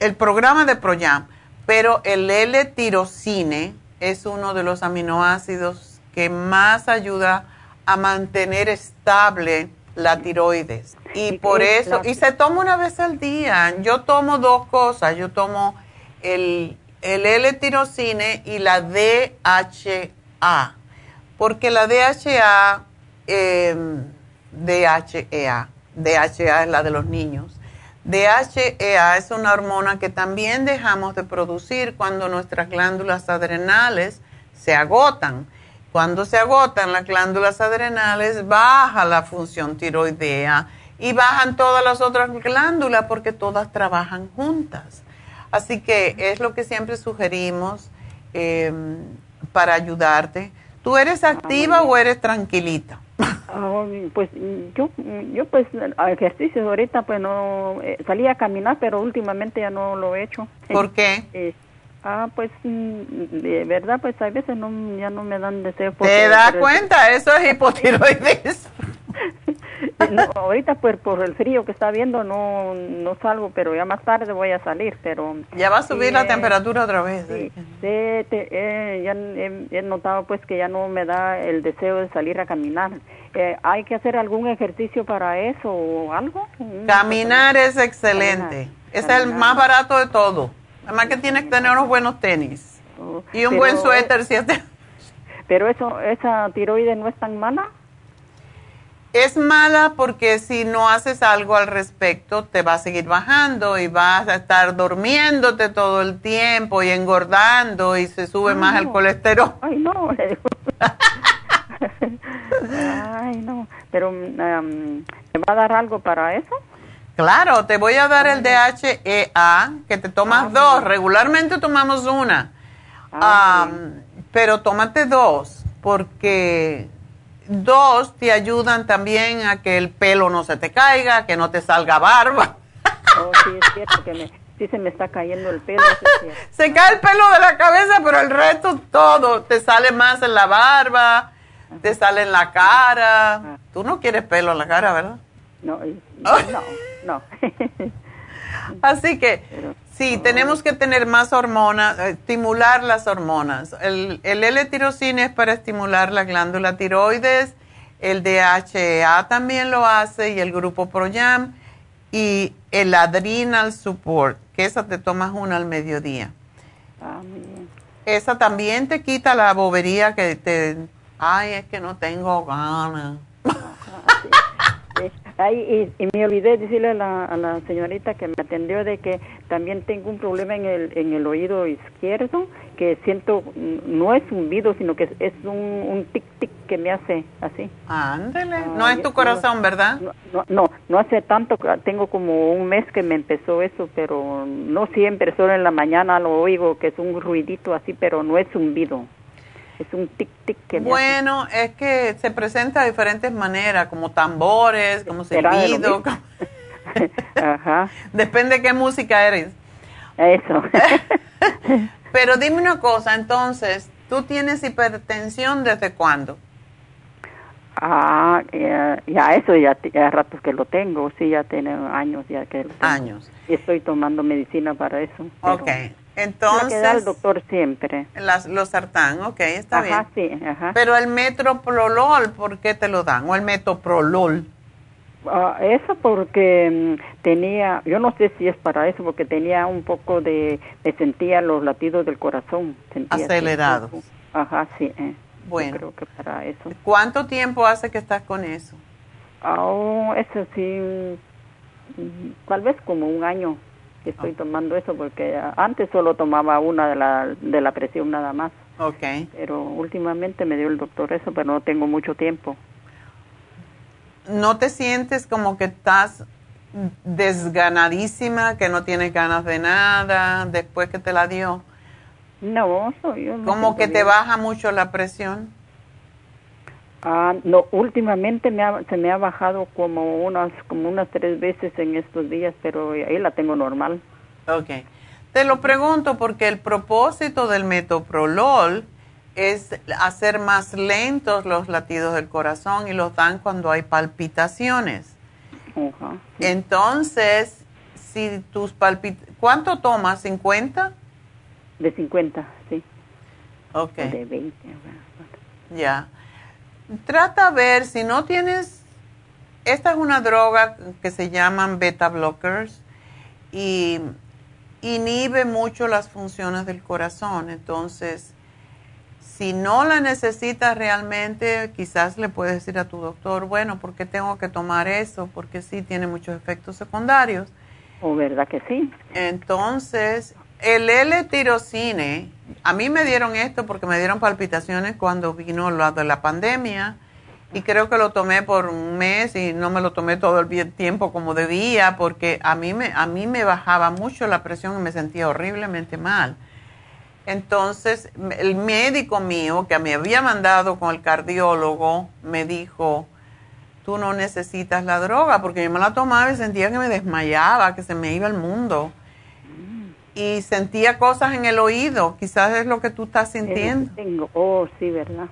el 0.00 0.16
programa 0.16 0.64
de 0.64 0.74
Proyam, 0.74 1.28
pero 1.64 2.00
el 2.04 2.28
L-tirocine 2.28 3.74
es 4.00 4.26
uno 4.26 4.52
de 4.52 4.64
los 4.64 4.82
aminoácidos 4.82 6.00
que 6.12 6.28
más 6.28 6.88
ayuda 6.88 7.44
a 7.86 7.96
mantener 7.96 8.68
estable 8.68 9.70
la 9.94 10.20
tiroides. 10.20 10.97
Y 11.18 11.38
por 11.38 11.62
eso, 11.62 12.02
y 12.04 12.14
se 12.14 12.30
toma 12.30 12.60
una 12.60 12.76
vez 12.76 13.00
al 13.00 13.18
día. 13.18 13.74
Yo 13.80 14.02
tomo 14.02 14.38
dos 14.38 14.68
cosas. 14.68 15.16
Yo 15.16 15.30
tomo 15.30 15.74
el, 16.22 16.76
el 17.02 17.26
L-tirocine 17.26 18.42
y 18.44 18.58
la 18.58 18.82
DHA. 18.82 20.76
Porque 21.36 21.72
la 21.72 21.88
DHA, 21.88 22.84
eh, 23.26 23.76
DHEA, 24.52 25.68
DHA 25.96 26.62
es 26.62 26.68
la 26.68 26.84
de 26.84 26.90
los 26.90 27.06
niños. 27.06 27.52
DHEA 28.04 29.16
es 29.16 29.32
una 29.32 29.52
hormona 29.52 29.98
que 29.98 30.10
también 30.10 30.64
dejamos 30.64 31.16
de 31.16 31.24
producir 31.24 31.96
cuando 31.96 32.28
nuestras 32.28 32.70
glándulas 32.70 33.28
adrenales 33.28 34.20
se 34.56 34.76
agotan. 34.76 35.48
Cuando 35.90 36.24
se 36.24 36.38
agotan 36.38 36.92
las 36.92 37.04
glándulas 37.04 37.60
adrenales, 37.60 38.46
baja 38.46 39.04
la 39.04 39.24
función 39.24 39.76
tiroidea 39.76 40.68
y 40.98 41.12
bajan 41.12 41.56
todas 41.56 41.84
las 41.84 42.00
otras 42.00 42.30
glándulas 42.32 43.04
porque 43.04 43.32
todas 43.32 43.72
trabajan 43.72 44.28
juntas. 44.34 45.02
Así 45.50 45.80
que 45.80 46.14
es 46.18 46.40
lo 46.40 46.54
que 46.54 46.64
siempre 46.64 46.96
sugerimos 46.96 47.90
em, 48.34 48.98
para 49.52 49.74
ayudarte. 49.74 50.50
¿Tú 50.82 50.96
eres 50.96 51.24
activa 51.24 51.82
o 51.82 51.96
eres 51.96 52.20
tranquilita? 52.20 53.00
Ah, 53.48 53.84
pues 54.12 54.28
yo, 54.74 54.90
yo 55.32 55.44
pues 55.46 55.66
ejercicios 56.08 56.66
ahorita 56.66 57.02
pues 57.02 57.20
no 57.20 57.76
eh, 57.82 57.98
salí 58.06 58.26
a 58.26 58.34
caminar, 58.34 58.76
pero 58.78 59.00
últimamente 59.00 59.60
ya 59.60 59.70
no 59.70 59.96
lo 59.96 60.14
he 60.14 60.24
hecho. 60.24 60.48
¿Por 60.68 60.92
qué? 60.92 61.24
Eh, 61.32 61.54
ah, 62.04 62.28
pues 62.34 62.50
mm, 62.62 63.38
de 63.40 63.64
verdad 63.64 64.00
pues 64.00 64.20
a 64.20 64.30
veces 64.30 64.56
no, 64.56 64.70
ya 64.98 65.10
no 65.10 65.22
me 65.24 65.38
dan 65.38 65.62
deseo. 65.62 65.92
¿Te 65.92 66.28
das 66.28 66.52
cuenta? 66.54 67.10
Eso 67.12 67.34
es 67.36 67.52
hipotiroidismo. 67.52 68.70
ahorita 70.34 70.76
pues 70.76 70.96
por 70.98 71.22
el 71.22 71.34
frío 71.34 71.64
que 71.64 71.72
está 71.72 71.90
viendo 71.90 72.24
no, 72.24 72.74
no 72.74 73.16
salgo, 73.20 73.50
pero 73.54 73.74
ya 73.74 73.84
más 73.84 74.02
tarde 74.02 74.32
voy 74.32 74.50
a 74.50 74.62
salir, 74.62 74.96
pero... 75.02 75.36
Ya 75.56 75.70
va 75.70 75.78
a 75.78 75.82
subir 75.82 76.12
la 76.12 76.26
temperatura 76.26 76.84
otra 76.84 77.02
vez. 77.02 77.26
Sí, 77.26 77.50
eh, 77.82 79.02
ya 79.04 79.12
he, 79.12 79.82
notado 79.82 80.24
pues 80.24 80.44
que 80.46 80.58
ya 80.58 80.68
no 80.68 80.88
me 80.88 81.04
da 81.04 81.38
el 81.38 81.62
deseo 81.62 81.96
de 81.96 82.08
salir 82.10 82.40
a 82.40 82.46
caminar. 82.46 82.92
Eh, 83.34 83.56
¿Hay 83.62 83.84
que 83.84 83.94
hacer 83.94 84.16
algún 84.16 84.48
ejercicio 84.48 85.04
para 85.04 85.38
eso 85.38 85.70
o 85.70 86.12
algo? 86.12 86.48
Caminar 86.86 87.56
es 87.56 87.76
excelente. 87.76 88.68
Es 88.92 89.08
el 89.08 89.34
más 89.34 89.56
barato 89.56 89.98
de 89.98 90.06
todo. 90.06 90.50
Además 90.88 91.06
que 91.08 91.18
tienes 91.18 91.44
que 91.44 91.50
tener 91.50 91.70
unos 91.70 91.86
buenos 91.86 92.18
tenis. 92.18 92.80
Oh, 92.98 93.22
y 93.34 93.44
un 93.44 93.58
buen 93.58 93.76
suéter 93.76 94.24
si 94.24 94.36
Pero 95.46 95.68
eso, 95.68 96.00
esa 96.00 96.48
tiroides 96.54 96.96
no 96.96 97.08
es 97.08 97.14
tan 97.16 97.38
mala. 97.38 97.68
Es 99.12 99.36
mala 99.36 99.92
porque 99.98 100.38
si 100.38 100.64
no 100.64 100.88
haces 100.88 101.22
algo 101.22 101.56
al 101.56 101.66
respecto, 101.66 102.44
te 102.44 102.62
va 102.62 102.72
a 102.74 102.78
seguir 102.78 103.04
bajando 103.04 103.76
y 103.76 103.88
vas 103.88 104.28
a 104.28 104.36
estar 104.36 104.76
durmiéndote 104.76 105.68
todo 105.68 106.00
el 106.00 106.22
tiempo 106.22 106.82
y 106.82 106.88
engordando 106.88 107.98
y 107.98 108.06
se 108.06 108.26
sube 108.26 108.54
más 108.54 108.80
el 108.80 108.88
colesterol. 108.88 109.56
Ay, 109.60 109.76
no. 109.76 110.08
Ay, 113.20 113.36
no. 113.36 113.66
Pero, 113.90 114.08
um, 114.08 115.04
¿te 115.32 115.38
va 115.38 115.52
a 115.52 115.54
dar 115.54 115.72
algo 115.72 115.98
para 115.98 116.34
eso? 116.34 116.54
Claro, 117.18 117.66
te 117.66 117.78
voy 117.78 117.94
a 117.94 118.06
dar 118.06 118.28
el 118.28 118.44
DHEA, 118.44 119.72
que 119.88 119.98
te 119.98 120.08
tomas 120.08 120.44
ah, 120.44 120.50
dos. 120.52 120.84
Regularmente 120.84 121.58
tomamos 121.58 122.06
una. 122.06 122.52
Ah, 123.10 123.68
pero 124.30 124.60
tómate 124.60 125.04
dos, 125.04 125.64
porque 125.82 126.88
Dos, 127.48 128.14
te 128.16 128.30
ayudan 128.30 128.86
también 128.86 129.46
a 129.46 129.62
que 129.62 129.78
el 129.78 129.88
pelo 129.88 130.28
no 130.28 130.44
se 130.44 130.58
te 130.58 130.70
caiga, 130.70 131.24
que 131.24 131.38
no 131.38 131.50
te 131.50 131.62
salga 131.62 131.98
barba. 131.98 132.56
Oh, 133.18 133.32
sí, 133.42 133.58
es 133.58 133.72
cierto 133.72 134.04
que 134.04 134.12
me, 134.12 134.30
sí 134.58 134.68
se 134.68 134.78
me 134.78 134.90
está 134.90 135.08
cayendo 135.08 135.48
el 135.48 135.60
pelo. 135.62 135.82
se 136.50 136.72
cae 136.74 136.94
el 136.94 137.00
pelo 137.00 137.26
de 137.30 137.40
la 137.40 137.56
cabeza, 137.56 138.02
pero 138.04 138.20
el 138.20 138.28
resto 138.28 138.78
todo. 138.92 139.42
Te 139.44 139.60
sale 139.62 139.92
más 139.92 140.20
en 140.20 140.34
la 140.34 140.44
barba, 140.44 141.32
te 141.80 141.94
sale 141.94 142.22
en 142.22 142.32
la 142.32 142.52
cara. 142.52 143.34
Ah. 143.34 143.58
Tú 143.72 143.82
no 143.82 143.98
quieres 143.98 144.24
pelo 144.24 144.52
en 144.52 144.58
la 144.58 144.68
cara, 144.68 144.92
¿verdad? 144.92 145.16
No, 145.62 145.78
no, 145.78 146.38
no. 146.52 146.60
Así 148.82 149.18
que 149.18 149.42
Sí, 149.98 150.16
tenemos 150.16 150.62
que 150.62 150.72
tener 150.74 151.06
más 151.06 151.32
hormonas, 151.32 151.98
eh, 151.98 152.10
estimular 152.10 152.84
las 152.84 153.08
hormonas. 153.08 153.74
El, 153.80 154.20
el 154.22 154.44
L-tirocine 154.44 155.24
es 155.24 155.32
para 155.32 155.52
estimular 155.52 156.12
la 156.12 156.22
glándula 156.22 156.76
tiroides, 156.76 157.54
el 157.98 158.22
DHA 158.22 159.26
también 159.26 159.72
lo 159.72 159.84
hace 159.84 160.34
y 160.34 160.38
el 160.38 160.52
grupo 160.52 160.88
ProYam 160.88 161.52
y 162.12 162.52
el 162.70 162.94
Adrenal 162.94 163.72
Support, 163.72 164.38
que 164.54 164.66
esa 164.66 164.86
te 164.86 164.98
tomas 164.98 165.32
una 165.34 165.56
al 165.56 165.66
mediodía. 165.66 166.30
Ah, 167.02 167.20
muy 167.20 167.40
bien. 167.40 167.68
Esa 168.06 168.38
también 168.38 168.86
te 168.86 169.02
quita 169.02 169.34
la 169.34 169.52
bobería 169.52 170.14
que 170.14 170.36
te... 170.36 170.76
Ay, 171.18 171.54
es 171.54 171.64
que 171.64 171.80
no 171.80 171.96
tengo 171.96 172.44
ganas. 172.44 173.16
Sí. 173.42 174.28
Ay, 175.40 175.88
y, 175.98 176.02
y 176.02 176.08
me 176.12 176.24
olvidé 176.24 176.56
decirle 176.56 176.88
a 176.88 176.94
la, 176.94 177.24
a 177.24 177.36
la 177.36 177.60
señorita 177.68 178.14
que 178.14 178.26
me 178.26 178.34
atendió 178.36 178.82
de 178.82 178.98
que 178.98 179.20
también 179.46 179.82
tengo 179.82 180.10
un 180.10 180.18
problema 180.18 180.56
en 180.56 180.66
el, 180.66 180.92
en 180.98 181.12
el 181.12 181.24
oído 181.28 181.64
izquierdo, 181.68 182.48
que 182.76 182.98
siento, 183.04 183.44
no 183.86 184.14
es 184.14 184.22
zumbido, 184.28 184.74
sino 184.74 184.96
que 184.96 185.04
es, 185.04 185.10
es 185.20 185.32
un, 185.44 185.50
un 185.56 186.06
tic-tic 186.12 186.50
que 186.66 186.76
me 186.76 186.90
hace 186.90 187.24
así. 187.40 187.70
Ándele. 187.86 188.56
Ah, 188.56 188.74
no 188.76 188.88
es 188.88 189.00
tu 189.00 189.12
corazón, 189.12 189.62
¿verdad? 189.62 190.00
No, 190.00 190.12
no, 190.32 190.44
no, 190.48 190.70
no 190.88 190.98
hace 190.98 191.22
tanto, 191.22 191.56
tengo 191.84 192.08
como 192.08 192.52
un 192.52 192.66
mes 192.66 192.84
que 192.92 193.04
me 193.04 193.14
empezó 193.14 193.62
eso, 193.62 193.88
pero 193.94 194.44
no 194.44 194.86
siempre, 194.88 195.36
solo 195.36 195.54
en 195.54 195.62
la 195.62 195.70
mañana 195.70 196.18
lo 196.18 196.32
oigo, 196.40 196.78
que 196.78 196.88
es 196.88 196.98
un 196.98 197.20
ruidito 197.20 197.74
así, 197.74 197.92
pero 197.92 198.24
no 198.24 198.38
es 198.38 198.48
zumbido. 198.52 199.04
Es 199.78 199.86
un 199.92 200.08
tic-tic 200.08 200.56
que 200.66 200.80
me 200.80 200.86
hace. 200.86 200.88
Bueno, 200.90 201.46
es 201.52 201.70
que 201.76 202.14
se 202.20 202.30
presenta 202.30 202.82
de 202.82 202.90
diferentes 202.90 203.30
maneras, 203.32 203.86
como 203.88 204.10
tambores, 204.10 205.04
como 205.04 205.24
¿Será 205.24 205.56
de 205.56 205.68
lo 205.68 205.76
silbido. 205.76 206.02
como- 206.02 206.18
Ajá, 207.36 207.88
Depende 208.12 208.56
de 208.56 208.62
qué 208.62 208.72
música 208.72 209.26
eres. 209.26 209.48
eso. 210.16 210.62
Pero 212.12 212.36
dime 212.38 212.56
una 212.60 212.80
cosa, 212.80 213.14
entonces, 213.14 213.88
¿tú 214.08 214.22
tienes 214.22 214.62
hipertensión 214.64 215.62
desde 215.64 215.92
cuándo? 215.92 216.38
Ah, 217.80 218.42
ya, 218.52 219.00
ya 219.06 219.34
eso 219.36 219.54
ya, 219.54 219.76
ya 219.94 220.10
ratos 220.10 220.40
que 220.40 220.52
lo 220.52 220.64
tengo, 220.64 221.12
sí, 221.18 221.28
ya 221.28 221.44
tiene 221.44 221.70
años 221.92 222.24
ya 222.28 222.44
que 222.46 222.64
lo 222.64 222.70
tengo. 222.70 222.84
Años. 222.92 223.30
Y 223.46 223.54
estoy 223.54 223.78
tomando 223.80 224.22
medicina 224.24 224.74
para 224.74 225.00
eso. 225.00 225.26
pero 225.40 225.58
La 226.18 226.68
que 226.68 226.74
da 226.80 226.90
el 226.92 226.98
entonces, 226.98 227.04
doctor 227.04 227.42
siempre. 227.48 228.06
las, 228.16 228.46
los 228.46 228.70
sartán, 228.70 229.22
ok, 229.22 229.40
está 229.40 229.78
Ajá, 229.78 230.06
bien. 230.14 230.38
sí, 230.40 230.44
ajá. 230.44 230.72
Pero 230.74 230.96
el 230.96 231.06
metroprolol, 231.06 232.32
¿por 232.32 232.58
qué 232.58 232.74
te 232.74 232.88
lo 232.88 233.04
dan? 233.04 233.28
O 233.28 233.34
el 233.34 233.42
metoprolol. 233.42 234.46
Ah, 235.26 235.58
eso 235.60 235.94
porque 235.96 236.96
mm, 236.98 237.22
tenía, 237.22 237.82
yo 237.84 237.98
no 237.98 238.14
sé 238.16 238.32
si 238.38 238.48
es 238.48 238.56
para 238.56 238.88
eso, 238.88 239.02
porque 239.04 239.24
tenía 239.24 239.66
un 239.66 239.82
poco 239.82 240.20
de, 240.20 240.58
me 240.84 240.92
sentía 240.92 241.40
los 241.40 241.62
latidos 241.62 242.06
del 242.06 242.18
corazón. 242.18 242.76
Acelerados. 243.10 243.90
Ajá, 244.32 244.66
sí. 244.78 244.84
eh. 244.96 245.14
Yo 245.44 245.50
Bueno. 245.50 245.76
creo 245.76 245.94
que 245.94 246.06
para 246.06 246.44
eso. 246.44 246.70
¿Cuánto 246.84 247.26
tiempo 247.26 247.66
hace 247.66 247.90
que 247.90 247.98
estás 247.98 248.22
con 248.22 248.44
eso? 248.44 248.76
Ah, 249.42 250.14
eso 250.16 250.46
sí, 250.54 251.18
mm, 251.96 252.30
tal 252.46 252.60
vez 252.62 252.76
como 252.84 253.06
un 253.08 253.24
año 253.24 253.56
que 254.08 254.12
estoy 254.12 254.32
tomando 254.32 254.74
eso, 254.74 254.94
porque 254.94 255.38
antes 255.56 255.90
solo 255.90 256.14
tomaba 256.14 256.58
una 256.60 256.88
de 256.88 256.96
la, 256.96 257.34
de 257.40 257.60
la 257.60 257.72
presión 257.72 258.10
nada 258.10 258.32
más. 258.32 258.52
Ok. 258.78 259.28
Pero 259.36 259.62
últimamente 259.62 260.46
me 260.46 260.56
dio 260.56 260.68
el 260.68 260.78
doctor 260.78 261.12
eso, 261.12 261.32
pero 261.32 261.44
no 261.44 261.60
tengo 261.60 261.86
mucho 261.86 262.14
tiempo. 262.14 262.56
¿No 264.30 264.56
te 264.56 264.70
sientes 264.70 265.26
como 265.26 265.58
que 265.58 265.64
estás 265.64 266.24
desganadísima, 267.04 268.56
que 268.56 268.70
no 268.70 268.84
tienes 268.84 269.12
ganas 269.12 269.44
de 269.44 269.58
nada 269.58 270.46
después 270.46 270.88
que 270.88 270.98
te 270.98 271.12
la 271.12 271.26
dio? 271.26 271.62
No, 272.40 272.94
soy 273.02 273.26
yo. 273.26 273.44
Como 273.44 273.76
que 273.76 273.88
te 273.88 274.04
baja 274.04 274.38
mucho 274.38 274.72
la 274.72 274.90
presión. 274.90 275.50
Ah, 277.02 277.34
no, 277.44 277.66
últimamente 277.70 278.50
me 278.50 278.62
ha- 278.62 278.82
se 278.88 278.96
me 278.96 279.12
ha 279.12 279.16
bajado 279.18 279.66
como 279.76 280.24
unas 280.24 280.50
como 280.66 280.88
unas 280.88 281.08
tres 281.10 281.38
veces 281.38 281.72
en 281.78 281.96
estos 281.96 282.28
días, 282.28 282.54
pero 282.62 282.92
ahí 282.92 283.18
la 283.18 283.30
tengo 283.30 283.54
normal. 283.54 284.00
Ok. 284.48 284.68
Te 285.32 285.44
lo 285.44 285.60
pregunto 285.60 286.18
porque 286.18 286.48
el 286.48 286.58
propósito 286.58 287.46
del 287.46 287.64
metoprolol 287.64 288.84
es 289.36 289.78
hacer 290.00 290.40
más 290.40 290.74
lentos 290.74 291.44
los 291.46 291.68
latidos 291.68 292.14
del 292.14 292.28
corazón 292.28 292.88
y 292.88 292.92
los 292.92 293.14
dan 293.14 293.38
cuando 293.38 293.70
hay 293.70 293.82
palpitaciones. 293.82 295.14
Entonces, 296.40 297.64
si 297.94 298.42
tus 298.52 298.72
palpitaciones... 298.72 299.36
¿Cuánto 299.38 299.78
tomas? 299.78 300.24
¿50? 300.24 300.90
De 301.78 301.92
50, 301.92 302.44
sí. 302.68 302.82
Ok. 303.72 303.94
De 303.94 304.24
20. 304.24 304.56
ajá. 304.68 305.76
Ya. 305.76 306.08
Trata 307.06 307.48
a 307.48 307.50
ver 307.50 307.84
si 307.84 308.04
no 308.04 308.24
tienes. 308.24 308.82
Esta 309.64 309.90
es 309.90 309.96
una 309.96 310.20
droga 310.20 310.76
que 311.02 311.10
se 311.10 311.30
llaman 311.30 311.78
beta 311.78 312.08
blockers 312.08 312.80
y 313.52 314.00
inhibe 314.80 315.44
mucho 315.44 315.88
las 315.88 316.08
funciones 316.08 316.64
del 316.64 316.82
corazón. 316.82 317.50
Entonces, 317.50 318.32
si 319.20 319.52
no 319.52 319.84
la 319.84 320.00
necesitas 320.00 320.76
realmente, 320.76 321.72
quizás 321.76 322.16
le 322.18 322.28
puedes 322.28 322.54
decir 322.54 322.78
a 322.78 322.88
tu 322.88 322.98
doctor, 322.98 323.44
bueno, 323.44 323.78
¿por 323.78 323.94
qué 323.94 324.06
tengo 324.06 324.38
que 324.38 324.48
tomar 324.48 324.88
eso? 324.88 325.28
Porque 325.32 325.62
sí 325.62 325.82
tiene 325.82 326.06
muchos 326.06 326.34
efectos 326.36 326.76
secundarios. 326.76 327.48
¿O 328.00 328.14
verdad 328.14 328.48
que 328.48 328.60
sí? 328.68 328.90
Entonces, 329.14 330.34
el 330.60 330.88
L-tirocine, 330.88 332.32
a 332.62 332.72
mí 332.72 332.90
me 332.90 333.04
dieron 333.04 333.36
esto 333.36 333.66
porque 333.66 333.86
me 333.86 333.98
dieron 333.98 334.20
palpitaciones 334.20 334.96
cuando 334.96 335.34
vino 335.34 335.70
la 335.70 335.92
de 335.92 336.04
la 336.04 336.22
pandemia 336.22 336.96
y 337.52 337.62
creo 337.62 337.88
que 337.88 337.96
lo 337.96 338.10
tomé 338.10 338.42
por 338.42 338.66
un 338.66 338.98
mes 338.98 339.34
y 339.34 339.52
no 339.52 339.70
me 339.70 339.80
lo 339.80 339.92
tomé 339.92 340.16
todo 340.16 340.40
el 340.40 340.72
tiempo 340.72 341.12
como 341.12 341.34
debía 341.34 341.96
porque 341.96 342.38
a 342.42 342.54
mí 342.54 342.74
me 342.74 342.92
a 342.94 343.06
mí 343.06 343.26
me 343.26 343.44
bajaba 343.44 343.90
mucho 343.90 344.26
la 344.26 344.42
presión 344.42 344.78
y 344.78 344.82
me 344.82 344.92
sentía 344.92 345.28
horriblemente 345.28 345.96
mal. 345.96 346.36
Entonces, 347.28 348.08
el 348.38 348.54
médico 348.54 349.20
mío 349.20 349.66
que 349.68 349.78
me 349.78 349.92
había 349.92 350.22
mandado 350.22 350.78
con 350.78 350.94
el 350.94 351.02
cardiólogo 351.02 352.08
me 352.22 352.46
dijo, 352.46 353.06
tú 353.84 353.98
no 353.98 354.14
necesitas 354.14 354.82
la 354.84 354.98
droga, 354.98 355.42
porque 355.42 355.62
yo 355.62 355.70
me 355.70 355.78
la 355.78 355.92
tomaba 355.92 356.32
y 356.32 356.36
sentía 356.36 356.70
que 356.70 356.78
me 356.78 356.88
desmayaba, 356.88 357.74
que 357.74 357.82
se 357.82 357.94
me 357.94 358.14
iba 358.14 358.26
el 358.26 358.32
mundo. 358.32 358.92
Y 360.18 360.42
sentía 360.42 360.98
cosas 360.98 361.32
en 361.34 361.44
el 361.44 361.60
oído, 361.60 362.16
quizás 362.18 362.52
es 362.56 362.66
lo 362.66 362.80
que 362.80 362.90
tú 362.90 363.04
estás 363.04 363.30
sintiendo. 363.30 363.92
Tengo. 363.94 364.28
Oh, 364.34 364.66
sí, 364.80 364.90
verdad. 364.90 365.26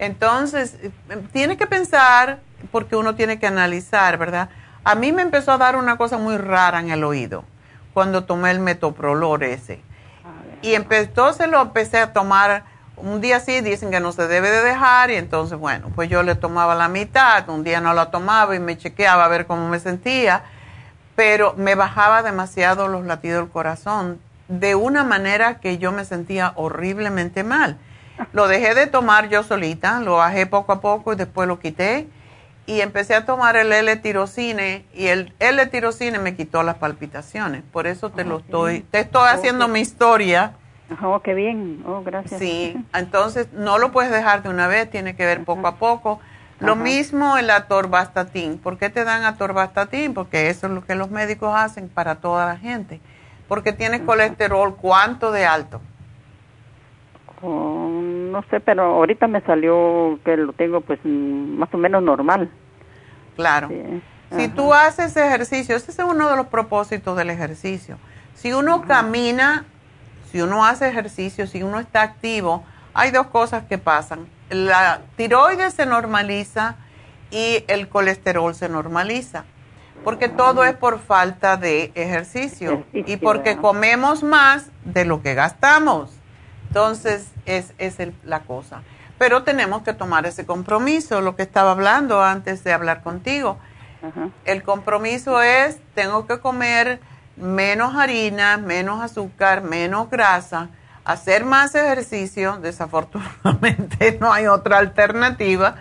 Entonces, 0.00 0.76
eh, 0.82 0.90
tiene 1.32 1.56
que 1.56 1.68
pensar, 1.68 2.40
porque 2.72 2.96
uno 2.96 3.14
tiene 3.14 3.38
que 3.38 3.46
analizar, 3.46 4.18
¿verdad? 4.18 4.48
A 4.82 4.96
mí 4.96 5.12
me 5.12 5.22
empezó 5.22 5.52
a 5.52 5.58
dar 5.58 5.76
una 5.76 5.96
cosa 5.96 6.18
muy 6.18 6.36
rara 6.36 6.80
en 6.80 6.90
el 6.90 7.04
oído 7.04 7.44
cuando 7.94 8.24
tomé 8.24 8.50
el 8.50 8.58
metoprolol 8.58 9.40
ese. 9.44 9.82
Y 10.62 10.72
empe- 10.74 10.98
entonces 10.98 11.48
lo 11.48 11.60
empecé 11.62 11.98
a 11.98 12.12
tomar 12.12 12.64
un 12.96 13.20
día 13.20 13.38
sí, 13.38 13.60
dicen 13.60 13.92
que 13.92 14.00
no 14.00 14.10
se 14.10 14.26
debe 14.26 14.50
de 14.50 14.62
dejar, 14.64 15.12
y 15.12 15.14
entonces, 15.14 15.56
bueno, 15.56 15.92
pues 15.94 16.08
yo 16.08 16.24
le 16.24 16.34
tomaba 16.34 16.74
la 16.74 16.88
mitad, 16.88 17.48
un 17.48 17.62
día 17.62 17.80
no 17.80 17.94
la 17.94 18.10
tomaba 18.10 18.56
y 18.56 18.58
me 18.58 18.76
chequeaba 18.76 19.24
a 19.26 19.28
ver 19.28 19.46
cómo 19.46 19.68
me 19.68 19.78
sentía, 19.78 20.42
pero 21.18 21.52
me 21.56 21.74
bajaba 21.74 22.22
demasiado 22.22 22.86
los 22.86 23.04
latidos 23.04 23.40
del 23.40 23.50
corazón, 23.50 24.20
de 24.46 24.76
una 24.76 25.02
manera 25.02 25.58
que 25.58 25.76
yo 25.76 25.90
me 25.90 26.04
sentía 26.04 26.52
horriblemente 26.54 27.42
mal. 27.42 27.76
Lo 28.32 28.46
dejé 28.46 28.76
de 28.76 28.86
tomar 28.86 29.28
yo 29.28 29.42
solita, 29.42 29.98
lo 29.98 30.18
bajé 30.18 30.46
poco 30.46 30.70
a 30.70 30.80
poco 30.80 31.12
y 31.12 31.16
después 31.16 31.48
lo 31.48 31.58
quité 31.58 32.06
y 32.66 32.82
empecé 32.82 33.16
a 33.16 33.26
tomar 33.26 33.56
el 33.56 33.72
L-tirocine 33.72 34.84
y 34.94 35.08
el 35.08 35.34
L-tirocine 35.40 36.20
me 36.20 36.36
quitó 36.36 36.62
las 36.62 36.76
palpitaciones. 36.76 37.64
Por 37.64 37.88
eso 37.88 38.10
te 38.10 38.24
lo 38.24 38.38
estoy, 38.38 38.82
te 38.82 39.00
estoy 39.00 39.28
haciendo 39.28 39.66
mi 39.66 39.80
historia. 39.80 40.52
Oh, 41.02 41.18
qué 41.18 41.34
bien. 41.34 41.82
Oh, 41.84 42.00
gracias. 42.04 42.38
Sí, 42.38 42.76
entonces 42.94 43.52
no 43.52 43.78
lo 43.78 43.90
puedes 43.90 44.12
dejar 44.12 44.44
de 44.44 44.50
una 44.50 44.68
vez, 44.68 44.88
tiene 44.88 45.16
que 45.16 45.26
ver 45.26 45.42
poco 45.42 45.66
a 45.66 45.78
poco. 45.78 46.20
Lo 46.60 46.72
Ajá. 46.72 46.82
mismo 46.82 47.36
el 47.36 47.50
atorvastatin. 47.50 48.58
¿Por 48.58 48.78
qué 48.78 48.90
te 48.90 49.04
dan 49.04 49.24
atorvastatin? 49.24 50.12
Porque 50.12 50.48
eso 50.48 50.66
es 50.66 50.72
lo 50.72 50.84
que 50.84 50.94
los 50.94 51.10
médicos 51.10 51.54
hacen 51.54 51.88
para 51.88 52.16
toda 52.16 52.46
la 52.46 52.56
gente. 52.56 53.00
Porque 53.46 53.72
tienes 53.72 54.00
colesterol, 54.02 54.76
¿cuánto 54.76 55.30
de 55.30 55.46
alto? 55.46 55.80
Oh, 57.40 57.88
no 57.88 58.42
sé, 58.50 58.58
pero 58.60 58.82
ahorita 58.96 59.28
me 59.28 59.40
salió 59.42 60.18
que 60.24 60.36
lo 60.36 60.52
tengo 60.52 60.80
pues 60.80 60.98
más 61.04 61.72
o 61.72 61.78
menos 61.78 62.02
normal. 62.02 62.50
Claro. 63.36 63.68
Sí. 63.68 64.02
Si 64.30 64.48
tú 64.48 64.74
haces 64.74 65.16
ejercicio, 65.16 65.76
ese 65.76 65.90
es 65.90 65.98
uno 66.00 66.28
de 66.28 66.36
los 66.36 66.48
propósitos 66.48 67.16
del 67.16 67.30
ejercicio. 67.30 67.96
Si 68.34 68.52
uno 68.52 68.82
camina, 68.82 69.64
si 70.30 70.42
uno 70.42 70.66
hace 70.66 70.88
ejercicio, 70.88 71.46
si 71.46 71.62
uno 71.62 71.78
está 71.78 72.02
activo, 72.02 72.64
hay 72.92 73.10
dos 73.10 73.28
cosas 73.28 73.64
que 73.64 73.78
pasan. 73.78 74.26
La 74.50 75.00
tiroides 75.16 75.74
se 75.74 75.86
normaliza 75.86 76.76
y 77.30 77.64
el 77.68 77.88
colesterol 77.88 78.54
se 78.54 78.68
normaliza. 78.68 79.44
Porque 80.04 80.28
todo 80.28 80.64
es 80.64 80.74
por 80.76 81.00
falta 81.00 81.56
de 81.56 81.90
ejercicio 81.94 82.84
y 82.92 83.16
porque 83.16 83.56
comemos 83.58 84.22
más 84.22 84.66
de 84.84 85.04
lo 85.04 85.22
que 85.22 85.34
gastamos. 85.34 86.10
Entonces, 86.68 87.28
es, 87.46 87.72
es 87.78 87.98
el- 88.00 88.14
la 88.24 88.40
cosa. 88.40 88.82
pero 89.18 89.42
tenemos 89.42 89.82
que 89.82 89.92
tomar 89.94 90.26
ese 90.26 90.46
compromiso, 90.46 91.20
lo 91.20 91.34
que 91.34 91.42
estaba 91.42 91.72
hablando 91.72 92.22
antes 92.22 92.62
de 92.62 92.72
hablar 92.72 93.02
contigo. 93.02 93.58
El 94.44 94.62
compromiso 94.62 95.42
es, 95.42 95.78
tengo 95.94 96.28
que 96.28 96.38
comer 96.38 97.00
menos 97.36 97.96
harina, 97.96 98.58
menos 98.58 99.02
azúcar, 99.02 99.62
menos 99.62 100.08
grasa, 100.08 100.68
hacer 101.08 101.46
más 101.46 101.74
ejercicio, 101.74 102.58
desafortunadamente 102.58 104.18
no 104.20 104.30
hay 104.30 104.46
otra 104.46 104.76
alternativa, 104.76 105.76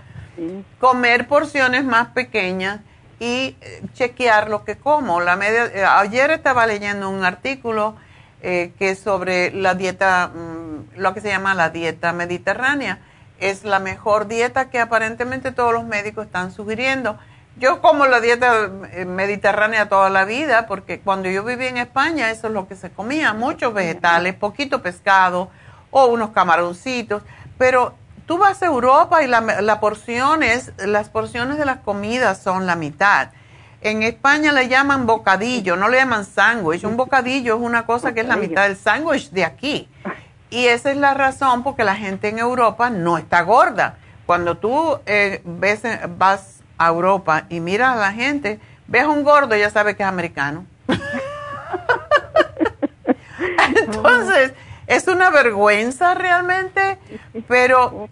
comer 0.79 1.27
porciones 1.27 1.83
más 1.83 2.07
pequeñas 2.09 2.79
y 3.19 3.57
eh, 3.59 3.81
chequear 3.93 4.49
lo 4.49 4.63
que 4.63 4.77
como. 4.77 5.19
La 5.19 5.35
media, 5.35 5.65
eh, 5.65 5.83
ayer 5.83 6.31
estaba 6.31 6.65
leyendo 6.65 7.09
un 7.09 7.25
artículo 7.25 7.95
eh, 8.41 8.71
que 8.79 8.91
es 8.91 8.99
sobre 8.99 9.51
la 9.51 9.75
dieta, 9.75 10.29
mm, 10.29 10.97
lo 10.97 11.13
que 11.13 11.19
se 11.19 11.27
llama 11.27 11.53
la 11.55 11.71
dieta 11.71 12.13
mediterránea. 12.13 12.99
Es 13.39 13.65
la 13.65 13.79
mejor 13.79 14.29
dieta 14.29 14.69
que 14.69 14.79
aparentemente 14.79 15.51
todos 15.51 15.73
los 15.73 15.83
médicos 15.83 16.27
están 16.27 16.53
sugiriendo. 16.53 17.19
Yo 17.59 17.81
como 17.81 18.05
la 18.05 18.21
dieta 18.21 18.69
mediterránea 19.05 19.89
toda 19.89 20.09
la 20.09 20.25
vida 20.25 20.67
porque 20.67 20.99
cuando 20.99 21.29
yo 21.29 21.43
viví 21.43 21.65
en 21.67 21.77
España 21.77 22.29
eso 22.29 22.47
es 22.47 22.53
lo 22.53 22.67
que 22.67 22.75
se 22.75 22.91
comía, 22.91 23.33
muchos 23.33 23.73
vegetales, 23.73 24.35
poquito 24.35 24.81
pescado 24.81 25.49
o 25.89 26.05
unos 26.05 26.31
camaroncitos, 26.31 27.23
pero 27.57 27.95
Tú 28.27 28.37
vas 28.37 28.61
a 28.61 28.65
Europa 28.65 29.23
y 29.23 29.27
la, 29.27 29.79
porciones, 29.79 30.73
las 30.77 31.07
porciones 31.07 31.57
de 31.57 31.63
las 31.63 31.77
comidas 31.77 32.43
son 32.43 32.65
la 32.65 32.75
mitad. 32.75 33.29
En 33.79 34.03
España 34.03 34.51
le 34.51 34.67
llaman 34.67 35.05
bocadillo, 35.05 35.77
no 35.77 35.87
le 35.87 35.97
llaman 35.97 36.25
sándwich. 36.25 36.83
Un 36.83 36.97
bocadillo 36.97 37.55
es 37.55 37.61
una 37.61 37.85
cosa 37.85 38.13
que 38.13 38.19
es 38.19 38.27
la 38.27 38.35
mitad 38.35 38.63
del 38.63 38.75
sándwich 38.75 39.29
de 39.31 39.45
aquí. 39.45 39.89
Y 40.49 40.65
esa 40.65 40.91
es 40.91 40.97
la 40.97 41.13
razón 41.13 41.63
porque 41.63 41.85
la 41.85 41.95
gente 41.95 42.27
en 42.27 42.39
Europa 42.39 42.89
no 42.89 43.17
está 43.17 43.43
gorda. 43.43 43.95
Cuando 44.25 44.57
tú 44.57 44.99
eh, 45.05 45.41
ves, 45.45 45.83
vas 46.17 46.56
a 46.77 46.87
Europa 46.87 47.45
y 47.49 47.59
miras 47.59 47.95
a 47.95 47.99
la 47.99 48.13
gente, 48.13 48.59
ves 48.87 49.03
a 49.03 49.09
un 49.09 49.23
gordo, 49.23 49.55
ya 49.55 49.69
sabes 49.69 49.95
que 49.95 50.03
es 50.03 50.09
americano. 50.09 50.65
Entonces, 53.75 54.53
es 54.87 55.07
una 55.07 55.29
vergüenza 55.29 56.13
realmente, 56.13 56.97
pero 57.47 58.09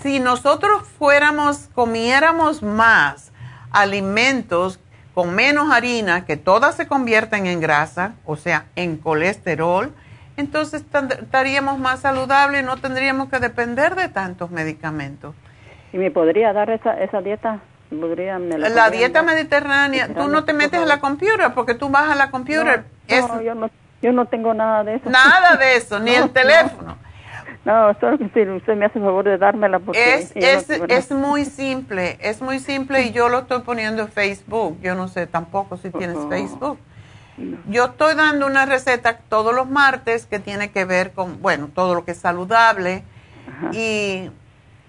si 0.00 0.20
nosotros 0.20 0.88
fuéramos, 0.98 1.68
comiéramos 1.74 2.62
más 2.62 3.30
alimentos 3.70 4.80
con 5.14 5.34
menos 5.34 5.70
harina, 5.70 6.24
que 6.24 6.36
todas 6.36 6.76
se 6.76 6.86
convierten 6.86 7.46
en 7.46 7.60
grasa, 7.60 8.14
o 8.24 8.36
sea, 8.36 8.66
en 8.76 8.96
colesterol, 8.96 9.92
entonces 10.36 10.84
estaríamos 11.20 11.78
más 11.78 12.00
saludables 12.00 12.62
y 12.62 12.64
no 12.64 12.76
tendríamos 12.76 13.28
que 13.28 13.40
depender 13.40 13.96
de 13.96 14.08
tantos 14.08 14.50
medicamentos. 14.50 15.34
¿Y 15.92 15.98
me 15.98 16.10
podría 16.10 16.52
dar 16.52 16.70
esa, 16.70 16.92
esa 17.02 17.20
dieta? 17.20 17.60
La, 17.90 18.90
dieta 18.90 19.22
mediterránea, 19.22 20.08
tú 20.14 20.28
no 20.28 20.44
te 20.44 20.52
metes 20.52 20.80
a 20.80 20.86
la 20.86 21.00
computadora 21.00 21.54
porque 21.54 21.74
tú 21.74 21.88
vas 21.88 22.10
a 22.10 22.14
la 22.14 22.30
computadora. 22.30 22.84
No, 23.08 23.42
yo 23.42 23.54
no 23.54 23.70
yo 24.00 24.12
no 24.12 24.26
tengo 24.26 24.54
nada 24.54 24.84
de 24.84 24.96
eso. 24.96 25.10
Nada 25.10 25.56
de 25.56 25.76
eso, 25.76 25.98
ni 26.00 26.14
el 26.14 26.30
teléfono. 26.30 26.96
No, 27.64 27.92
solo 28.00 28.16
que 28.16 28.28
si 28.32 28.48
usted 28.48 28.76
me 28.76 28.86
hace 28.86 28.98
el 28.98 29.04
favor 29.04 29.24
de 29.24 29.36
dármela 29.36 29.78
porque... 29.78 30.14
Es, 30.14 30.32
es, 30.34 30.70
es 30.70 31.10
muy 31.10 31.44
simple, 31.44 32.16
es 32.20 32.40
muy 32.40 32.60
simple 32.60 33.02
y 33.02 33.12
yo 33.12 33.28
lo 33.28 33.40
estoy 33.40 33.60
poniendo 33.60 34.02
en 34.02 34.08
Facebook. 34.08 34.78
Yo 34.80 34.94
no 34.94 35.08
sé 35.08 35.26
tampoco 35.26 35.76
si 35.76 35.90
tienes 35.90 36.16
oh. 36.16 36.28
Facebook. 36.28 36.78
Yo 37.68 37.86
estoy 37.86 38.14
dando 38.14 38.46
una 38.46 38.64
receta 38.64 39.18
todos 39.18 39.54
los 39.54 39.68
martes 39.68 40.26
que 40.26 40.38
tiene 40.38 40.70
que 40.70 40.84
ver 40.84 41.12
con, 41.12 41.42
bueno, 41.42 41.68
todo 41.72 41.94
lo 41.94 42.04
que 42.04 42.12
es 42.12 42.18
saludable. 42.18 43.04
Y 43.72 44.30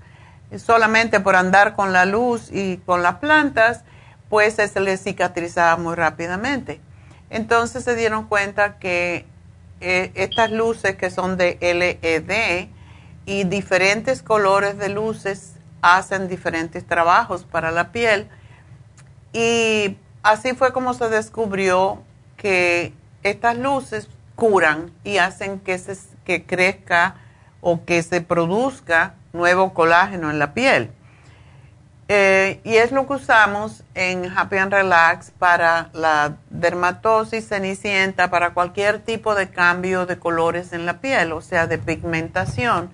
solamente 0.57 1.19
por 1.21 1.35
andar 1.35 1.75
con 1.75 1.93
la 1.93 2.05
luz 2.05 2.51
y 2.53 2.77
con 2.79 3.03
las 3.03 3.17
plantas, 3.17 3.83
pues 4.29 4.55
se 4.55 4.81
les 4.81 5.03
cicatrizaba 5.03 5.77
muy 5.77 5.95
rápidamente. 5.95 6.81
Entonces 7.31 7.85
se 7.85 7.95
dieron 7.97 8.27
cuenta 8.27 8.79
que 8.79 9.27
eh, 9.81 10.13
estas 10.15 10.51
luces 10.51 10.97
que 10.97 11.11
son 11.11 11.37
de 11.37 11.59
LED 11.61 12.69
y 13.27 13.45
diferentes 13.45 14.23
colores 14.23 14.79
de 14.79 14.89
luces 14.89 15.55
hacen 15.83 16.29
diferentes 16.29 16.87
trabajos 16.87 17.45
para 17.45 17.71
la 17.71 17.93
piel. 17.93 18.29
Y 19.33 19.97
así 20.23 20.55
fue 20.55 20.73
como 20.73 20.95
se 20.95 21.09
descubrió 21.09 22.03
que 22.37 22.93
estas 23.23 23.59
luces 23.59 24.09
curan 24.35 24.93
y 25.05 25.19
hacen 25.19 25.59
que, 25.61 25.79
se, 25.79 25.97
que 26.25 26.45
crezca 26.45 27.17
o 27.61 27.85
que 27.85 28.03
se 28.03 28.21
produzca 28.21 29.15
nuevo 29.33 29.75
colágeno 29.75 30.31
en 30.31 30.39
la 30.39 30.55
piel. 30.55 30.91
Eh, 32.09 32.61
y 32.63 32.77
es 32.77 32.93
lo 32.93 33.07
que 33.07 33.15
usamos 33.15 33.83
en 33.95 34.27
Happy 34.27 34.59
and 34.59 34.73
Relax 34.73 35.33
para 35.33 35.91
la 35.93 36.37
dermatosis 36.51 37.49
cenicienta, 37.49 38.31
para 38.31 38.55
cualquier 38.55 39.01
tipo 39.01 39.35
de 39.35 39.49
cambio 39.49 40.07
de 40.07 40.17
colores 40.19 40.73
en 40.73 40.87
la 40.87 41.01
piel, 41.01 41.33
o 41.33 41.41
sea, 41.41 41.67
de 41.67 41.79
pigmentación. 41.79 42.93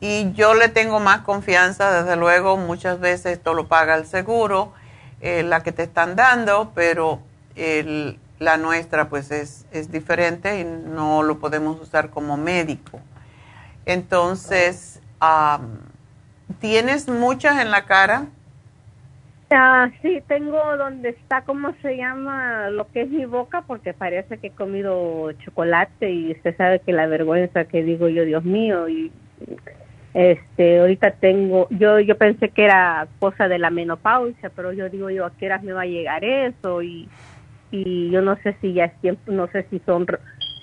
Y 0.00 0.32
yo 0.32 0.54
le 0.54 0.68
tengo 0.68 1.00
más 1.00 1.20
confianza, 1.20 2.02
desde 2.02 2.16
luego, 2.16 2.56
muchas 2.56 2.98
veces 2.98 3.38
esto 3.38 3.52
lo 3.52 3.68
paga 3.68 3.94
el 3.94 4.06
seguro, 4.06 4.72
eh, 5.20 5.42
la 5.42 5.62
que 5.62 5.72
te 5.72 5.82
están 5.82 6.16
dando, 6.16 6.72
pero 6.74 7.20
la 8.38 8.56
nuestra 8.56 9.08
pues 9.08 9.30
es, 9.30 9.64
es 9.70 9.92
diferente 9.92 10.60
y 10.60 10.64
no 10.64 11.22
lo 11.22 11.38
podemos 11.38 11.80
usar 11.80 12.10
como 12.10 12.36
médico. 12.36 13.00
Entonces, 13.86 15.00
am, 15.20 15.78
¿tienes 16.60 17.08
muchas 17.08 17.60
en 17.60 17.70
la 17.70 17.84
cara? 17.86 18.26
Ah, 19.50 19.90
sí, 20.02 20.22
tengo 20.26 20.58
donde 20.76 21.10
está, 21.10 21.42
¿cómo 21.42 21.74
se 21.80 21.96
llama? 21.96 22.70
Lo 22.70 22.90
que 22.90 23.02
es 23.02 23.08
mi 23.08 23.24
boca, 23.24 23.62
porque 23.66 23.92
parece 23.92 24.38
que 24.38 24.48
he 24.48 24.50
comido 24.50 25.30
chocolate 25.44 26.10
y 26.10 26.32
usted 26.32 26.56
sabe 26.56 26.80
que 26.80 26.92
la 26.92 27.06
vergüenza 27.06 27.64
que 27.64 27.84
digo 27.84 28.08
yo, 28.08 28.24
Dios 28.24 28.44
mío, 28.44 28.88
y 28.88 29.12
este, 30.14 30.80
ahorita 30.80 31.12
tengo, 31.12 31.68
yo 31.70 32.00
yo 32.00 32.16
pensé 32.16 32.48
que 32.48 32.64
era 32.64 33.06
cosa 33.18 33.46
de 33.46 33.58
la 33.58 33.70
menopausia, 33.70 34.50
pero 34.50 34.72
yo 34.72 34.88
digo 34.88 35.10
yo, 35.10 35.26
¿a 35.26 35.32
qué 35.36 35.46
horas 35.46 35.62
me 35.62 35.72
va 35.72 35.82
a 35.82 35.86
llegar 35.86 36.24
eso? 36.24 36.82
Y, 36.82 37.08
y 37.70 38.10
yo 38.10 38.22
no 38.22 38.36
sé 38.36 38.56
si 38.60 38.72
ya 38.72 38.86
es 38.86 39.00
tiempo, 39.00 39.30
no 39.30 39.48
sé 39.48 39.66
si 39.70 39.80
son, 39.80 40.06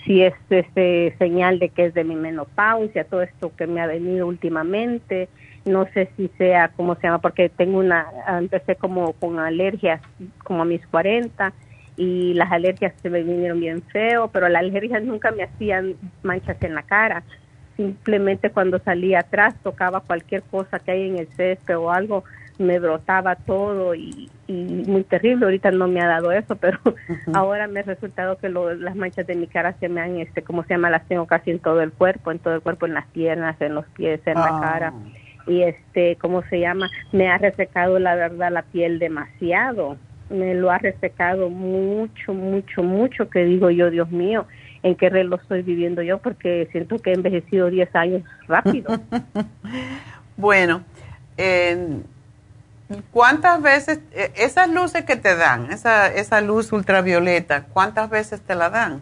si 0.06 0.24
es 0.24 0.34
este 0.50 1.16
señal 1.20 1.60
de 1.60 1.70
que 1.70 1.86
es 1.86 1.94
de 1.94 2.04
mi 2.04 2.16
menopausia, 2.16 3.04
todo 3.04 3.22
esto 3.22 3.54
que 3.56 3.68
me 3.68 3.82
ha 3.82 3.88
venido 3.88 4.26
últimamente, 4.28 5.30
no 5.66 5.86
sé 5.94 6.10
si 6.18 6.28
sea, 6.38 6.70
¿cómo 6.76 6.96
se 6.96 7.04
llama? 7.04 7.20
Porque 7.20 7.50
tengo 7.50 7.80
una, 7.80 8.08
empecé 8.40 8.76
como 8.76 9.14
con 9.14 9.40
alergias 9.40 10.02
como 10.44 10.64
a 10.64 10.66
mis 10.66 10.86
40 10.88 11.54
y 11.98 12.34
las 12.34 12.52
alergias 12.52 12.94
se 13.02 13.10
me 13.10 13.22
vinieron 13.22 13.60
bien 13.60 13.82
feo, 13.84 14.30
pero 14.30 14.50
las 14.50 14.62
alergias 14.62 15.04
nunca 15.04 15.32
me 15.32 15.44
hacían 15.44 15.96
manchas 16.24 16.58
en 16.62 16.74
la 16.76 16.84
cara. 16.84 17.24
Simplemente 17.78 18.50
cuando 18.50 18.80
salía 18.80 19.20
atrás 19.20 19.56
tocaba 19.64 20.02
cualquier 20.02 20.44
cosa 20.44 20.80
que 20.80 20.92
hay 20.92 21.10
en 21.10 21.18
el 21.20 21.28
césped 21.36 21.78
o 21.78 21.92
algo, 21.92 22.24
me 22.58 22.78
brotaba 22.80 23.36
todo 23.36 23.96
y, 23.96 24.30
y 24.48 24.54
muy 24.54 25.04
terrible. 25.04 25.46
Ahorita 25.46 25.72
no 25.72 25.88
me 25.88 26.00
ha 26.02 26.08
dado 26.08 26.32
eso, 26.32 26.56
pero 26.56 26.78
ahora 27.34 27.68
me 27.68 27.80
ha 27.80 27.84
resultado 27.84 28.38
que 28.38 28.50
lo- 28.50 28.76
las 28.76 28.96
manchas 28.96 29.26
de 29.26 29.36
mi 29.36 29.48
cara 29.48 29.74
se 29.80 29.90
me 29.90 30.02
han, 30.02 30.18
este, 30.20 30.44
¿cómo 30.44 30.64
se 30.64 30.74
llama? 30.76 30.90
Las 30.92 31.08
tengo 31.08 31.26
casi 31.26 31.50
en 31.52 31.60
todo 31.60 31.82
el 31.82 31.92
cuerpo, 31.92 32.32
en 32.32 32.40
todo 32.40 32.54
el 32.56 32.62
cuerpo, 32.62 32.86
en 32.86 32.94
las 32.94 33.08
piernas, 33.08 33.60
en 33.62 33.74
los 33.76 33.86
pies, 33.90 34.22
en 34.26 34.36
la 34.36 34.46
Ah. 34.58 34.60
cara 34.62 34.94
y 35.48 35.64
este, 35.64 36.16
¿cómo 36.18 36.44
se 36.50 36.60
llama? 36.60 36.90
Me 37.12 37.30
ha 37.30 37.38
resecado 37.38 38.00
la 38.00 38.16
verdad 38.16 38.52
la 38.52 38.62
piel 38.64 39.00
demasiado. 39.00 39.98
Me 40.30 40.56
lo 40.56 40.72
ha 40.72 40.78
resecado 40.78 41.50
mucho, 41.50 42.34
mucho, 42.34 42.84
mucho 42.84 43.30
que 43.30 43.44
digo 43.44 43.70
yo, 43.70 43.90
Dios 43.90 44.10
mío, 44.12 44.46
¿en 44.82 44.96
qué 44.96 45.10
reloj 45.10 45.42
estoy 45.42 45.62
viviendo 45.62 46.02
yo? 46.02 46.20
Porque 46.20 46.70
siento 46.72 47.00
que 47.00 47.12
he 47.12 47.14
envejecido 47.16 47.70
10 47.70 47.94
años 47.96 48.24
rápido. 48.48 48.92
Bueno, 50.38 50.82
en- 51.38 52.04
¿cuántas 53.12 53.62
veces, 53.62 54.00
eh, 54.14 54.32
esas 54.36 54.70
luces 54.70 55.04
que 55.06 55.16
te 55.16 55.36
dan, 55.36 55.72
esa, 55.72 56.08
esa 56.08 56.42
luz 56.42 56.72
ultravioleta, 56.72 57.66
cuántas 57.66 58.10
veces 58.10 58.42
te 58.42 58.56
la 58.56 58.70
dan? 58.70 59.02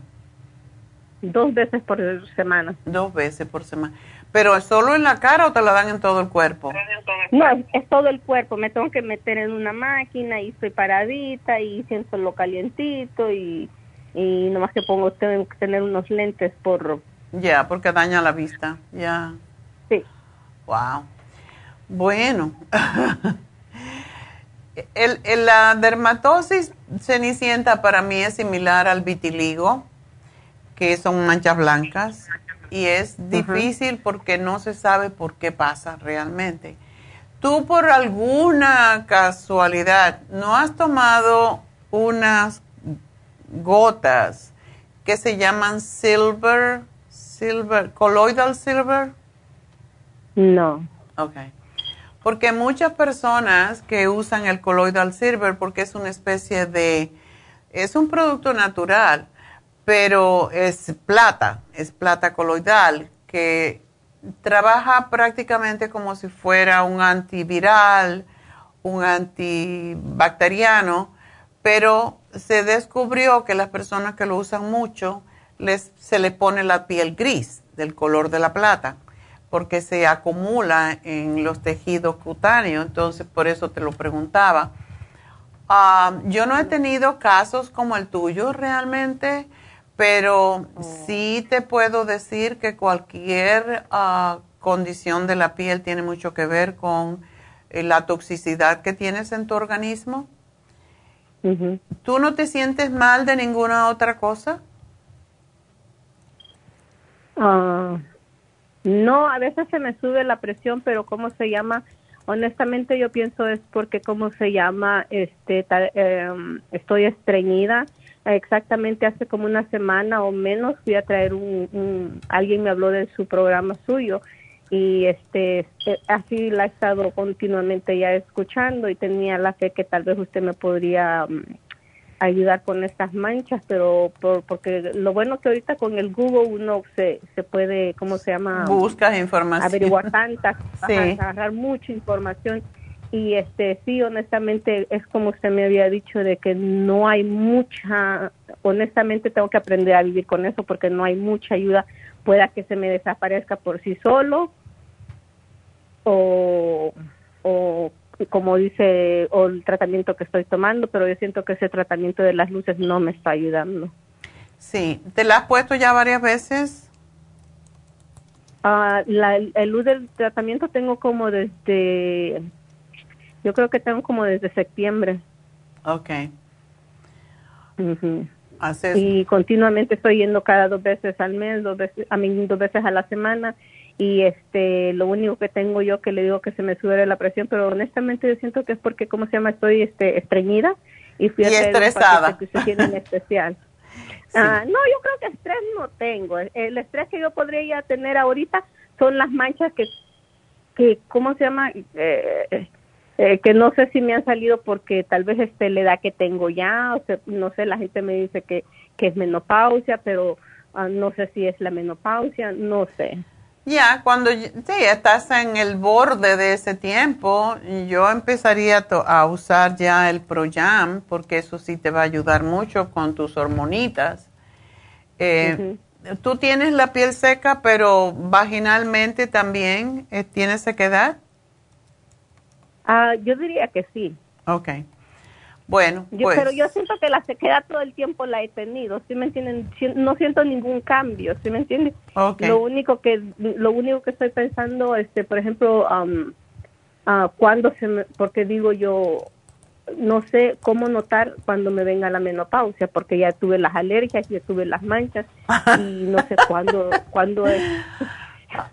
Dos 1.22 1.54
veces 1.54 1.82
por 1.84 2.00
semana. 2.36 2.76
Dos 2.86 3.14
veces 3.14 3.48
por 3.48 3.64
semana. 3.64 3.94
¿Pero 4.32 4.56
es 4.56 4.64
solo 4.64 4.96
en 4.96 5.04
la 5.04 5.20
cara 5.20 5.48
o 5.48 5.54
te 5.54 5.62
la 5.62 5.72
dan 5.72 5.90
en 5.90 6.00
todo 6.00 6.22
el 6.22 6.30
cuerpo? 6.30 6.72
No, 7.32 7.46
es 7.74 7.88
todo 7.90 8.10
el 8.10 8.22
cuerpo. 8.22 8.58
Me 8.58 8.70
tengo 8.70 8.92
que 8.92 9.02
meter 9.02 9.40
en 9.40 9.52
una 9.52 9.74
máquina 9.74 10.40
y 10.40 10.50
estoy 10.50 10.70
paradita 10.70 11.60
y 11.60 11.84
siento 11.84 12.18
lo 12.18 12.34
calientito 12.34 13.32
y, 13.32 13.70
y 14.14 14.50
nomás 14.52 14.72
que 14.72 14.84
pongo, 14.84 15.12
tengo 15.12 15.48
que 15.48 15.58
tener 15.58 15.82
unos 15.82 16.10
lentes 16.10 16.54
por... 16.62 17.02
Ya, 17.32 17.68
porque 17.68 17.92
daña 17.92 18.22
la 18.22 18.32
vista. 18.32 18.78
Ya. 18.92 19.34
Sí. 19.90 20.04
Wow. 20.68 21.04
Bueno. 21.88 22.54
el, 24.96 25.46
la 25.46 25.76
dermatosis 25.76 26.74
cenicienta 27.00 27.82
para 27.82 28.02
mí 28.02 28.22
es 28.22 28.36
similar 28.36 28.88
al 28.88 29.02
vitiligo, 29.02 29.84
que 30.76 30.96
son 30.98 31.26
manchas 31.26 31.58
blancas, 31.58 32.30
y 32.70 32.86
es 32.86 33.30
difícil 33.30 33.98
porque 33.98 34.38
no 34.38 34.60
se 34.60 34.74
sabe 34.74 35.10
por 35.10 35.34
qué 35.36 35.52
pasa 35.52 35.96
realmente. 35.98 36.78
¿Tú 37.40 37.66
por 37.66 37.90
alguna 37.90 39.06
casualidad 39.08 40.22
no 40.30 40.56
has 40.56 40.76
tomado 40.76 41.62
unas 41.90 42.62
gotas 43.64 44.52
que 45.06 45.18
se 45.18 45.38
llaman 45.38 45.82
silver, 45.82 46.82
silver, 47.10 47.92
colloidal 47.94 48.56
silver? 48.56 49.14
No. 50.36 50.86
Ok. 51.18 51.36
Porque 52.22 52.52
muchas 52.52 52.94
personas 52.94 53.82
que 53.84 54.10
usan 54.10 54.46
el 54.46 54.60
colloidal 54.60 55.14
silver, 55.14 55.58
porque 55.58 55.82
es 55.82 55.96
una 55.96 56.10
especie 56.10 56.66
de, 56.66 57.12
es 57.72 57.96
un 57.96 58.10
producto 58.10 58.54
natural, 58.54 59.28
pero 59.90 60.52
es 60.52 60.94
plata, 61.08 61.64
es 61.74 61.92
plata 61.92 62.36
coloidal, 62.36 63.10
que 63.26 63.82
trabaja 64.44 65.10
prácticamente 65.10 65.90
como 65.90 66.16
si 66.16 66.28
fuera 66.28 66.84
un 66.84 67.02
antiviral, 67.02 68.28
un 68.84 69.04
antibacteriano, 69.04 71.12
pero 71.64 72.20
se 72.36 72.64
descubrió 72.64 73.46
que 73.46 73.56
las 73.56 73.70
personas 73.70 74.14
que 74.14 74.28
lo 74.28 74.38
usan 74.38 74.70
mucho 74.70 75.24
les, 75.58 75.92
se 75.98 76.20
le 76.20 76.30
pone 76.30 76.64
la 76.64 76.86
piel 76.86 77.16
gris 77.16 77.64
del 77.76 77.96
color 77.96 78.30
de 78.30 78.38
la 78.38 78.54
plata 78.54 78.98
porque 79.50 79.82
se 79.82 80.06
acumula 80.06 81.00
en 81.02 81.44
los 81.44 81.64
tejidos 81.64 82.18
cutáneos, 82.18 82.86
entonces 82.86 83.26
por 83.26 83.48
eso 83.48 83.72
te 83.72 83.82
lo 83.82 83.92
preguntaba. 83.92 84.70
Ah, 85.68 86.20
yo 86.26 86.46
no 86.46 86.60
he 86.60 86.66
tenido 86.66 87.18
casos 87.18 87.72
como 87.72 87.98
el 87.98 88.06
tuyo 88.06 88.54
realmente, 88.54 89.50
pero 90.00 90.66
sí 90.80 91.46
te 91.50 91.62
puedo 91.62 92.06
decir 92.06 92.58
que 92.58 92.78
cualquier 92.78 93.84
ah, 93.92 94.40
condición 94.60 95.28
de 95.28 95.36
la 95.36 95.56
piel 95.56 95.82
tiene 95.82 96.02
mucho 96.02 96.34
que 96.34 96.46
ver 96.46 96.78
con 96.78 97.20
eh, 97.70 97.84
la 97.84 98.06
toxicidad 98.06 98.82
que 98.82 98.94
tienes 98.94 99.34
en 99.34 99.46
tu 99.46 99.56
organismo. 99.56 100.30
¿Tú 102.04 102.18
no 102.20 102.34
te 102.34 102.48
sientes 102.48 102.92
mal 102.92 103.26
de 103.26 103.36
ninguna 103.36 103.90
otra 103.90 104.20
cosa? 104.20 104.62
Ah, 107.36 107.98
no, 108.86 109.28
a 109.28 109.38
veces 109.38 109.68
se 109.70 109.80
me 109.80 109.96
sube 110.00 110.24
la 110.24 110.40
presión, 110.40 110.80
pero 110.80 111.06
¿cómo 111.06 111.30
se 111.32 111.50
llama? 111.50 111.84
Honestamente 112.26 112.98
yo 112.98 113.12
pienso 113.12 113.50
es 113.50 113.60
porque 113.74 114.00
¿cómo 114.00 114.30
se 114.30 114.54
llama? 114.54 115.08
Este, 115.10 115.66
em, 115.94 116.62
estoy 116.72 117.04
estreñida. 117.04 117.86
Exactamente 118.36 119.06
hace 119.06 119.26
como 119.26 119.46
una 119.46 119.68
semana 119.70 120.24
o 120.24 120.32
menos 120.32 120.76
fui 120.84 120.94
a 120.94 121.02
traer 121.02 121.34
un, 121.34 122.22
alguien 122.30 122.64
me 122.64 122.70
habló 122.70 122.92
de 122.92 123.08
su 123.16 123.26
programa 123.26 123.76
suyo 123.88 124.22
y 124.70 125.06
este 125.06 125.60
eh, 125.88 125.98
así 126.08 126.52
la 126.52 126.66
he 126.66 126.68
estado 126.68 127.10
continuamente 127.12 127.98
ya 127.98 128.14
escuchando 128.14 128.88
y 128.88 128.94
tenía 128.94 129.40
la 129.40 129.54
fe 129.54 129.72
que 129.72 129.84
tal 129.84 130.04
vez 130.04 130.20
usted 130.20 130.44
me 130.44 130.54
podría 130.54 131.26
mm, 131.28 131.44
ayudar 132.20 132.64
con 132.64 132.84
estas 132.84 133.14
manchas, 133.14 133.64
pero 133.68 134.12
por, 134.20 134.44
porque 134.44 134.92
lo 134.94 135.14
bueno 135.14 135.40
que 135.40 135.50
ahorita 135.50 135.76
con 135.76 135.98
el 135.98 136.12
Google 136.12 136.54
uno 136.54 136.84
se, 136.96 137.22
se 137.34 137.44
puede, 137.44 137.96
¿cómo 137.96 138.18
se 138.18 138.32
llama? 138.32 138.66
Buscas 138.68 139.18
información. 139.18 139.66
Averiguar 139.66 140.12
tantas, 140.12 140.56
agarrar 140.82 141.52
mucha 141.52 141.92
información. 141.92 142.62
Y 143.12 143.34
este 143.34 143.80
sí, 143.86 144.02
honestamente, 144.04 144.88
es 144.92 145.06
como 145.08 145.30
usted 145.30 145.50
me 145.50 145.66
había 145.66 145.90
dicho 145.90 146.20
de 146.20 146.38
que 146.38 146.54
no 146.54 147.08
hay 147.08 147.24
mucha, 147.24 148.32
honestamente 148.62 149.32
tengo 149.32 149.50
que 149.50 149.58
aprender 149.58 149.96
a 149.96 150.04
vivir 150.04 150.26
con 150.28 150.46
eso 150.46 150.64
porque 150.64 150.90
no 150.90 151.04
hay 151.04 151.16
mucha 151.16 151.56
ayuda. 151.56 151.86
Pueda 152.24 152.50
que 152.50 152.64
se 152.64 152.76
me 152.76 152.90
desaparezca 152.90 153.56
por 153.56 153.82
sí 153.82 153.98
solo 154.04 154.52
o, 156.04 156.94
o 157.42 157.92
como 158.30 158.58
dice, 158.58 159.28
o 159.32 159.48
el 159.48 159.64
tratamiento 159.64 160.16
que 160.16 160.26
estoy 160.26 160.44
tomando, 160.44 160.88
pero 160.88 161.08
yo 161.08 161.16
siento 161.16 161.46
que 161.46 161.54
ese 161.54 161.70
tratamiento 161.70 162.22
de 162.22 162.34
las 162.34 162.52
luces 162.52 162.78
no 162.78 163.00
me 163.00 163.12
está 163.12 163.32
ayudando. 163.32 163.92
Sí, 164.58 165.02
¿te 165.16 165.24
la 165.24 165.38
has 165.38 165.48
puesto 165.48 165.74
ya 165.76 165.94
varias 165.94 166.22
veces? 166.22 166.90
Ah, 168.62 169.04
la, 169.08 169.38
el 169.38 169.70
luz 169.70 169.86
del 169.86 170.10
tratamiento 170.10 170.68
tengo 170.68 171.00
como 171.00 171.32
desde, 171.32 172.42
yo 173.44 173.54
creo 173.54 173.70
que 173.70 173.80
tengo 173.80 174.04
como 174.04 174.24
desde 174.24 174.50
septiembre. 174.54 175.20
Ok. 175.86 176.10
Y 178.96 179.26
continuamente 179.26 179.96
estoy 179.96 180.18
yendo 180.18 180.44
cada 180.44 180.68
dos 180.68 180.84
veces 180.84 181.20
al 181.20 181.34
mes, 181.34 181.64
dos 181.64 181.78
veces, 181.78 182.06
a 182.10 182.18
mí 182.18 182.46
dos 182.46 182.60
veces 182.60 182.84
a 182.84 182.92
la 182.92 183.08
semana. 183.08 183.56
Y 183.98 184.22
este 184.22 184.94
lo 184.94 185.08
único 185.08 185.38
que 185.38 185.50
tengo 185.50 185.82
yo 185.82 186.02
que 186.02 186.12
le 186.12 186.24
digo 186.24 186.42
que 186.42 186.52
se 186.52 186.64
me 186.64 186.76
sube 186.76 187.06
la 187.06 187.18
presión 187.18 187.48
pero 187.48 187.68
honestamente 187.68 188.30
yo 188.30 188.36
siento 188.36 188.64
que 188.64 188.74
es 188.74 188.80
porque 188.80 189.10
cómo 189.10 189.26
se 189.26 189.34
llama 189.34 189.50
estoy 189.50 189.82
este 189.82 190.18
estreñida 190.18 190.76
y 191.18 191.28
fui 191.28 191.44
a 191.44 191.50
estresada. 191.50 192.38
que 192.38 192.48
se 192.48 192.60
tiene 192.64 192.86
en 192.86 192.96
especial. 192.96 193.58
Ah, 194.36 194.64
no 194.64 194.74
yo 194.74 195.00
creo 195.02 195.20
que 195.20 195.36
estrés 195.36 195.58
no 195.76 195.90
tengo. 195.90 196.38
El 196.38 196.78
estrés 196.78 197.10
que 197.10 197.20
yo 197.20 197.32
podría 197.32 197.82
tener 197.82 198.16
ahorita 198.16 198.64
son 199.00 199.18
las 199.18 199.32
manchas 199.32 199.74
que 199.74 199.86
que 200.76 201.00
cómo 201.08 201.34
se 201.34 201.46
llama 201.46 201.72
eh, 201.96 202.70
eh, 203.22 203.40
que 203.40 203.54
no 203.54 203.74
sé 203.74 203.90
si 203.92 204.00
me 204.00 204.14
han 204.14 204.24
salido 204.24 204.62
porque 204.62 205.04
tal 205.04 205.26
vez 205.26 205.38
este 205.40 205.70
la 205.70 205.82
edad 205.82 206.00
que 206.02 206.12
tengo 206.12 206.50
ya 206.50 206.96
o 206.96 207.06
sea, 207.06 207.20
no 207.26 207.52
sé 207.54 207.66
la 207.66 207.78
gente 207.78 208.02
me 208.02 208.14
dice 208.14 208.42
que 208.44 208.64
que 208.96 209.08
es 209.08 209.18
menopausia 209.18 209.98
pero 209.98 210.38
ah, 210.74 210.88
no 210.88 211.12
sé 211.12 211.30
si 211.34 211.46
es 211.46 211.60
la 211.60 211.70
menopausia 211.70 212.54
no 212.54 212.88
sé 212.96 213.18
ya, 213.66 214.02
cuando 214.04 214.32
sí, 214.32 214.74
estás 214.80 215.30
en 215.30 215.58
el 215.58 215.76
borde 215.76 216.38
de 216.38 216.54
ese 216.54 216.74
tiempo, 216.74 217.56
yo 217.88 218.10
empezaría 218.10 218.88
a 219.06 219.26
usar 219.28 219.76
ya 219.76 220.10
el 220.10 220.22
Proyam, 220.22 221.02
porque 221.02 221.38
eso 221.38 221.60
sí 221.60 221.78
te 221.78 221.92
va 221.92 222.00
a 222.00 222.04
ayudar 222.04 222.42
mucho 222.42 222.90
con 222.90 223.14
tus 223.14 223.38
hormonitas. 223.38 224.28
Eh, 225.20 225.78
¿Tú 226.24 226.38
tienes 226.38 226.74
la 226.74 226.94
piel 226.94 227.14
seca, 227.14 227.62
pero 227.62 228.12
vaginalmente 228.12 229.28
también 229.28 230.08
eh, 230.10 230.24
tienes 230.24 230.62
sequedad? 230.62 231.18
Ah, 232.92 233.14
yo 233.24 233.36
diría 233.36 233.68
que 233.68 233.86
sí. 233.94 234.16
Ok. 234.48 234.70
Bueno, 235.68 236.08
pues. 236.20 236.40
Pero 236.40 236.50
yo 236.50 236.68
siento 236.70 236.96
que 237.00 237.08
la 237.08 237.24
sequedad 237.24 237.64
todo 237.68 237.82
el 237.82 237.94
tiempo 237.94 238.26
la 238.26 238.42
he 238.42 238.48
tenido, 238.48 239.00
¿sí 239.08 239.14
me 239.14 239.28
entienden? 239.28 239.70
No 239.96 240.16
siento 240.16 240.44
ningún 240.44 240.82
cambio, 240.82 241.36
¿sí 241.44 241.52
me 241.52 241.60
entienden? 241.60 241.94
Lo 242.16 242.60
único 242.60 243.00
que 243.00 243.22
lo 243.38 243.70
único 243.70 244.02
que 244.02 244.10
estoy 244.10 244.30
pensando, 244.30 244.96
este, 244.96 245.24
por 245.24 245.38
ejemplo, 245.38 245.88
um, 245.88 246.34
uh, 247.06 247.30
cuando 247.38 247.72
se 247.80 247.88
me, 247.88 248.06
porque 248.18 248.46
digo 248.46 248.72
yo, 248.74 249.28
no 249.96 250.24
sé 250.24 250.58
cómo 250.60 250.90
notar 250.90 251.36
cuando 251.46 251.70
me 251.70 251.84
venga 251.84 252.10
la 252.10 252.20
menopausia, 252.20 252.88
porque 252.88 253.20
ya 253.20 253.34
tuve 253.34 253.60
las 253.60 253.76
alergias, 253.76 254.28
ya 254.30 254.40
tuve 254.40 254.66
las 254.66 254.82
manchas 254.82 255.28
y 255.78 256.06
no 256.08 256.18
sé 256.28 256.36
cuándo, 256.48 256.90
cuándo 257.12 257.46
es. 257.46 257.62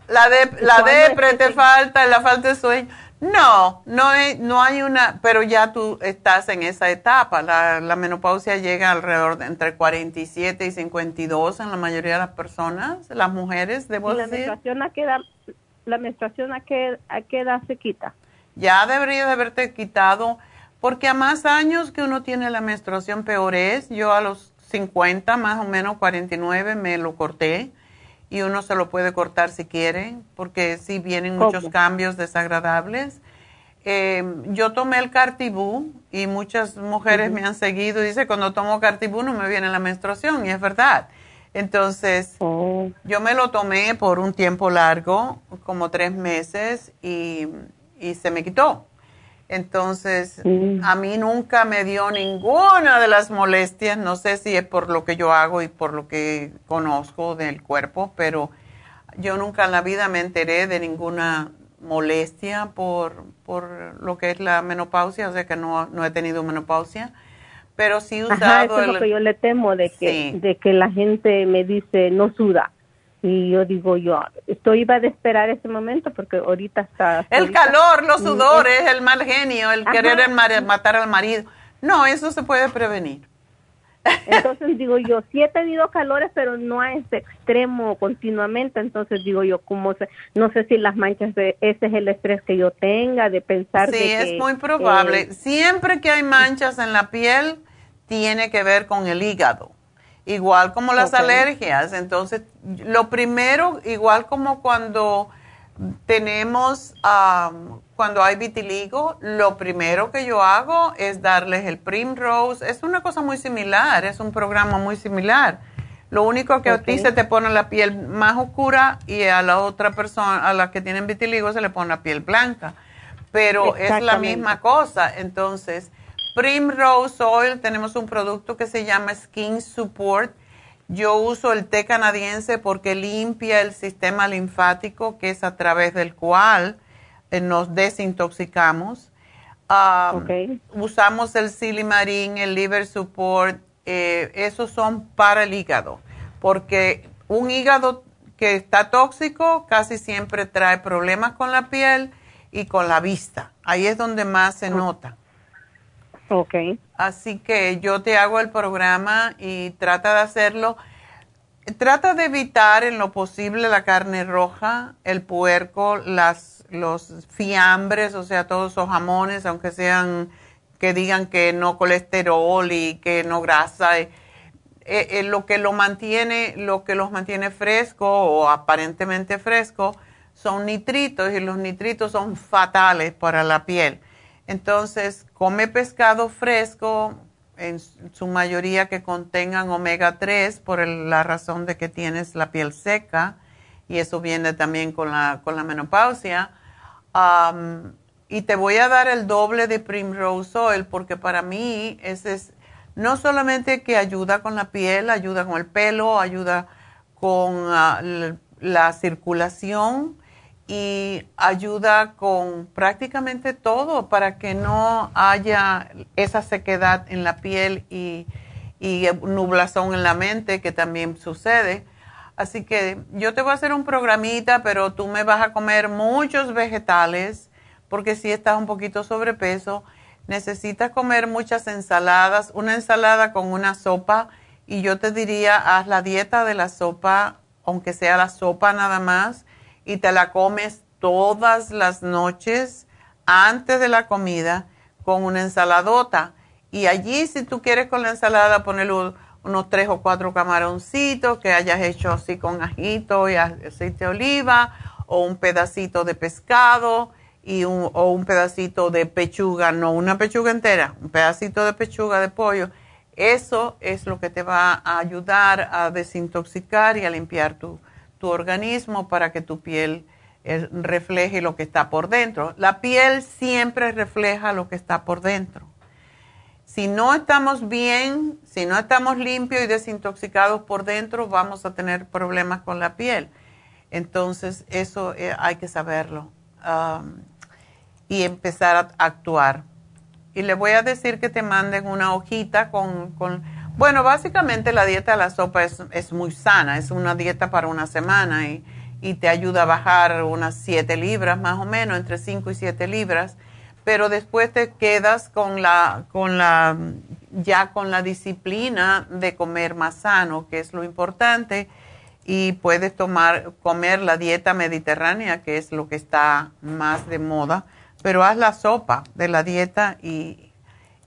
La 0.09 0.31
de 0.31 0.63
la 0.63 0.83
depre 0.83 1.35
te 1.35 1.53
falta, 1.53 2.07
la 2.07 2.23
falta 2.23 2.49
de 2.49 2.55
sueño. 2.55 2.89
No, 3.21 3.83
no 3.87 4.05
hay, 4.05 4.37
no 4.39 4.63
hay 4.63 4.83
una, 4.83 5.21
pero 5.23 5.43
ya 5.43 5.73
tú 5.73 5.99
estás 6.03 6.49
en 6.51 6.63
esa 6.63 6.91
etapa. 6.91 7.41
La, 7.43 7.81
la 7.81 7.97
menopausia 7.97 8.59
llega 8.59 8.91
alrededor 8.91 9.39
de 9.39 9.47
entre 9.47 9.75
47 9.75 10.67
y 10.67 10.71
52 10.71 11.61
en 11.61 11.71
la 11.71 11.77
mayoría 11.77 12.15
de 12.15 12.19
las 12.19 12.31
personas, 12.31 13.09
las 13.09 13.33
mujeres, 13.33 13.89
debo 13.89 14.13
la 14.13 14.27
decir. 14.27 14.47
Menstruación 14.47 14.83
a 14.83 14.91
qué 14.91 15.03
edad, 15.03 15.21
¿La 15.87 15.99
menstruación 15.99 16.53
a 16.53 16.61
qué, 16.61 16.99
a 17.09 17.23
qué 17.23 17.41
edad 17.41 17.63
se 17.67 17.77
quita? 17.77 18.13
Ya 18.55 18.87
debería 18.87 19.25
de 19.25 19.33
haberte 19.33 19.73
quitado, 19.73 20.39
porque 20.81 21.09
a 21.09 21.15
más 21.15 21.47
años 21.47 21.93
que 21.93 22.03
uno 22.03 22.23
tiene 22.23 22.51
la 22.51 22.61
menstruación 22.61 23.25
peor 23.25 23.55
es. 23.55 23.89
Yo 23.89 24.13
a 24.13 24.21
los 24.21 24.53
50, 24.69 25.37
más 25.37 25.65
o 25.65 25.69
menos 25.69 25.97
49, 25.99 26.75
me 26.75 26.99
lo 26.99 27.15
corté 27.15 27.71
y 28.29 28.43
uno 28.43 28.63
se 28.63 28.75
lo 28.75 28.89
puede 28.89 29.13
cortar 29.13 29.51
si 29.51 29.65
quiere, 29.65 30.17
porque 30.35 30.79
sí 30.79 30.99
vienen 30.99 31.39
muchos 31.39 31.69
cambios 31.69 32.17
desagradables. 32.17 33.21
Eh, 33.85 34.25
yo 34.49 34.73
tomé 34.73 34.99
el 34.99 35.11
Cartibú 35.11 35.93
y 36.11 36.27
muchas 36.27 36.77
mujeres 36.77 37.31
me 37.31 37.45
han 37.45 37.55
seguido 37.55 38.03
y 38.03 38.09
dice, 38.09 38.27
cuando 38.27 38.53
tomo 38.53 38.81
Cartibú 38.81 39.23
no 39.23 39.33
me 39.33 39.49
viene 39.49 39.69
la 39.69 39.79
menstruación 39.79 40.45
y 40.45 40.51
es 40.51 40.61
verdad. 40.61 41.09
Entonces, 41.55 42.35
oh. 42.41 42.91
yo 43.05 43.21
me 43.21 43.35
lo 43.35 43.51
tomé 43.51 43.95
por 43.95 44.19
un 44.19 44.35
tiempo 44.35 44.71
largo, 44.71 45.41
como 45.63 45.91
tres 45.91 46.13
meses, 46.13 46.93
y, 47.01 47.47
y 47.99 48.15
se 48.15 48.31
me 48.31 48.43
quitó. 48.45 48.87
Entonces, 49.49 50.43
a 50.83 50.95
mí 50.97 51.19
nunca 51.19 51.65
me 51.65 51.85
dio 51.85 52.11
ninguna 52.11 52.99
de 52.99 53.07
las 53.07 53.31
molestias, 53.31 53.97
no 53.97 54.17
sé 54.17 54.39
si 54.39 54.57
es 54.57 54.65
por 54.65 54.91
lo 54.91 55.05
que 55.05 55.17
yo 55.17 55.33
hago 55.33 55.63
y 55.63 55.69
por 55.69 55.95
lo 55.95 56.09
que 56.09 56.51
conozco 56.67 57.37
del 57.37 57.63
cuerpo, 57.63 58.13
pero 58.17 58.51
yo 59.19 59.37
nunca 59.37 59.67
en 59.67 59.71
la 59.71 59.83
vida 59.83 60.09
me 60.09 60.19
enteré 60.19 60.67
de 60.67 60.81
ninguna 60.81 61.53
molestia 61.81 62.71
por, 62.75 63.25
por 63.45 64.03
lo 64.03 64.19
que 64.19 64.31
es 64.31 64.41
la 64.41 64.63
menopausia, 64.63 65.29
o 65.29 65.33
sea 65.33 65.47
que 65.47 65.57
no, 65.57 65.87
no 65.87 66.05
he 66.05 66.11
tenido 66.11 66.43
menopausia, 66.43 67.13
pero 67.77 68.01
sí 68.01 68.19
he 68.19 68.25
usado 68.25 68.45
Ajá, 68.45 68.65
eso 68.65 68.81
es 68.81 68.89
lo 68.89 68.99
que 68.99 69.11
yo 69.11 69.21
le 69.21 69.35
temo, 69.35 69.77
de 69.77 69.91
que, 69.91 70.33
de 70.41 70.57
que 70.57 70.73
la 70.73 70.91
gente 70.91 71.47
me 71.47 71.63
dice 71.63 72.11
no 72.11 72.35
suda. 72.35 72.73
Y 73.29 73.51
yo 73.51 73.65
digo, 73.65 73.97
yo 73.97 74.21
estoy 74.47 74.83
iba 74.83 74.95
a 74.95 74.99
esperar 74.99 75.51
ese 75.51 75.67
momento 75.67 76.13
porque 76.13 76.37
ahorita 76.37 76.83
está... 76.83 77.27
El 77.31 77.51
calor, 77.51 78.07
los 78.07 78.23
sudores, 78.23 78.83
el 78.89 79.03
mal 79.03 79.25
genio, 79.25 79.73
el 79.73 79.85
querer 79.85 80.31
matar 80.31 80.95
al 80.95 81.09
marido. 81.09 81.43
No, 81.83 82.07
eso 82.07 82.31
se 82.31 82.45
puede 82.45 82.69
prevenir. 82.69 83.27
Entonces 84.27 84.79
digo 84.79 84.99
yo, 84.99 85.25
sí 85.33 85.43
he 85.43 85.49
tenido 85.49 85.91
calores, 85.91 86.31
pero 86.35 86.57
no 86.57 86.81
a 86.81 86.93
ese 86.93 87.17
extremo 87.17 87.99
continuamente. 87.99 88.79
Entonces 88.79 89.25
digo 89.25 89.43
yo, 89.43 89.59
como 89.59 89.97
no 90.37 90.53
sé 90.53 90.63
si 90.67 90.79
las 90.79 90.95
manchas 90.95 91.35
de 91.35 91.57
ese 91.61 91.87
es 91.87 91.95
el 91.95 92.07
estrés 92.07 92.43
que 92.43 92.57
yo 92.57 92.71
tenga 92.71 93.29
de 93.29 93.41
pensar. 93.41 93.91
Sí, 93.91 94.13
es 94.13 94.39
muy 94.39 94.55
probable. 94.55 95.23
Eh, 95.23 95.33
Siempre 95.33 96.01
que 96.01 96.11
hay 96.11 96.23
manchas 96.23 96.79
en 96.79 96.93
la 96.93 97.11
piel, 97.11 97.59
tiene 98.07 98.53
que 98.53 98.63
ver 98.63 98.87
con 98.87 99.09
el 99.09 99.21
hígado 99.21 99.76
igual 100.27 100.75
como 100.75 100.93
las 100.93 101.15
alergias. 101.15 101.93
Entonces, 101.95 102.43
lo 102.65 103.09
primero, 103.09 103.81
igual 103.85 104.27
como 104.27 104.61
cuando 104.61 105.31
tenemos, 106.05 106.95
cuando 107.95 108.23
hay 108.23 108.37
vitiligo, 108.37 109.17
lo 109.21 109.57
primero 109.57 110.11
que 110.11 110.27
yo 110.27 110.43
hago 110.43 110.93
es 110.99 111.23
darles 111.23 111.65
el 111.67 111.79
Primrose. 111.79 112.69
Es 112.69 112.83
una 112.83 113.03
cosa 113.03 113.23
muy 113.23 113.39
similar, 113.39 114.05
es 114.05 114.21
un 114.21 114.33
programa 114.33 114.79
muy 114.79 114.97
similar. 114.97 115.61
Lo 116.11 116.23
único 116.23 116.63
que 116.63 116.71
a 116.71 116.83
ti 116.83 116.99
se 116.99 117.13
te 117.13 117.25
pone 117.25 117.51
la 117.51 117.69
piel 117.69 117.97
más 117.97 118.37
oscura 118.37 118.99
y 119.07 119.25
a 119.25 119.43
la 119.43 119.59
otra 119.59 119.93
persona, 119.93 120.49
a 120.49 120.55
la 120.55 120.71
que 120.71 120.81
tienen 120.81 121.07
vitiligo, 121.07 121.53
se 121.53 121.61
le 121.61 121.71
pone 121.71 121.89
la 121.89 122.03
piel 122.03 122.21
blanca. 122.21 122.75
Pero 123.33 123.77
es 123.77 124.03
la 124.03 124.19
misma 124.19 124.61
cosa. 124.61 125.13
Entonces, 125.15 125.91
Primrose 126.37 127.25
Oil, 127.25 127.61
tenemos 127.61 127.97
un 127.97 128.05
producto 128.05 128.59
que 128.59 128.67
se 128.67 128.85
llama 128.85 129.15
Skin 129.15 129.63
Support. 129.63 130.35
Yo 130.87 131.17
uso 131.17 131.55
el 131.55 131.65
té 131.65 131.87
canadiense 131.87 132.59
porque 132.59 132.95
limpia 132.95 133.63
el 133.63 133.73
sistema 133.73 134.29
linfático, 134.29 135.17
que 135.17 135.31
es 135.31 135.43
a 135.43 135.57
través 135.57 135.95
del 135.95 136.15
cual 136.15 136.77
eh, 137.31 137.41
nos 137.41 137.75
desintoxicamos. 137.75 139.11
Usamos 140.75 141.35
el 141.37 141.49
silimarín, 141.49 142.37
el 142.37 142.55
liver 142.55 142.87
support, 142.87 143.59
eh, 143.87 144.31
esos 144.35 144.71
son 144.71 145.07
para 145.07 145.45
el 145.45 145.55
hígado, 145.55 146.01
porque 146.43 147.09
un 147.29 147.51
hígado 147.51 148.05
que 148.37 148.57
está 148.57 148.91
tóxico 148.91 149.67
casi 149.71 149.97
siempre 149.97 150.45
trae 150.45 150.77
problemas 150.81 151.33
con 151.33 151.51
la 151.51 151.71
piel 151.71 152.13
y 152.51 152.67
con 152.67 152.89
la 152.89 153.01
vista. 153.01 153.53
Ahí 153.65 153.87
es 153.87 153.97
donde 153.97 154.27
más 154.27 154.57
se 154.57 154.69
nota. 154.69 155.17
Ok. 156.29 156.55
Así 156.97 157.39
que 157.39 157.79
yo 157.81 158.03
te 158.03 158.17
hago 158.17 158.41
el 158.41 158.51
programa 158.51 159.35
y 159.39 159.71
trata 159.71 160.15
de 160.15 160.21
hacerlo. 160.21 160.77
Trata 161.79 162.15
de 162.15 162.27
evitar 162.27 162.85
en 162.85 162.99
lo 162.99 163.13
posible 163.13 163.69
la 163.69 163.85
carne 163.85 164.25
roja, 164.25 164.95
el 165.05 165.23
puerco, 165.23 165.97
las, 165.97 166.65
los 166.71 167.27
fiambres, 167.29 168.15
o 168.15 168.23
sea, 168.23 168.47
todos 168.47 168.73
esos 168.73 168.89
jamones, 168.89 169.47
aunque 169.47 169.73
sean 169.73 170.31
que 170.79 170.95
digan 170.95 171.27
que 171.27 171.53
no 171.53 171.79
colesterol 171.79 172.71
y 172.71 172.97
que 172.97 173.25
no 173.25 173.41
grasa. 173.41 173.99
Eh, 173.99 174.09
eh, 174.85 175.23
lo 175.25 175.47
que 175.47 175.59
lo 175.59 175.73
mantiene, 175.73 176.55
lo 176.57 176.85
que 176.85 176.95
los 176.95 177.11
mantiene 177.11 177.51
fresco 177.51 178.09
o 178.09 178.49
aparentemente 178.49 179.39
fresco 179.39 179.97
son 180.35 180.67
nitritos 180.67 181.33
y 181.33 181.41
los 181.41 181.57
nitritos 181.57 182.13
son 182.13 182.37
fatales 182.37 183.13
para 183.13 183.43
la 183.43 183.67
piel. 183.67 184.01
Entonces, 184.47 185.27
come 185.33 185.69
pescado 185.69 186.29
fresco, 186.29 187.15
en 187.57 187.81
su 187.81 188.27
mayoría 188.27 188.89
que 188.89 189.03
contengan 189.03 189.71
omega 189.71 190.19
3 190.19 190.61
por 190.61 190.87
la 190.87 191.23
razón 191.23 191.67
de 191.67 191.77
que 191.77 191.89
tienes 191.89 192.35
la 192.35 192.51
piel 192.51 192.73
seca 192.73 193.37
y 193.89 193.99
eso 193.99 194.21
viene 194.21 194.53
también 194.53 194.93
con 194.93 195.11
la, 195.11 195.41
con 195.45 195.57
la 195.57 195.65
menopausia. 195.65 196.51
y 198.29 198.43
te 198.43 198.57
voy 198.57 198.77
a 198.77 198.89
dar 198.89 199.09
el 199.09 199.27
doble 199.27 199.69
de 199.69 199.79
Primrose 199.79 200.59
Oil 200.59 200.85
porque 200.87 201.17
para 201.17 201.43
mí 201.43 201.99
ese 202.03 202.35
es 202.35 202.53
no 202.95 203.17
solamente 203.17 203.83
que 203.83 203.97
ayuda 203.97 204.43
con 204.43 204.55
la 204.55 204.71
piel, 204.71 205.11
ayuda 205.11 205.47
con 205.47 205.59
el 205.59 205.67
pelo, 205.67 206.19
ayuda 206.19 206.67
con 207.15 207.67
ah, 207.69 208.01
la 208.61 208.93
circulación, 208.95 210.17
y 210.67 211.27
ayuda 211.37 212.15
con 212.15 212.67
prácticamente 212.67 213.55
todo 213.55 214.09
para 214.09 214.39
que 214.39 214.55
no 214.55 215.11
haya 215.15 215.91
esa 216.17 216.43
sequedad 216.43 217.07
en 217.09 217.23
la 217.23 217.37
piel 217.37 217.85
y, 217.89 218.27
y 218.81 219.07
nublazón 219.23 219.95
en 219.95 220.03
la 220.03 220.15
mente 220.15 220.61
que 220.61 220.73
también 220.73 221.17
sucede. 221.17 221.87
Así 222.37 222.65
que 222.65 222.99
yo 223.13 223.33
te 223.33 223.43
voy 223.43 223.53
a 223.53 223.55
hacer 223.55 223.73
un 223.73 223.85
programita, 223.85 224.63
pero 224.63 224.93
tú 224.93 225.07
me 225.07 225.23
vas 225.23 225.41
a 225.41 225.53
comer 225.53 225.89
muchos 225.89 226.53
vegetales 226.53 227.49
porque 227.89 228.17
si 228.17 228.33
estás 228.33 228.59
un 228.59 228.67
poquito 228.67 229.05
sobrepeso, 229.05 229.85
necesitas 230.27 230.91
comer 230.91 231.29
muchas 231.29 231.67
ensaladas, 231.69 232.51
una 232.55 232.75
ensalada 232.75 233.33
con 233.33 233.53
una 233.53 233.75
sopa 233.75 234.29
y 234.67 234.83
yo 234.83 234.99
te 234.99 235.13
diría, 235.13 235.57
haz 235.57 235.87
la 235.87 236.03
dieta 236.03 236.45
de 236.45 236.55
la 236.55 236.69
sopa, 236.69 237.37
aunque 237.65 237.93
sea 237.93 238.17
la 238.17 238.29
sopa 238.29 238.73
nada 238.73 238.99
más 238.99 239.46
y 239.87 239.97
te 239.99 240.13
la 240.13 240.33
comes 240.33 240.83
todas 240.99 241.71
las 241.71 242.03
noches 242.03 242.87
antes 243.25 243.81
de 243.81 243.89
la 243.89 244.09
comida 244.09 244.67
con 245.05 245.23
una 245.23 245.41
ensaladota. 245.41 246.35
Y 246.71 246.87
allí, 246.89 247.27
si 247.29 247.45
tú 247.45 247.63
quieres 247.63 247.87
con 247.87 248.03
la 248.03 248.11
ensalada, 248.11 248.65
ponerle 248.65 249.15
unos 249.45 249.71
tres 249.71 249.89
o 249.89 250.03
cuatro 250.03 250.35
camaroncitos 250.35 251.39
que 251.39 251.53
hayas 251.53 251.81
hecho 251.81 252.11
así 252.11 252.37
con 252.37 252.61
ajito 252.61 253.29
y 253.31 253.37
aceite 253.37 254.05
de 254.05 254.09
oliva, 254.09 254.75
o 255.07 255.25
un 255.25 255.37
pedacito 255.37 256.03
de 256.03 256.17
pescado 256.17 257.13
y 257.45 257.63
o 257.63 258.11
un 258.11 258.25
pedacito 258.25 258.91
de 258.91 259.07
pechuga, 259.07 259.71
no 259.71 259.93
una 259.93 260.19
pechuga 260.19 260.51
entera, 260.51 260.97
un 261.01 261.11
pedacito 261.11 261.65
de 261.65 261.73
pechuga 261.73 262.21
de 262.21 262.29
pollo. 262.29 262.71
Eso 263.15 263.77
es 263.81 264.05
lo 264.05 264.19
que 264.19 264.31
te 264.31 264.43
va 264.43 264.83
a 264.85 264.99
ayudar 264.99 265.71
a 265.73 265.93
desintoxicar 265.93 266.97
y 266.97 267.07
a 267.07 267.11
limpiar 267.11 267.55
tu, 267.55 267.79
tu 268.19 268.29
organismo 268.29 269.09
para 269.09 269.33
que 269.33 269.41
tu 269.41 269.61
piel 269.61 270.07
eh, 270.45 270.69
refleje 270.71 271.43
lo 271.43 271.57
que 271.57 271.65
está 271.65 271.91
por 271.91 272.09
dentro. 272.09 272.55
La 272.57 272.81
piel 272.81 273.23
siempre 273.23 273.93
refleja 273.93 274.53
lo 274.53 274.69
que 274.69 274.77
está 274.77 275.05
por 275.05 275.21
dentro. 275.21 275.67
Si 276.65 276.89
no 276.89 277.15
estamos 277.15 277.69
bien, 277.69 278.39
si 278.45 278.67
no 278.67 278.79
estamos 278.79 279.17
limpios 279.17 279.63
y 279.63 279.67
desintoxicados 279.67 280.63
por 280.63 280.85
dentro, 280.85 281.29
vamos 281.29 281.65
a 281.65 281.75
tener 281.75 282.07
problemas 282.07 282.61
con 282.63 282.81
la 282.81 282.97
piel. 282.97 283.29
Entonces, 283.91 284.65
eso 284.69 285.15
eh, 285.15 285.35
hay 285.39 285.57
que 285.57 285.69
saberlo 285.69 286.31
um, 286.65 287.23
y 288.09 288.23
empezar 288.23 288.77
a 288.77 289.05
actuar. 289.05 289.65
Y 290.35 290.43
le 290.43 290.55
voy 290.55 290.73
a 290.73 290.83
decir 290.83 291.19
que 291.19 291.29
te 291.29 291.43
manden 291.43 291.87
una 291.87 292.15
hojita 292.15 292.71
con 292.71 293.13
bueno, 293.77 294.03
básicamente 294.03 294.73
la 294.73 294.87
dieta 294.87 295.13
de 295.13 295.19
la 295.19 295.31
sopa 295.31 295.63
es, 295.65 296.13
muy 296.13 296.31
sana, 296.31 296.79
es 296.79 296.91
una 296.91 297.15
dieta 297.15 297.51
para 297.51 297.67
una 297.67 297.87
semana 297.87 298.49
y, 298.49 298.65
te 299.21 299.29
ayuda 299.29 299.63
a 299.63 299.67
bajar 299.67 300.25
unas 300.25 300.57
7 300.57 300.97
libras 300.97 301.39
más 301.39 301.61
o 301.61 301.65
menos, 301.65 301.97
entre 301.97 302.19
5 302.19 302.51
y 302.51 302.55
7 302.57 302.89
libras, 302.89 303.37
pero 303.85 304.09
después 304.09 304.53
te 304.53 304.73
quedas 304.73 305.29
con 305.29 305.63
la, 305.63 306.07
con 306.11 306.39
la, 306.39 306.77
ya 307.31 307.71
con 307.73 307.93
la 307.93 308.03
disciplina 308.03 309.07
de 309.09 309.37
comer 309.37 309.77
más 309.77 309.95
sano, 309.95 310.49
que 310.49 310.59
es 310.59 310.73
lo 310.73 310.83
importante, 310.83 311.69
y 312.25 312.53
puedes 312.55 312.97
tomar, 312.97 313.53
comer 313.63 314.01
la 314.01 314.17
dieta 314.17 314.55
mediterránea, 314.55 315.45
que 315.45 315.57
es 315.57 315.71
lo 315.71 315.89
que 315.89 315.95
está 315.95 316.51
más 316.63 317.07
de 317.07 317.21
moda, 317.21 317.67
pero 318.03 318.25
haz 318.25 318.37
la 318.37 318.55
sopa 318.55 319.05
de 319.15 319.29
la 319.29 319.45
dieta 319.45 319.99
y, 320.03 320.53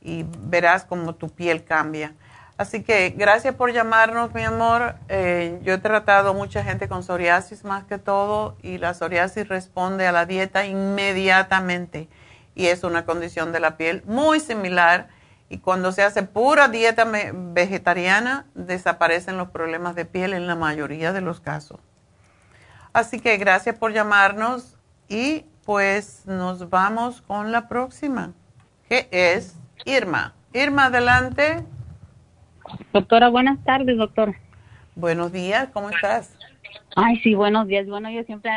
y 0.01 0.25
verás 0.43 0.85
cómo 0.85 1.15
tu 1.15 1.27
piel 1.29 1.65
cambia. 1.65 2.13
Así 2.59 2.83
que 2.83 3.11
gracias 3.11 3.55
por 3.55 3.71
llamarnos, 3.71 4.33
mi 4.33 4.43
amor. 4.43 4.95
Eh, 5.07 5.61
yo 5.63 5.75
he 5.75 5.77
tratado 5.77 6.33
mucha 6.33 6.61
gente 6.61 6.89
con 6.89 7.03
psoriasis 7.03 7.63
más 7.63 7.85
que 7.85 7.97
todo 7.97 8.57
y 8.61 8.79
la 8.79 8.93
psoriasis 8.93 9.47
responde 9.47 10.05
a 10.05 10.11
la 10.11 10.25
dieta 10.25 10.65
inmediatamente 10.65 12.09
y 12.55 12.65
es 12.65 12.83
una 12.83 13.05
condición 13.05 13.53
de 13.53 13.61
la 13.61 13.77
piel 13.77 14.03
muy 14.05 14.41
similar 14.41 15.07
y 15.47 15.59
cuando 15.59 15.93
se 15.93 16.03
hace 16.03 16.23
pura 16.23 16.67
dieta 16.67 17.07
vegetariana 17.33 18.45
desaparecen 18.55 19.37
los 19.37 19.51
problemas 19.51 19.95
de 19.95 20.03
piel 20.03 20.33
en 20.33 20.45
la 20.45 20.57
mayoría 20.57 21.13
de 21.13 21.21
los 21.21 21.39
casos. 21.39 21.79
Así 22.91 23.21
que 23.21 23.37
gracias 23.37 23.77
por 23.77 23.93
llamarnos 23.93 24.75
y 25.07 25.45
pues 25.63 26.23
nos 26.25 26.69
vamos 26.69 27.21
con 27.21 27.53
la 27.53 27.69
próxima, 27.69 28.33
que 28.89 29.07
es 29.11 29.55
Irma. 29.85 30.33
Irma, 30.51 30.87
adelante. 30.87 31.63
Doctora, 32.93 33.29
buenas 33.29 33.63
tardes, 33.63 33.97
doctor. 33.97 34.35
Buenos 34.95 35.31
días, 35.31 35.69
¿cómo 35.73 35.89
estás? 35.89 36.35
Ay, 36.95 37.17
sí, 37.21 37.35
buenos 37.35 37.67
días. 37.67 37.87
Bueno, 37.87 38.09
yo 38.09 38.23
siempre 38.23 38.51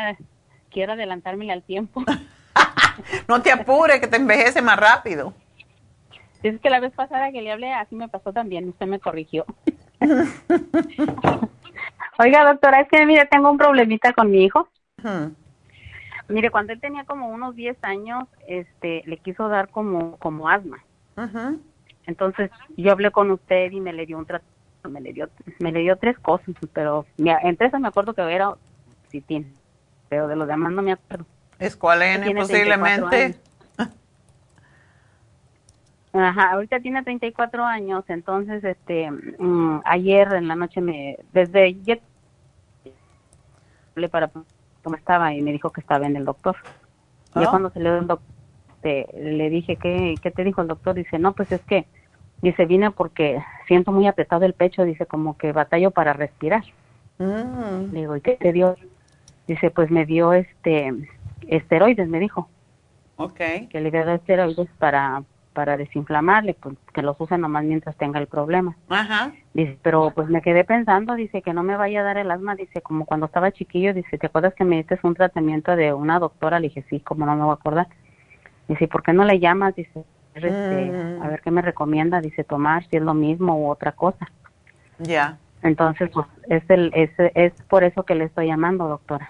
quiero 0.71 0.93
adelantarme 0.93 1.51
al 1.51 1.63
tiempo. 1.63 2.03
no 3.27 3.41
te 3.41 3.51
apures, 3.51 3.99
que 3.99 4.07
te 4.07 4.17
envejece 4.17 4.61
más 4.61 4.77
rápido. 4.77 5.33
Es 6.41 6.59
que 6.59 6.69
la 6.69 6.79
vez 6.79 6.91
pasada 6.93 7.31
que 7.31 7.41
le 7.41 7.51
hablé, 7.51 7.71
así 7.73 7.95
me 7.95 8.09
pasó 8.09 8.33
también, 8.33 8.67
usted 8.69 8.85
me 8.85 8.99
corrigió. 8.99 9.45
Oiga, 12.19 12.45
doctora, 12.45 12.81
es 12.81 12.89
que 12.89 13.05
mire, 13.05 13.25
tengo 13.25 13.49
un 13.49 13.57
problemita 13.57 14.13
con 14.13 14.29
mi 14.29 14.43
hijo. 14.43 14.67
Mire, 16.27 16.51
cuando 16.51 16.73
él 16.73 16.81
tenía 16.81 17.05
como 17.05 17.29
unos 17.29 17.55
10 17.55 17.77
años, 17.83 18.25
este, 18.47 19.03
le 19.05 19.17
quiso 19.17 19.47
dar 19.47 19.69
como, 19.69 20.17
como 20.17 20.49
asma. 20.49 20.83
Entonces, 22.05 22.51
yo 22.77 22.91
hablé 22.91 23.11
con 23.11 23.31
usted 23.31 23.71
y 23.71 23.79
me 23.79 23.93
le 23.93 24.05
dio 24.05 24.17
un 24.17 24.25
tratamiento, 24.25 24.89
me 24.89 25.01
le 25.01 25.13
dio, 25.13 25.29
me 25.59 25.71
le 25.71 25.79
dio 25.79 25.95
tres 25.97 26.19
cosas, 26.19 26.55
pero 26.73 27.05
entre 27.17 27.67
esas 27.67 27.79
me 27.79 27.87
acuerdo 27.87 28.13
que 28.13 28.21
era 28.21 28.55
tiene 29.21 29.47
pero 30.09 30.27
de 30.27 30.35
los 30.35 30.47
demás 30.47 30.71
no 30.71 30.83
me 30.83 30.91
acuerdo. 30.91 31.25
Escualene 31.57 32.35
posiblemente. 32.35 33.35
Ajá, 36.13 36.51
ahorita 36.51 36.79
tiene 36.79 37.01
34 37.01 37.65
años, 37.65 38.03
entonces, 38.07 38.63
este, 38.63 39.09
mm, 39.09 39.81
ayer 39.83 40.31
en 40.33 40.47
la 40.47 40.55
noche 40.55 40.81
me, 40.81 41.17
desde 41.31 41.75
le 43.95 44.09
para 44.09 44.29
cómo 44.83 44.95
estaba 44.95 45.33
y 45.33 45.41
me 45.41 45.51
dijo 45.51 45.71
que 45.71 45.81
estaba 45.81 46.05
en 46.05 46.15
el 46.15 46.25
doctor. 46.25 46.57
Y 47.35 47.43
oh. 47.43 47.49
cuando 47.49 47.71
se 47.71 47.79
le 47.79 47.89
doctor, 47.89 48.19
le 48.83 49.49
dije, 49.49 49.77
¿qué, 49.77 50.15
¿qué 50.21 50.31
te 50.31 50.43
dijo 50.43 50.61
el 50.61 50.67
doctor? 50.67 50.95
Dice, 50.95 51.19
no, 51.19 51.33
pues 51.33 51.51
es 51.51 51.61
que, 51.61 51.85
dice, 52.41 52.65
vine 52.65 52.91
porque 52.91 53.41
siento 53.67 53.91
muy 53.91 54.07
apretado 54.07 54.45
el 54.45 54.53
pecho, 54.53 54.83
dice, 54.83 55.05
como 55.05 55.37
que 55.37 55.51
batallo 55.51 55.91
para 55.91 56.13
respirar. 56.13 56.63
Mm. 57.17 57.93
Le 57.93 57.99
digo, 57.99 58.15
¿y 58.15 58.21
qué 58.21 58.35
te 58.35 58.51
dio? 58.51 58.75
Dice, 59.47 59.71
pues 59.71 59.91
me 59.91 60.05
dio 60.05 60.33
este, 60.33 60.93
esteroides, 61.47 62.07
me 62.07 62.19
dijo. 62.19 62.49
Ok. 63.17 63.39
Que 63.69 63.81
le 63.81 63.91
dio 63.91 64.09
esteroides 64.09 64.69
para, 64.79 65.23
para 65.53 65.77
desinflamarle, 65.77 66.55
pues 66.55 66.75
que 66.93 67.01
los 67.01 67.19
use 67.19 67.37
nomás 67.37 67.63
mientras 67.63 67.95
tenga 67.95 68.19
el 68.19 68.27
problema. 68.27 68.75
Ajá. 68.89 69.31
Dice, 69.53 69.77
pero 69.81 70.11
pues 70.13 70.27
me 70.29 70.41
quedé 70.41 70.63
pensando, 70.63 71.15
dice 71.15 71.41
que 71.41 71.53
no 71.53 71.63
me 71.63 71.77
vaya 71.77 72.01
a 72.01 72.03
dar 72.03 72.17
el 72.17 72.31
asma, 72.31 72.55
dice, 72.55 72.81
como 72.81 73.05
cuando 73.05 73.27
estaba 73.27 73.51
chiquillo, 73.51 73.93
dice, 73.93 74.17
¿te 74.17 74.27
acuerdas 74.27 74.53
que 74.55 74.65
me 74.65 74.77
diste 74.77 74.99
un 75.03 75.13
tratamiento 75.13 75.75
de 75.75 75.93
una 75.93 76.19
doctora? 76.19 76.59
Le 76.59 76.67
dije, 76.67 76.85
sí, 76.89 76.99
como 76.99 77.25
no 77.25 77.35
me 77.35 77.43
voy 77.43 77.51
a 77.51 77.55
acordar. 77.55 77.87
Dice, 78.67 78.87
¿por 78.87 79.03
qué 79.03 79.13
no 79.13 79.25
le 79.25 79.39
llamas? 79.39 79.75
Dice, 79.75 80.03
este, 80.35 80.91
mm. 80.91 81.21
a 81.21 81.27
ver 81.27 81.41
qué 81.41 81.51
me 81.51 81.61
recomienda, 81.61 82.21
dice, 82.21 82.43
tomar, 82.43 82.87
si 82.89 82.97
es 82.97 83.03
lo 83.03 83.13
mismo 83.13 83.57
u 83.57 83.69
otra 83.69 83.91
cosa. 83.91 84.29
Ya. 84.99 85.37
Entonces, 85.61 86.09
pues 86.13 86.27
es, 86.49 86.63
el, 86.69 86.91
es, 86.93 87.11
es 87.35 87.53
por 87.69 87.83
eso 87.83 88.03
que 88.03 88.15
le 88.15 88.25
estoy 88.25 88.47
llamando, 88.47 88.87
doctora. 88.87 89.29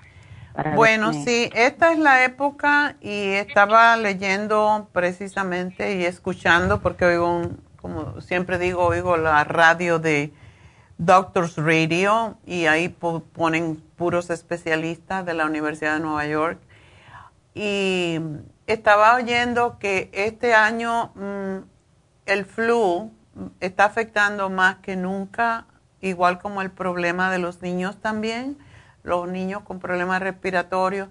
Bueno, 0.76 1.14
sí, 1.14 1.50
esta 1.56 1.94
es 1.94 2.00
la 2.00 2.26
época 2.26 2.96
y 3.02 3.32
estaba 3.32 3.98
leyendo 3.98 4.88
precisamente 4.92 5.96
y 5.96 6.06
escuchando, 6.06 6.80
porque 6.80 7.06
oigo, 7.06 7.42
como 7.82 8.22
siempre 8.22 8.60
digo, 8.60 8.86
oigo 8.86 9.18
la 9.18 9.44
radio 9.46 9.98
de 9.98 10.32
Doctors 11.00 11.58
Radio 11.58 12.38
y 12.46 12.68
ahí 12.68 12.90
ponen 12.90 13.82
puros 13.96 14.30
especialistas 14.30 15.26
de 15.26 15.34
la 15.34 15.46
Universidad 15.46 15.96
de 15.96 16.02
Nueva 16.02 16.28
York. 16.28 16.60
Y 17.56 18.20
estaba 18.68 19.16
oyendo 19.16 19.78
que 19.80 20.10
este 20.14 20.54
año 20.54 21.12
mm, 21.16 21.58
el 22.26 22.46
flu 22.46 23.12
está 23.60 23.86
afectando 23.86 24.50
más 24.50 24.78
que 24.78 24.96
nunca, 24.96 25.68
igual 26.02 26.40
como 26.40 26.62
el 26.62 26.72
problema 26.72 27.32
de 27.32 27.40
los 27.40 27.62
niños 27.62 28.00
también 28.00 28.58
los 29.04 29.28
niños 29.28 29.62
con 29.64 29.80
problemas 29.80 30.22
respiratorios. 30.22 31.10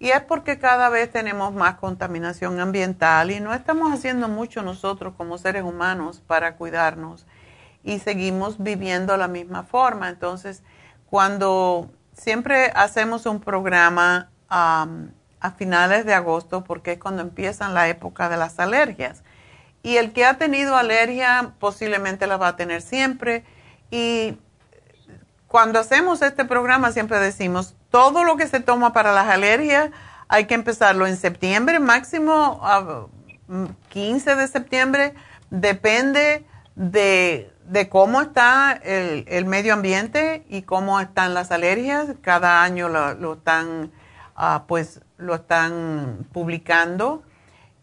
Y 0.00 0.10
es 0.10 0.20
porque 0.20 0.58
cada 0.58 0.90
vez 0.90 1.10
tenemos 1.10 1.54
más 1.54 1.76
contaminación 1.76 2.60
ambiental 2.60 3.30
y 3.30 3.40
no 3.40 3.54
estamos 3.54 3.92
haciendo 3.92 4.28
mucho 4.28 4.62
nosotros 4.62 5.14
como 5.16 5.38
seres 5.38 5.64
humanos 5.64 6.22
para 6.24 6.56
cuidarnos 6.56 7.26
y 7.82 7.98
seguimos 7.98 8.62
viviendo 8.62 9.16
la 9.16 9.26
misma 9.26 9.64
forma. 9.64 10.08
Entonces, 10.08 10.62
cuando 11.06 11.90
siempre 12.12 12.70
hacemos 12.76 13.26
un 13.26 13.40
programa 13.40 14.30
a 15.40 15.52
finales 15.52 16.04
de 16.04 16.14
agosto, 16.14 16.64
porque 16.64 16.92
es 16.92 16.98
cuando 16.98 17.22
empiezan 17.22 17.74
la 17.74 17.88
época 17.88 18.28
de 18.28 18.36
las 18.36 18.58
alergias. 18.58 19.22
Y 19.82 19.96
el 19.96 20.12
que 20.12 20.24
ha 20.24 20.38
tenido 20.38 20.76
alergia 20.76 21.52
posiblemente 21.58 22.26
la 22.26 22.36
va 22.36 22.48
a 22.48 22.56
tener 22.56 22.82
siempre. 22.82 23.44
Y 23.90 24.36
cuando 25.46 25.78
hacemos 25.78 26.20
este 26.22 26.44
programa 26.44 26.92
siempre 26.92 27.18
decimos, 27.18 27.74
todo 27.90 28.24
lo 28.24 28.36
que 28.36 28.46
se 28.46 28.60
toma 28.60 28.92
para 28.92 29.12
las 29.12 29.28
alergias 29.28 29.90
hay 30.28 30.44
que 30.44 30.54
empezarlo 30.54 31.06
en 31.06 31.16
septiembre, 31.16 31.80
máximo 31.80 32.60
a 32.62 33.06
15 33.88 34.36
de 34.36 34.46
septiembre, 34.46 35.14
depende 35.50 36.44
de, 36.74 37.50
cómo 37.88 38.20
está 38.20 38.72
el, 38.72 39.44
medio 39.46 39.72
ambiente 39.72 40.44
y 40.48 40.62
cómo 40.62 41.00
están 41.00 41.34
las 41.34 41.50
alergias. 41.50 42.08
Cada 42.20 42.62
año 42.62 42.88
lo, 42.88 43.34
están, 43.34 43.90
ah, 44.36 44.64
pues, 44.68 45.00
lo 45.18 45.34
están 45.34 46.26
publicando. 46.32 47.22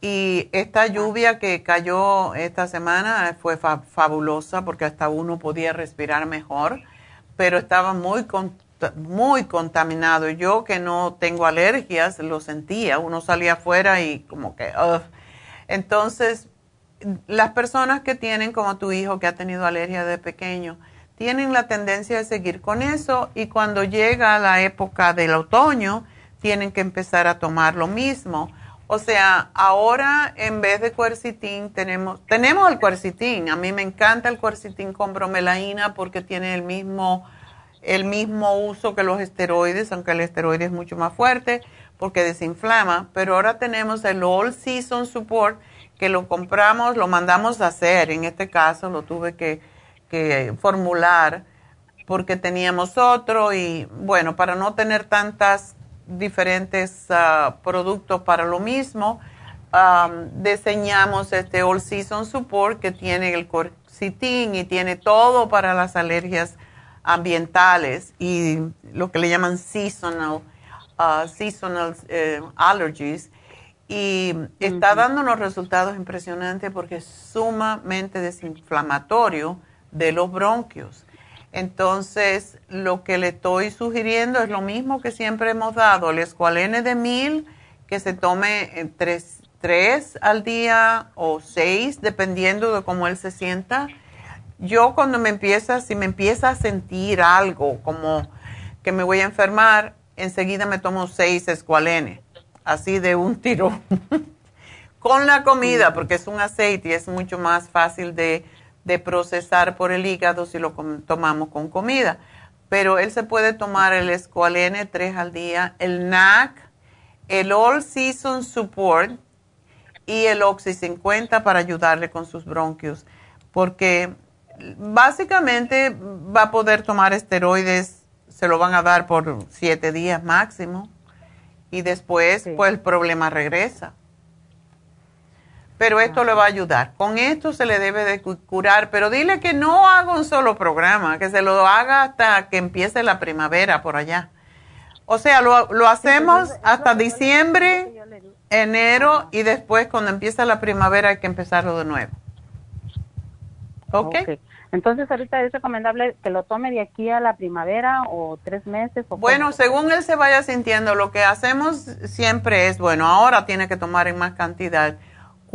Y 0.01 0.49
esta 0.51 0.87
lluvia 0.87 1.39
que 1.39 1.63
cayó 1.63 2.35
esta 2.35 2.67
semana 2.67 3.37
fue 3.39 3.57
fabulosa 3.57 4.65
porque 4.65 4.85
hasta 4.85 5.09
uno 5.09 5.39
podía 5.39 5.73
respirar 5.73 6.25
mejor 6.25 6.81
pero 7.35 7.57
estaba 7.57 7.93
muy, 7.93 8.25
muy 8.95 9.45
contaminado. 9.45 10.29
Yo 10.29 10.63
que 10.63 10.79
no 10.79 11.17
tengo 11.19 11.45
alergias, 11.45 12.19
lo 12.19 12.39
sentía. 12.39 12.99
Uno 12.99 13.21
salía 13.21 13.53
afuera 13.53 14.01
y 14.01 14.19
como 14.21 14.55
que... 14.55 14.71
Entonces, 15.67 16.47
las 17.27 17.51
personas 17.51 18.01
que 18.01 18.15
tienen, 18.15 18.51
como 18.51 18.77
tu 18.77 18.91
hijo 18.91 19.19
que 19.19 19.27
ha 19.27 19.35
tenido 19.35 19.65
alergia 19.65 20.05
de 20.05 20.17
pequeño, 20.17 20.77
tienen 21.17 21.53
la 21.53 21.67
tendencia 21.67 22.17
de 22.17 22.25
seguir 22.25 22.61
con 22.61 22.81
eso 22.81 23.29
y 23.35 23.47
cuando 23.47 23.83
llega 23.83 24.37
la 24.39 24.61
época 24.61 25.13
del 25.13 25.33
otoño, 25.33 26.05
tienen 26.45 26.71
que 26.71 26.81
empezar 26.81 27.25
a 27.25 27.39
tomar 27.39 27.73
lo 27.73 27.87
mismo. 27.87 28.51
O 28.85 28.99
sea, 28.99 29.49
ahora 29.55 30.31
en 30.37 30.61
vez 30.61 30.79
de 30.79 30.91
cuercitín 30.91 31.71
tenemos, 31.71 32.23
tenemos 32.27 32.69
el 32.69 32.79
cuercitín. 32.79 33.49
A 33.49 33.55
mí 33.55 33.71
me 33.71 33.81
encanta 33.81 34.29
el 34.29 34.37
cuercitín 34.37 34.93
con 34.93 35.11
bromelaína 35.11 35.95
porque 35.95 36.21
tiene 36.21 36.53
el 36.53 36.61
mismo, 36.61 37.27
el 37.81 38.03
mismo 38.05 38.59
uso 38.59 38.93
que 38.93 39.01
los 39.01 39.19
esteroides, 39.19 39.91
aunque 39.91 40.11
el 40.11 40.21
esteroide 40.21 40.65
es 40.65 40.71
mucho 40.71 40.95
más 40.95 41.13
fuerte 41.13 41.61
porque 41.97 42.21
desinflama. 42.21 43.09
Pero 43.11 43.33
ahora 43.33 43.57
tenemos 43.57 44.05
el 44.05 44.21
All 44.21 44.53
Season 44.53 45.07
Support 45.07 45.59
que 45.97 46.09
lo 46.09 46.27
compramos, 46.27 46.95
lo 46.95 47.07
mandamos 47.07 47.59
a 47.59 47.67
hacer. 47.69 48.11
En 48.11 48.23
este 48.23 48.51
caso 48.51 48.91
lo 48.91 49.01
tuve 49.01 49.35
que, 49.35 49.61
que 50.09 50.53
formular 50.61 51.43
porque 52.05 52.35
teníamos 52.35 52.99
otro 52.99 53.51
y 53.51 53.87
bueno, 53.91 54.35
para 54.35 54.53
no 54.53 54.75
tener 54.75 55.05
tantas 55.05 55.75
diferentes 56.07 57.07
ah, 57.09 57.57
productos 57.63 58.21
para 58.21 58.45
lo 58.45 58.59
mismo. 58.59 59.19
diseñamos 60.35 61.33
este 61.33 61.63
All 61.63 61.81
Season 61.81 62.25
Support 62.25 62.79
que 62.79 62.91
tiene 62.91 63.33
el 63.33 63.47
corcitín 63.47 64.55
y 64.55 64.63
tiene 64.63 64.95
todo 64.95 65.49
para 65.49 65.73
las 65.73 65.95
alergias 65.95 66.55
ambientales 67.03 68.13
y 68.19 68.59
lo 68.93 69.11
que 69.11 69.19
le 69.19 69.29
llaman 69.29 69.57
seasonal, 69.57 70.41
uh, 70.97 71.27
seasonal 71.27 71.95
eh, 72.07 72.41
allergies. 72.55 73.29
Y 73.87 74.33
está 74.59 74.95
dando 74.95 75.21
unos 75.21 75.37
resultados 75.37 75.95
impresionantes 75.95 76.71
porque 76.71 76.95
es 76.95 77.05
sumamente 77.05 78.19
desinflamatorio 78.19 79.59
de 79.91 80.11
los 80.11 80.31
bronquios. 80.31 81.04
Entonces, 81.55 82.57
lo 82.67 83.05
que 83.05 83.17
le 83.17 83.29
estoy 83.29 83.71
sugiriendo 83.71 84.39
es 84.43 84.49
lo 84.49 84.59
mismo 84.59 84.99
que 84.99 85.11
siempre 85.11 85.51
hemos 85.51 85.73
dado, 85.73 86.09
el 86.09 86.19
escualene 86.19 86.81
de 86.81 86.95
mil, 86.95 87.47
que 87.87 88.01
se 88.01 88.11
tome 88.11 88.91
tres, 88.97 89.39
tres 89.61 90.19
al 90.21 90.43
día 90.43 91.11
o 91.15 91.39
seis, 91.39 92.01
dependiendo 92.01 92.75
de 92.75 92.83
cómo 92.83 93.07
él 93.07 93.15
se 93.15 93.31
sienta. 93.31 93.87
Yo 94.59 94.95
cuando 94.95 95.17
me 95.17 95.29
empieza, 95.29 95.79
si 95.79 95.95
me 95.95 96.03
empieza 96.03 96.49
a 96.49 96.55
sentir 96.55 97.21
algo 97.21 97.81
como 97.83 98.29
que 98.83 98.91
me 98.91 99.03
voy 99.03 99.21
a 99.21 99.23
enfermar, 99.23 99.95
enseguida 100.17 100.65
me 100.65 100.77
tomo 100.77 101.07
seis 101.07 101.47
escualenes, 101.47 102.19
así 102.65 102.99
de 102.99 103.15
un 103.15 103.35
tiro. 103.41 103.79
Con 104.99 105.25
la 105.25 105.45
comida, 105.45 105.93
porque 105.93 106.15
es 106.15 106.27
un 106.27 106.41
aceite 106.41 106.89
y 106.89 106.91
es 106.91 107.07
mucho 107.07 107.39
más 107.39 107.69
fácil 107.69 108.13
de 108.13 108.43
de 108.85 108.99
procesar 108.99 109.75
por 109.75 109.91
el 109.91 110.05
hígado 110.05 110.45
si 110.45 110.59
lo 110.59 110.71
tomamos 111.05 111.49
con 111.49 111.69
comida. 111.69 112.19
Pero 112.69 112.97
él 112.97 113.11
se 113.11 113.23
puede 113.23 113.53
tomar 113.53 113.93
el 113.93 114.09
Esqualene 114.09 114.85
3 114.85 115.17
al 115.17 115.33
día, 115.33 115.75
el 115.79 116.09
NAC, 116.09 116.51
el 117.27 117.51
All 117.51 117.83
Season 117.83 118.43
Support 118.43 119.19
y 120.05 120.25
el 120.25 120.43
Oxy 120.43 120.73
50 120.73 121.43
para 121.43 121.59
ayudarle 121.59 122.09
con 122.09 122.25
sus 122.25 122.45
bronquios. 122.45 123.05
Porque 123.51 124.13
básicamente 124.77 125.89
va 126.35 126.43
a 126.43 126.51
poder 126.51 126.83
tomar 126.83 127.13
esteroides, 127.13 128.03
se 128.29 128.47
lo 128.47 128.57
van 128.59 128.73
a 128.73 128.83
dar 128.83 129.07
por 129.07 129.39
siete 129.49 129.91
días 129.91 130.23
máximo. 130.23 130.89
y 131.71 131.81
después 131.81 132.47
pues 132.55 132.71
el 132.71 132.79
problema 132.79 133.29
regresa. 133.29 133.93
Pero 135.77 135.99
esto 135.99 136.23
le 136.23 136.33
va 136.33 136.43
a 136.43 136.47
ayudar. 136.47 136.93
Con 136.97 137.17
esto 137.17 137.51
se 137.51 137.65
le 137.65 137.79
debe 137.79 138.05
de 138.05 138.21
curar, 138.21 138.89
pero 138.91 139.09
dile 139.09 139.39
que 139.39 139.53
no 139.53 139.87
haga 139.87 140.13
un 140.13 140.23
solo 140.23 140.55
programa, 140.55 141.19
que 141.19 141.29
se 141.29 141.41
lo 141.41 141.67
haga 141.67 142.03
hasta 142.03 142.47
que 142.47 142.57
empiece 142.57 143.03
la 143.03 143.19
primavera 143.19 143.81
por 143.81 143.97
allá. 143.97 144.29
O 145.05 145.17
sea, 145.17 145.41
lo, 145.41 145.67
lo 145.73 145.87
hacemos 145.87 146.51
hasta 146.63 146.95
diciembre, 146.95 147.91
enero 148.49 149.27
y 149.31 149.43
después 149.43 149.87
cuando 149.87 150.11
empieza 150.11 150.45
la 150.45 150.59
primavera 150.59 151.09
hay 151.09 151.17
que 151.17 151.27
empezarlo 151.27 151.77
de 151.77 151.85
nuevo. 151.85 152.11
¿Ok? 153.91 154.15
Entonces, 154.71 155.09
ahorita 155.09 155.41
es 155.43 155.53
recomendable 155.53 156.17
que 156.21 156.29
lo 156.29 156.43
tome 156.43 156.69
de 156.69 156.81
aquí 156.81 157.09
a 157.09 157.21
la 157.21 157.37
primavera 157.37 158.03
o 158.09 158.37
tres 158.43 158.65
meses. 158.67 159.05
O 159.07 159.15
bueno, 159.15 159.53
según 159.53 159.89
él 159.89 160.03
se 160.03 160.15
vaya 160.15 160.43
sintiendo, 160.43 160.95
lo 160.95 161.11
que 161.11 161.23
hacemos 161.23 161.77
siempre 162.03 162.67
es, 162.67 162.77
bueno, 162.77 163.07
ahora 163.07 163.45
tiene 163.45 163.69
que 163.69 163.77
tomar 163.77 164.09
en 164.09 164.17
más 164.17 164.33
cantidad. 164.33 164.95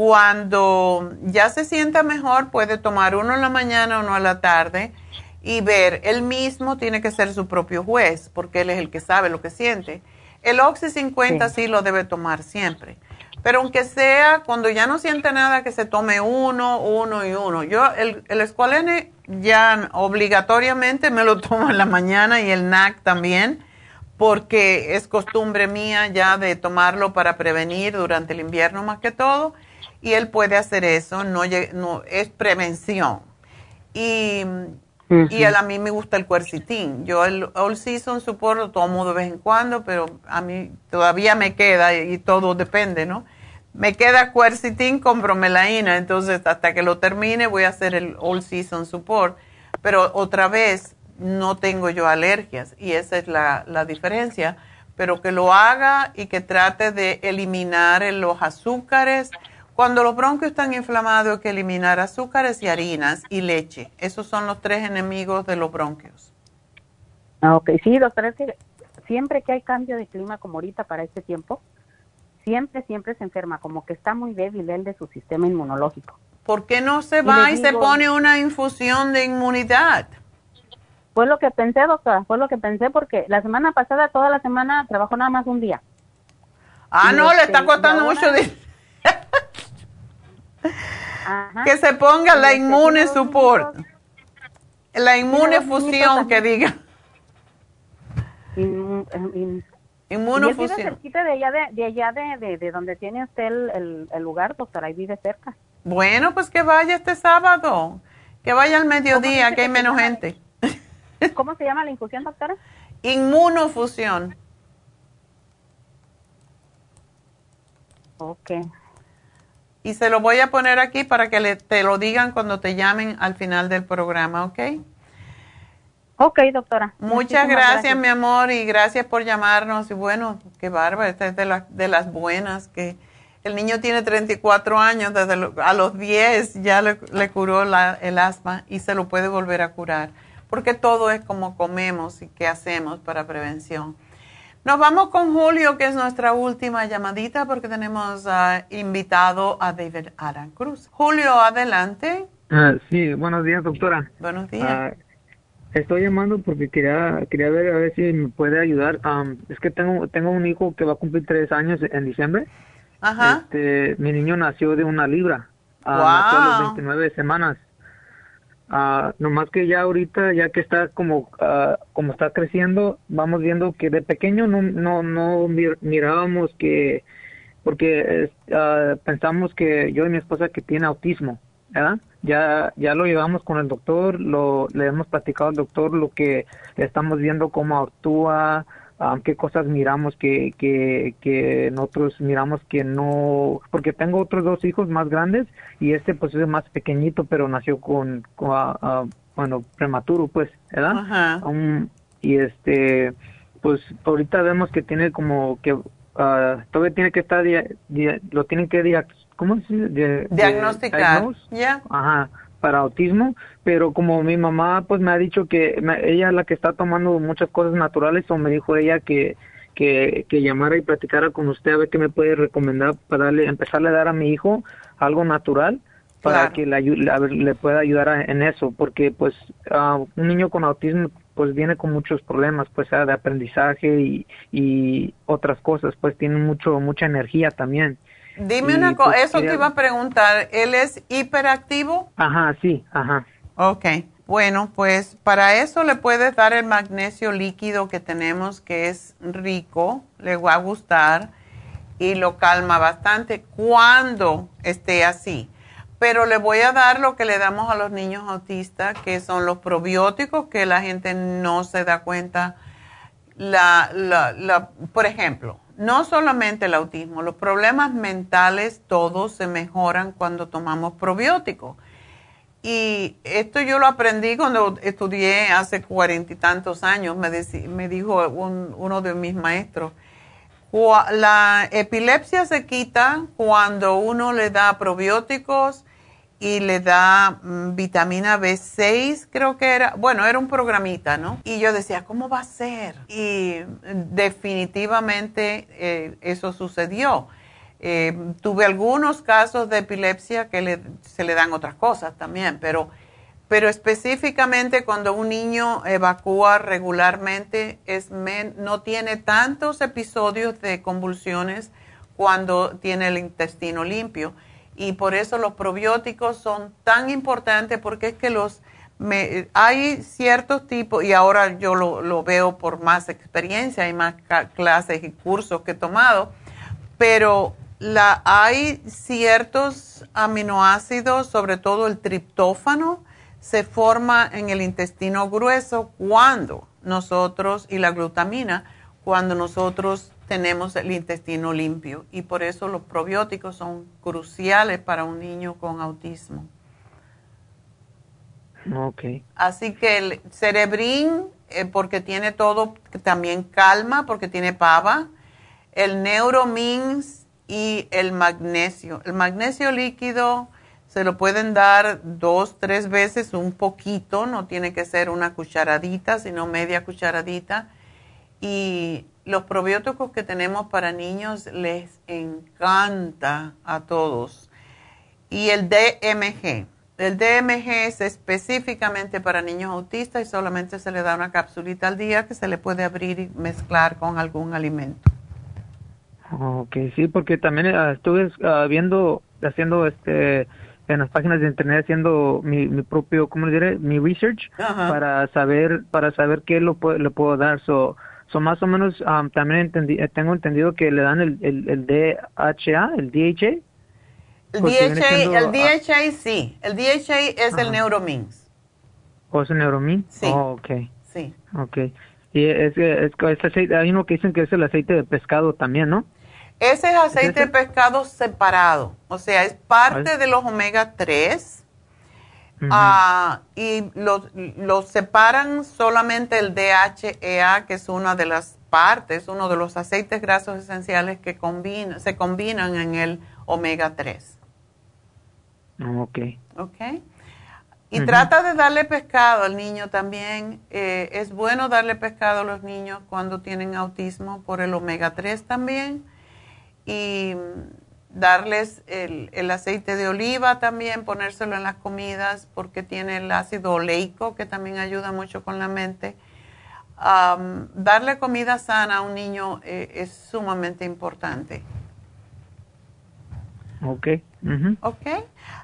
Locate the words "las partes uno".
428.26-429.48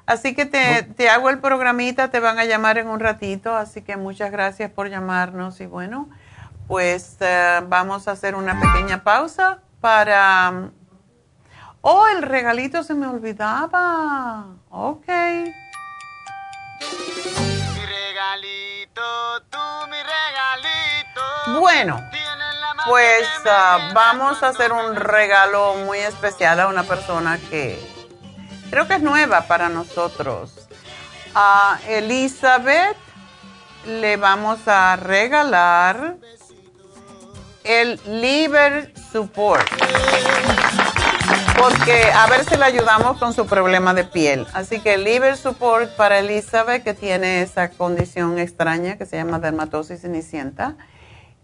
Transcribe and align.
Así 0.05 0.33
que 0.33 0.45
te, 0.45 0.83
te, 0.83 1.09
hago 1.09 1.29
el 1.29 1.39
programita, 1.39 2.09
te 2.09 2.19
van 2.19 2.39
a 2.39 2.45
llamar 2.45 2.77
en 2.77 2.87
un 2.87 2.99
ratito, 2.99 3.55
así 3.55 3.81
que 3.81 3.97
muchas 3.97 4.31
gracias 4.31 4.71
por 4.71 4.89
llamarnos 4.89 5.61
y 5.61 5.65
bueno, 5.65 6.09
pues 6.67 7.17
eh, 7.19 7.61
vamos 7.67 8.07
a 8.07 8.11
hacer 8.11 8.35
una 8.35 8.59
pequeña 8.59 9.03
pausa 9.03 9.59
para 9.81 10.71
Oh, 11.81 12.07
el 12.07 12.21
regalito 12.21 12.83
se 12.83 12.93
me 12.93 13.07
olvidaba. 13.07 14.45
Ok. 14.69 15.07
Mi 15.07 15.45
regalito, 17.85 19.41
tú 19.49 19.57
mi 19.89 19.97
regalito. 19.97 21.59
Bueno, 21.59 22.01
pues 22.87 23.27
ah, 23.45 23.91
vamos 23.93 24.43
a 24.43 24.49
hacer 24.49 24.71
un 24.71 24.95
regalo 24.95 25.75
muy 25.85 25.99
especial 25.99 26.59
a 26.59 26.67
una 26.67 26.83
persona 26.83 27.39
que 27.49 27.79
creo 28.69 28.87
que 28.87 28.95
es 28.95 29.01
nueva 29.01 29.41
para 29.43 29.69
nosotros. 29.69 30.67
A 31.35 31.79
Elizabeth 31.87 32.97
le 33.85 34.17
vamos 34.17 34.67
a 34.67 34.95
regalar 34.95 36.15
el 37.63 37.99
Liver 38.05 38.93
Support 39.11 39.67
porque 41.57 42.03
a 42.13 42.27
ver 42.27 42.45
si 42.45 42.55
le 42.55 42.65
ayudamos 42.65 43.17
con 43.17 43.33
su 43.33 43.45
problema 43.45 43.93
de 43.93 44.03
piel. 44.03 44.47
Así 44.53 44.79
que 44.79 44.97
Liver 44.97 45.37
Support 45.37 45.95
para 45.95 46.19
Elizabeth, 46.19 46.83
que 46.83 46.93
tiene 46.93 47.41
esa 47.41 47.69
condición 47.69 48.39
extraña 48.39 48.97
que 48.97 49.05
se 49.05 49.17
llama 49.17 49.39
dermatosis 49.39 50.01
cenicienta. 50.01 50.75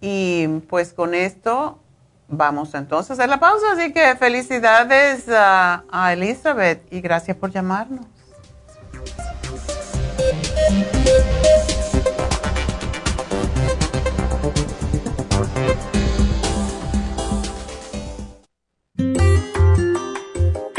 Y 0.01 0.47
pues 0.69 0.93
con 0.93 1.13
esto 1.13 1.79
vamos 2.27 2.73
entonces 2.73 3.11
a 3.11 3.13
hacer 3.13 3.29
la 3.29 3.39
pausa. 3.39 3.65
Así 3.73 3.93
que 3.93 4.15
felicidades 4.15 5.29
a, 5.29 5.83
a 5.91 6.13
Elizabeth 6.13 6.81
y 6.91 7.01
gracias 7.01 7.37
por 7.37 7.51
llamarnos. 7.51 8.05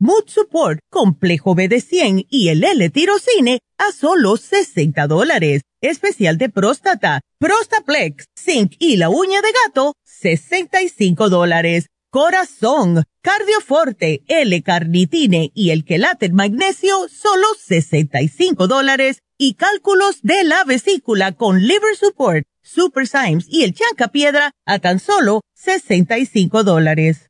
mood 0.00 0.24
support, 0.26 0.80
complejo 0.90 1.54
B 1.54 1.68
de 1.68 1.80
100 1.80 2.26
y 2.28 2.48
el 2.48 2.64
L-tirocine 2.64 3.60
a 3.78 3.92
solo 3.92 4.36
60 4.36 5.06
dólares. 5.06 5.62
Especial 5.82 6.36
de 6.38 6.48
próstata, 6.48 7.20
Prostaplex, 7.38 8.24
zinc 8.36 8.72
y 8.78 8.96
la 8.96 9.08
uña 9.10 9.40
de 9.40 9.48
gato, 9.66 9.94
65 10.04 11.28
dólares. 11.28 11.86
Corazón, 12.10 13.04
Cardioforte, 13.22 14.22
L-carnitine 14.26 15.52
y 15.54 15.70
el 15.70 15.84
quelate 15.84 16.30
magnesio, 16.30 17.08
solo 17.08 17.46
65 17.58 18.66
dólares. 18.66 19.18
Y 19.38 19.54
cálculos 19.54 20.20
de 20.22 20.44
la 20.44 20.64
vesícula 20.64 21.32
con 21.32 21.60
liver 21.60 21.96
support, 21.96 22.44
super 22.62 23.06
Symes 23.06 23.46
y 23.48 23.64
el 23.64 23.74
piedra 24.12 24.52
a 24.66 24.78
tan 24.78 24.98
solo 24.98 25.42
65 25.54 26.64
dólares. 26.64 27.29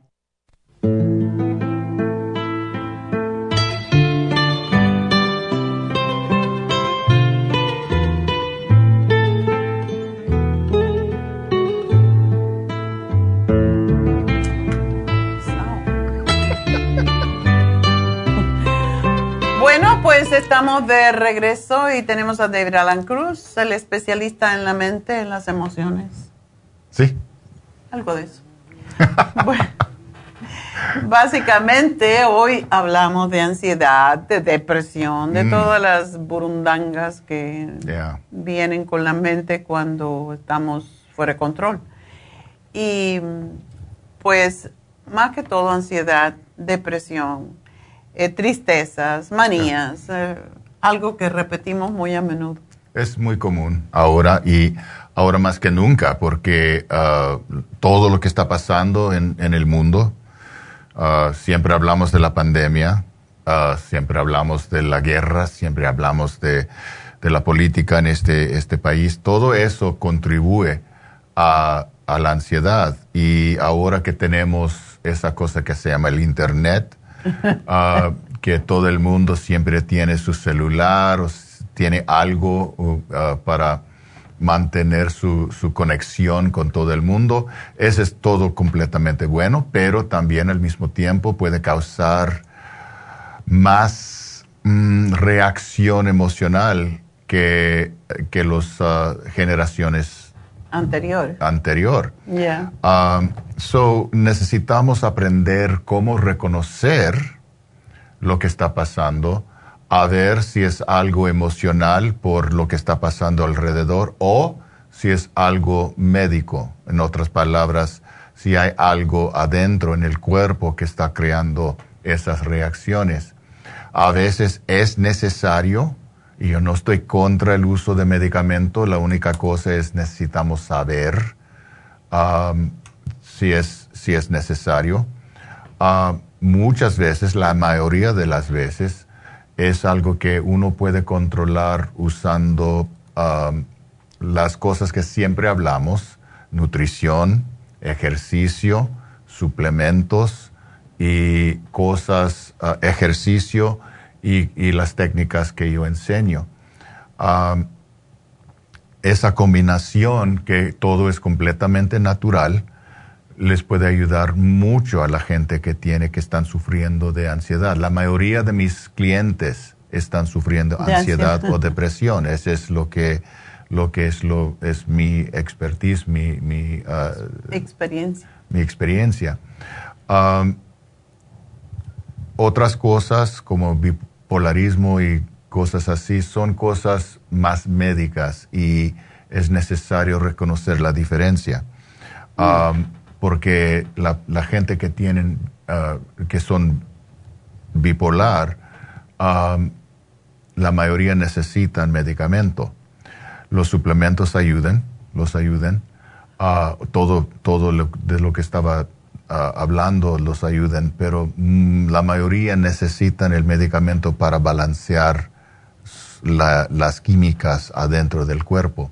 Pues 20.11 20.33
estamos 20.33 20.87
de 20.87 21.13
regreso 21.13 21.89
y 21.89 22.01
tenemos 22.01 22.41
a 22.41 22.49
David 22.49 22.75
Alan 22.75 23.03
Cruz, 23.03 23.55
el 23.55 23.71
especialista 23.71 24.53
en 24.55 24.65
la 24.65 24.73
mente, 24.73 25.21
en 25.21 25.29
las 25.29 25.47
emociones. 25.47 26.31
Sí. 26.89 27.17
Algo 27.91 28.15
de 28.15 28.23
eso. 28.23 28.41
bueno, 29.45 29.63
básicamente 31.05 32.25
hoy 32.25 32.67
hablamos 32.69 33.29
de 33.29 33.39
ansiedad, 33.39 34.17
de 34.17 34.41
depresión, 34.41 35.31
de 35.31 35.45
mm. 35.45 35.49
todas 35.49 35.81
las 35.81 36.17
burundangas 36.17 37.21
que 37.21 37.69
vienen 38.31 38.83
con 38.83 39.05
la 39.05 39.13
mente 39.13 39.63
cuando 39.63 40.33
estamos 40.33 41.05
fuera 41.15 41.31
de 41.31 41.39
control. 41.39 41.79
Y 42.73 43.21
pues 44.21 44.71
más 45.09 45.31
que 45.31 45.41
todo 45.41 45.69
ansiedad, 45.69 46.35
depresión 46.57 47.60
eh, 48.15 48.29
tristezas, 48.29 49.31
manías, 49.31 50.09
eh, 50.09 50.35
algo 50.81 51.17
que 51.17 51.29
repetimos 51.29 51.91
muy 51.91 52.15
a 52.15 52.21
menudo. 52.21 52.57
Es 52.93 53.17
muy 53.17 53.37
común 53.37 53.87
ahora 53.91 54.41
y 54.43 54.75
ahora 55.15 55.37
más 55.37 55.59
que 55.59 55.71
nunca 55.71 56.19
porque 56.19 56.85
ah, 56.89 57.37
todo 57.79 58.09
lo 58.09 58.19
que 58.19 58.27
está 58.27 58.47
pasando 58.47 59.13
en, 59.13 59.35
el 59.39 59.65
mundo, 59.65 60.13
ah, 60.95 61.31
siempre 61.33 61.73
hablamos 61.73 62.11
de 62.11 62.19
la 62.19 62.33
pandemia, 62.33 63.05
ah, 63.45 63.77
siempre 63.81 64.19
hablamos 64.19 64.69
de 64.69 64.81
la 64.81 64.99
guerra, 64.99 65.47
siempre 65.47 65.87
hablamos 65.87 66.41
de, 66.41 66.67
de, 67.21 67.29
la 67.29 67.45
política 67.45 67.99
en 67.99 68.07
este, 68.07 68.57
este 68.57 68.77
país, 68.77 69.19
todo 69.23 69.53
eso 69.53 69.97
contribuye 69.97 70.81
a, 71.37 71.87
a 72.07 72.19
la 72.19 72.31
ansiedad 72.31 72.97
y 73.13 73.57
ahora 73.59 74.03
que 74.03 74.11
tenemos 74.11 74.99
esa 75.03 75.33
cosa 75.33 75.63
que 75.63 75.75
se 75.75 75.89
llama 75.89 76.09
el 76.09 76.19
Internet, 76.19 76.97
Ah, 77.67 78.11
que 78.41 78.59
todo 78.59 78.87
el 78.87 78.99
mundo 78.99 79.35
siempre 79.35 79.81
tiene 79.81 80.17
su 80.17 80.33
celular 80.33 81.19
o 81.19 81.27
tiene 81.73 82.03
algo 82.07 82.73
uh, 82.77 83.37
para 83.45 83.83
mantener 84.39 85.11
su, 85.11 85.49
conexión 85.73 86.49
con 86.49 86.71
todo 86.71 86.93
el 86.93 87.01
mundo. 87.01 87.45
Eso 87.77 88.01
es 88.01 88.15
todo 88.15 88.55
completamente 88.55 89.27
bueno, 89.27 89.67
pero 89.71 90.07
también 90.07 90.49
al 90.49 90.59
mismo 90.59 90.89
tiempo 90.89 91.37
puede 91.37 91.61
causar 91.61 92.41
más 93.45 94.45
mm, 94.63 95.13
reacción 95.13 96.07
emocional 96.07 97.01
que, 97.27 97.93
que 98.31 98.43
las 98.43 98.81
uh, 98.81 99.19
generaciones 99.33 100.33
anterior. 100.71 101.35
Anterior. 101.39 102.13
Yeah. 102.25 102.71
Um, 102.83 103.29
so 103.61 104.09
necesitamos 104.11 105.03
aprender 105.03 105.81
cómo 105.85 106.17
reconocer 106.17 107.39
lo 108.19 108.39
que 108.39 108.47
está 108.47 108.73
pasando, 108.73 109.45
a 109.87 110.07
ver 110.07 110.41
si 110.41 110.63
es 110.63 110.83
algo 110.87 111.27
emocional 111.27 112.15
por 112.15 112.53
lo 112.53 112.67
que 112.67 112.75
está 112.75 112.99
pasando 112.99 113.45
alrededor 113.45 114.15
o 114.17 114.59
si 114.89 115.09
es 115.09 115.29
algo 115.35 115.93
médico. 115.95 116.73
En 116.87 116.99
otras 116.99 117.29
palabras, 117.29 118.01
si 118.33 118.55
hay 118.55 118.71
algo 118.77 119.35
adentro 119.35 119.93
en 119.93 120.03
el 120.03 120.19
cuerpo 120.19 120.75
que 120.75 120.85
está 120.85 121.13
creando 121.13 121.77
esas 122.03 122.43
reacciones. 122.43 123.35
A 123.93 124.11
veces 124.11 124.61
es 124.67 124.97
necesario 124.97 125.95
Y 126.39 126.47
yo 126.47 126.59
no 126.59 126.73
estoy 126.73 127.01
contra 127.01 127.53
el 127.53 127.65
uso 127.65 127.93
de 127.93 128.03
medicamento, 128.03 128.87
la 128.87 128.97
única 128.97 129.33
cosa 129.33 129.75
es 129.75 129.93
necesitamos 129.93 130.61
saber 130.61 131.35
um, 132.11 132.71
si, 133.41 133.53
es, 133.53 133.89
si 133.91 134.13
es 134.13 134.29
necesario. 134.29 135.07
Uh, 135.79 136.19
muchas 136.41 136.99
veces, 136.99 137.33
la 137.33 137.55
mayoría 137.55 138.13
de 138.13 138.27
las 138.27 138.51
veces, 138.51 139.07
es 139.57 139.83
algo 139.83 140.19
que 140.19 140.39
uno 140.39 140.75
puede 140.75 141.03
controlar 141.03 141.89
usando 141.95 142.87
um, 143.15 143.65
las 144.19 144.57
cosas 144.57 144.93
que 144.93 145.01
siempre 145.01 145.47
hablamos, 145.47 146.19
nutrición, 146.51 147.43
ejercicio, 147.81 148.91
suplementos 149.25 150.51
y 150.99 151.55
cosas, 151.71 152.53
uh, 152.61 152.77
ejercicio 152.85 153.79
y, 154.21 154.71
las 154.71 154.93
técnicas 154.93 155.51
que 155.51 155.71
yo 155.71 155.87
enseño. 155.87 156.45
Esa 159.01 159.33
combinación 159.33 160.37
que 160.45 160.73
todo 160.73 161.09
es 161.09 161.19
completamente 161.19 161.99
natural 161.99 162.65
les 163.41 163.63
puede 163.63 163.87
ayudar 163.87 164.35
mucho 164.35 165.03
a 165.03 165.07
la 165.07 165.19
gente 165.19 165.61
que 165.61 165.73
tiene 165.73 166.11
que 166.11 166.19
están 166.19 166.45
sufriendo 166.45 167.11
de 167.11 167.27
ansiedad. 167.27 167.75
La 167.75 167.89
mayoría 167.89 168.43
de 168.43 168.53
mis 168.53 168.89
clientes 168.89 169.75
están 169.89 170.27
sufriendo 170.27 170.79
ansiedad, 170.79 171.43
o 171.45 171.57
depresión. 171.57 172.27
Ese 172.27 172.53
es 172.53 172.69
lo 172.69 172.89
que 172.89 173.23
lo 173.67 173.91
que 173.91 174.05
es 174.05 174.23
lo 174.23 174.57
es 174.61 174.87
mi 174.87 175.21
expertise, 175.33 176.07
mi, 176.07 176.39
mi 176.39 176.83
uh, 176.85 177.51
experiencia. 177.51 178.29
Mi 178.49 178.61
experiencia. 178.61 179.39
Um, 180.07 180.57
otras 182.35 182.77
cosas 182.77 183.41
como 183.41 183.75
bipolarismo 183.75 185.01
y 185.01 185.25
cosas 185.49 185.89
así 185.89 186.21
son 186.21 186.53
cosas 186.53 187.19
más 187.31 187.65
médicas 187.65 188.49
y 188.51 188.93
es 189.31 189.49
necesario 189.49 190.19
reconocer 190.19 190.79
la 190.79 190.93
diferencia. 190.93 191.63
Mm. 192.37 192.43
Um, 192.43 193.00
porque 193.21 193.85
la, 193.95 194.43
gente 194.43 194.79
que 194.79 194.89
tienen, 194.89 195.37
uh, 195.69 196.25
que 196.25 196.39
son 196.39 196.83
bipolar, 197.75 198.57
um, 199.19 199.69
la 200.55 200.71
mayoría 200.71 201.13
necesitan 201.13 201.91
medicamento. 201.91 202.73
Los 203.51 203.67
suplementos 203.67 204.35
ayudan, 204.35 204.83
los 205.13 205.35
ayudan. 205.35 205.83
Uh, 206.39 206.83
todo 206.87 207.29
todo 207.43 207.71
de 207.71 208.19
lo 208.19 208.33
que 208.33 208.41
estaba 208.41 208.87
hablando 209.29 210.17
los 210.17 210.43
ayudan, 210.43 210.91
pero 210.97 211.31
mm, 211.37 211.89
la 211.89 212.01
mayoría 212.01 212.55
necesitan 212.55 213.33
el 213.33 213.43
medicamento 213.43 214.13
para 214.13 214.39
balancear 214.39 215.29
las 216.23 217.01
químicas 217.01 217.71
adentro 217.75 218.25
del 218.25 218.43
cuerpo. 218.43 218.89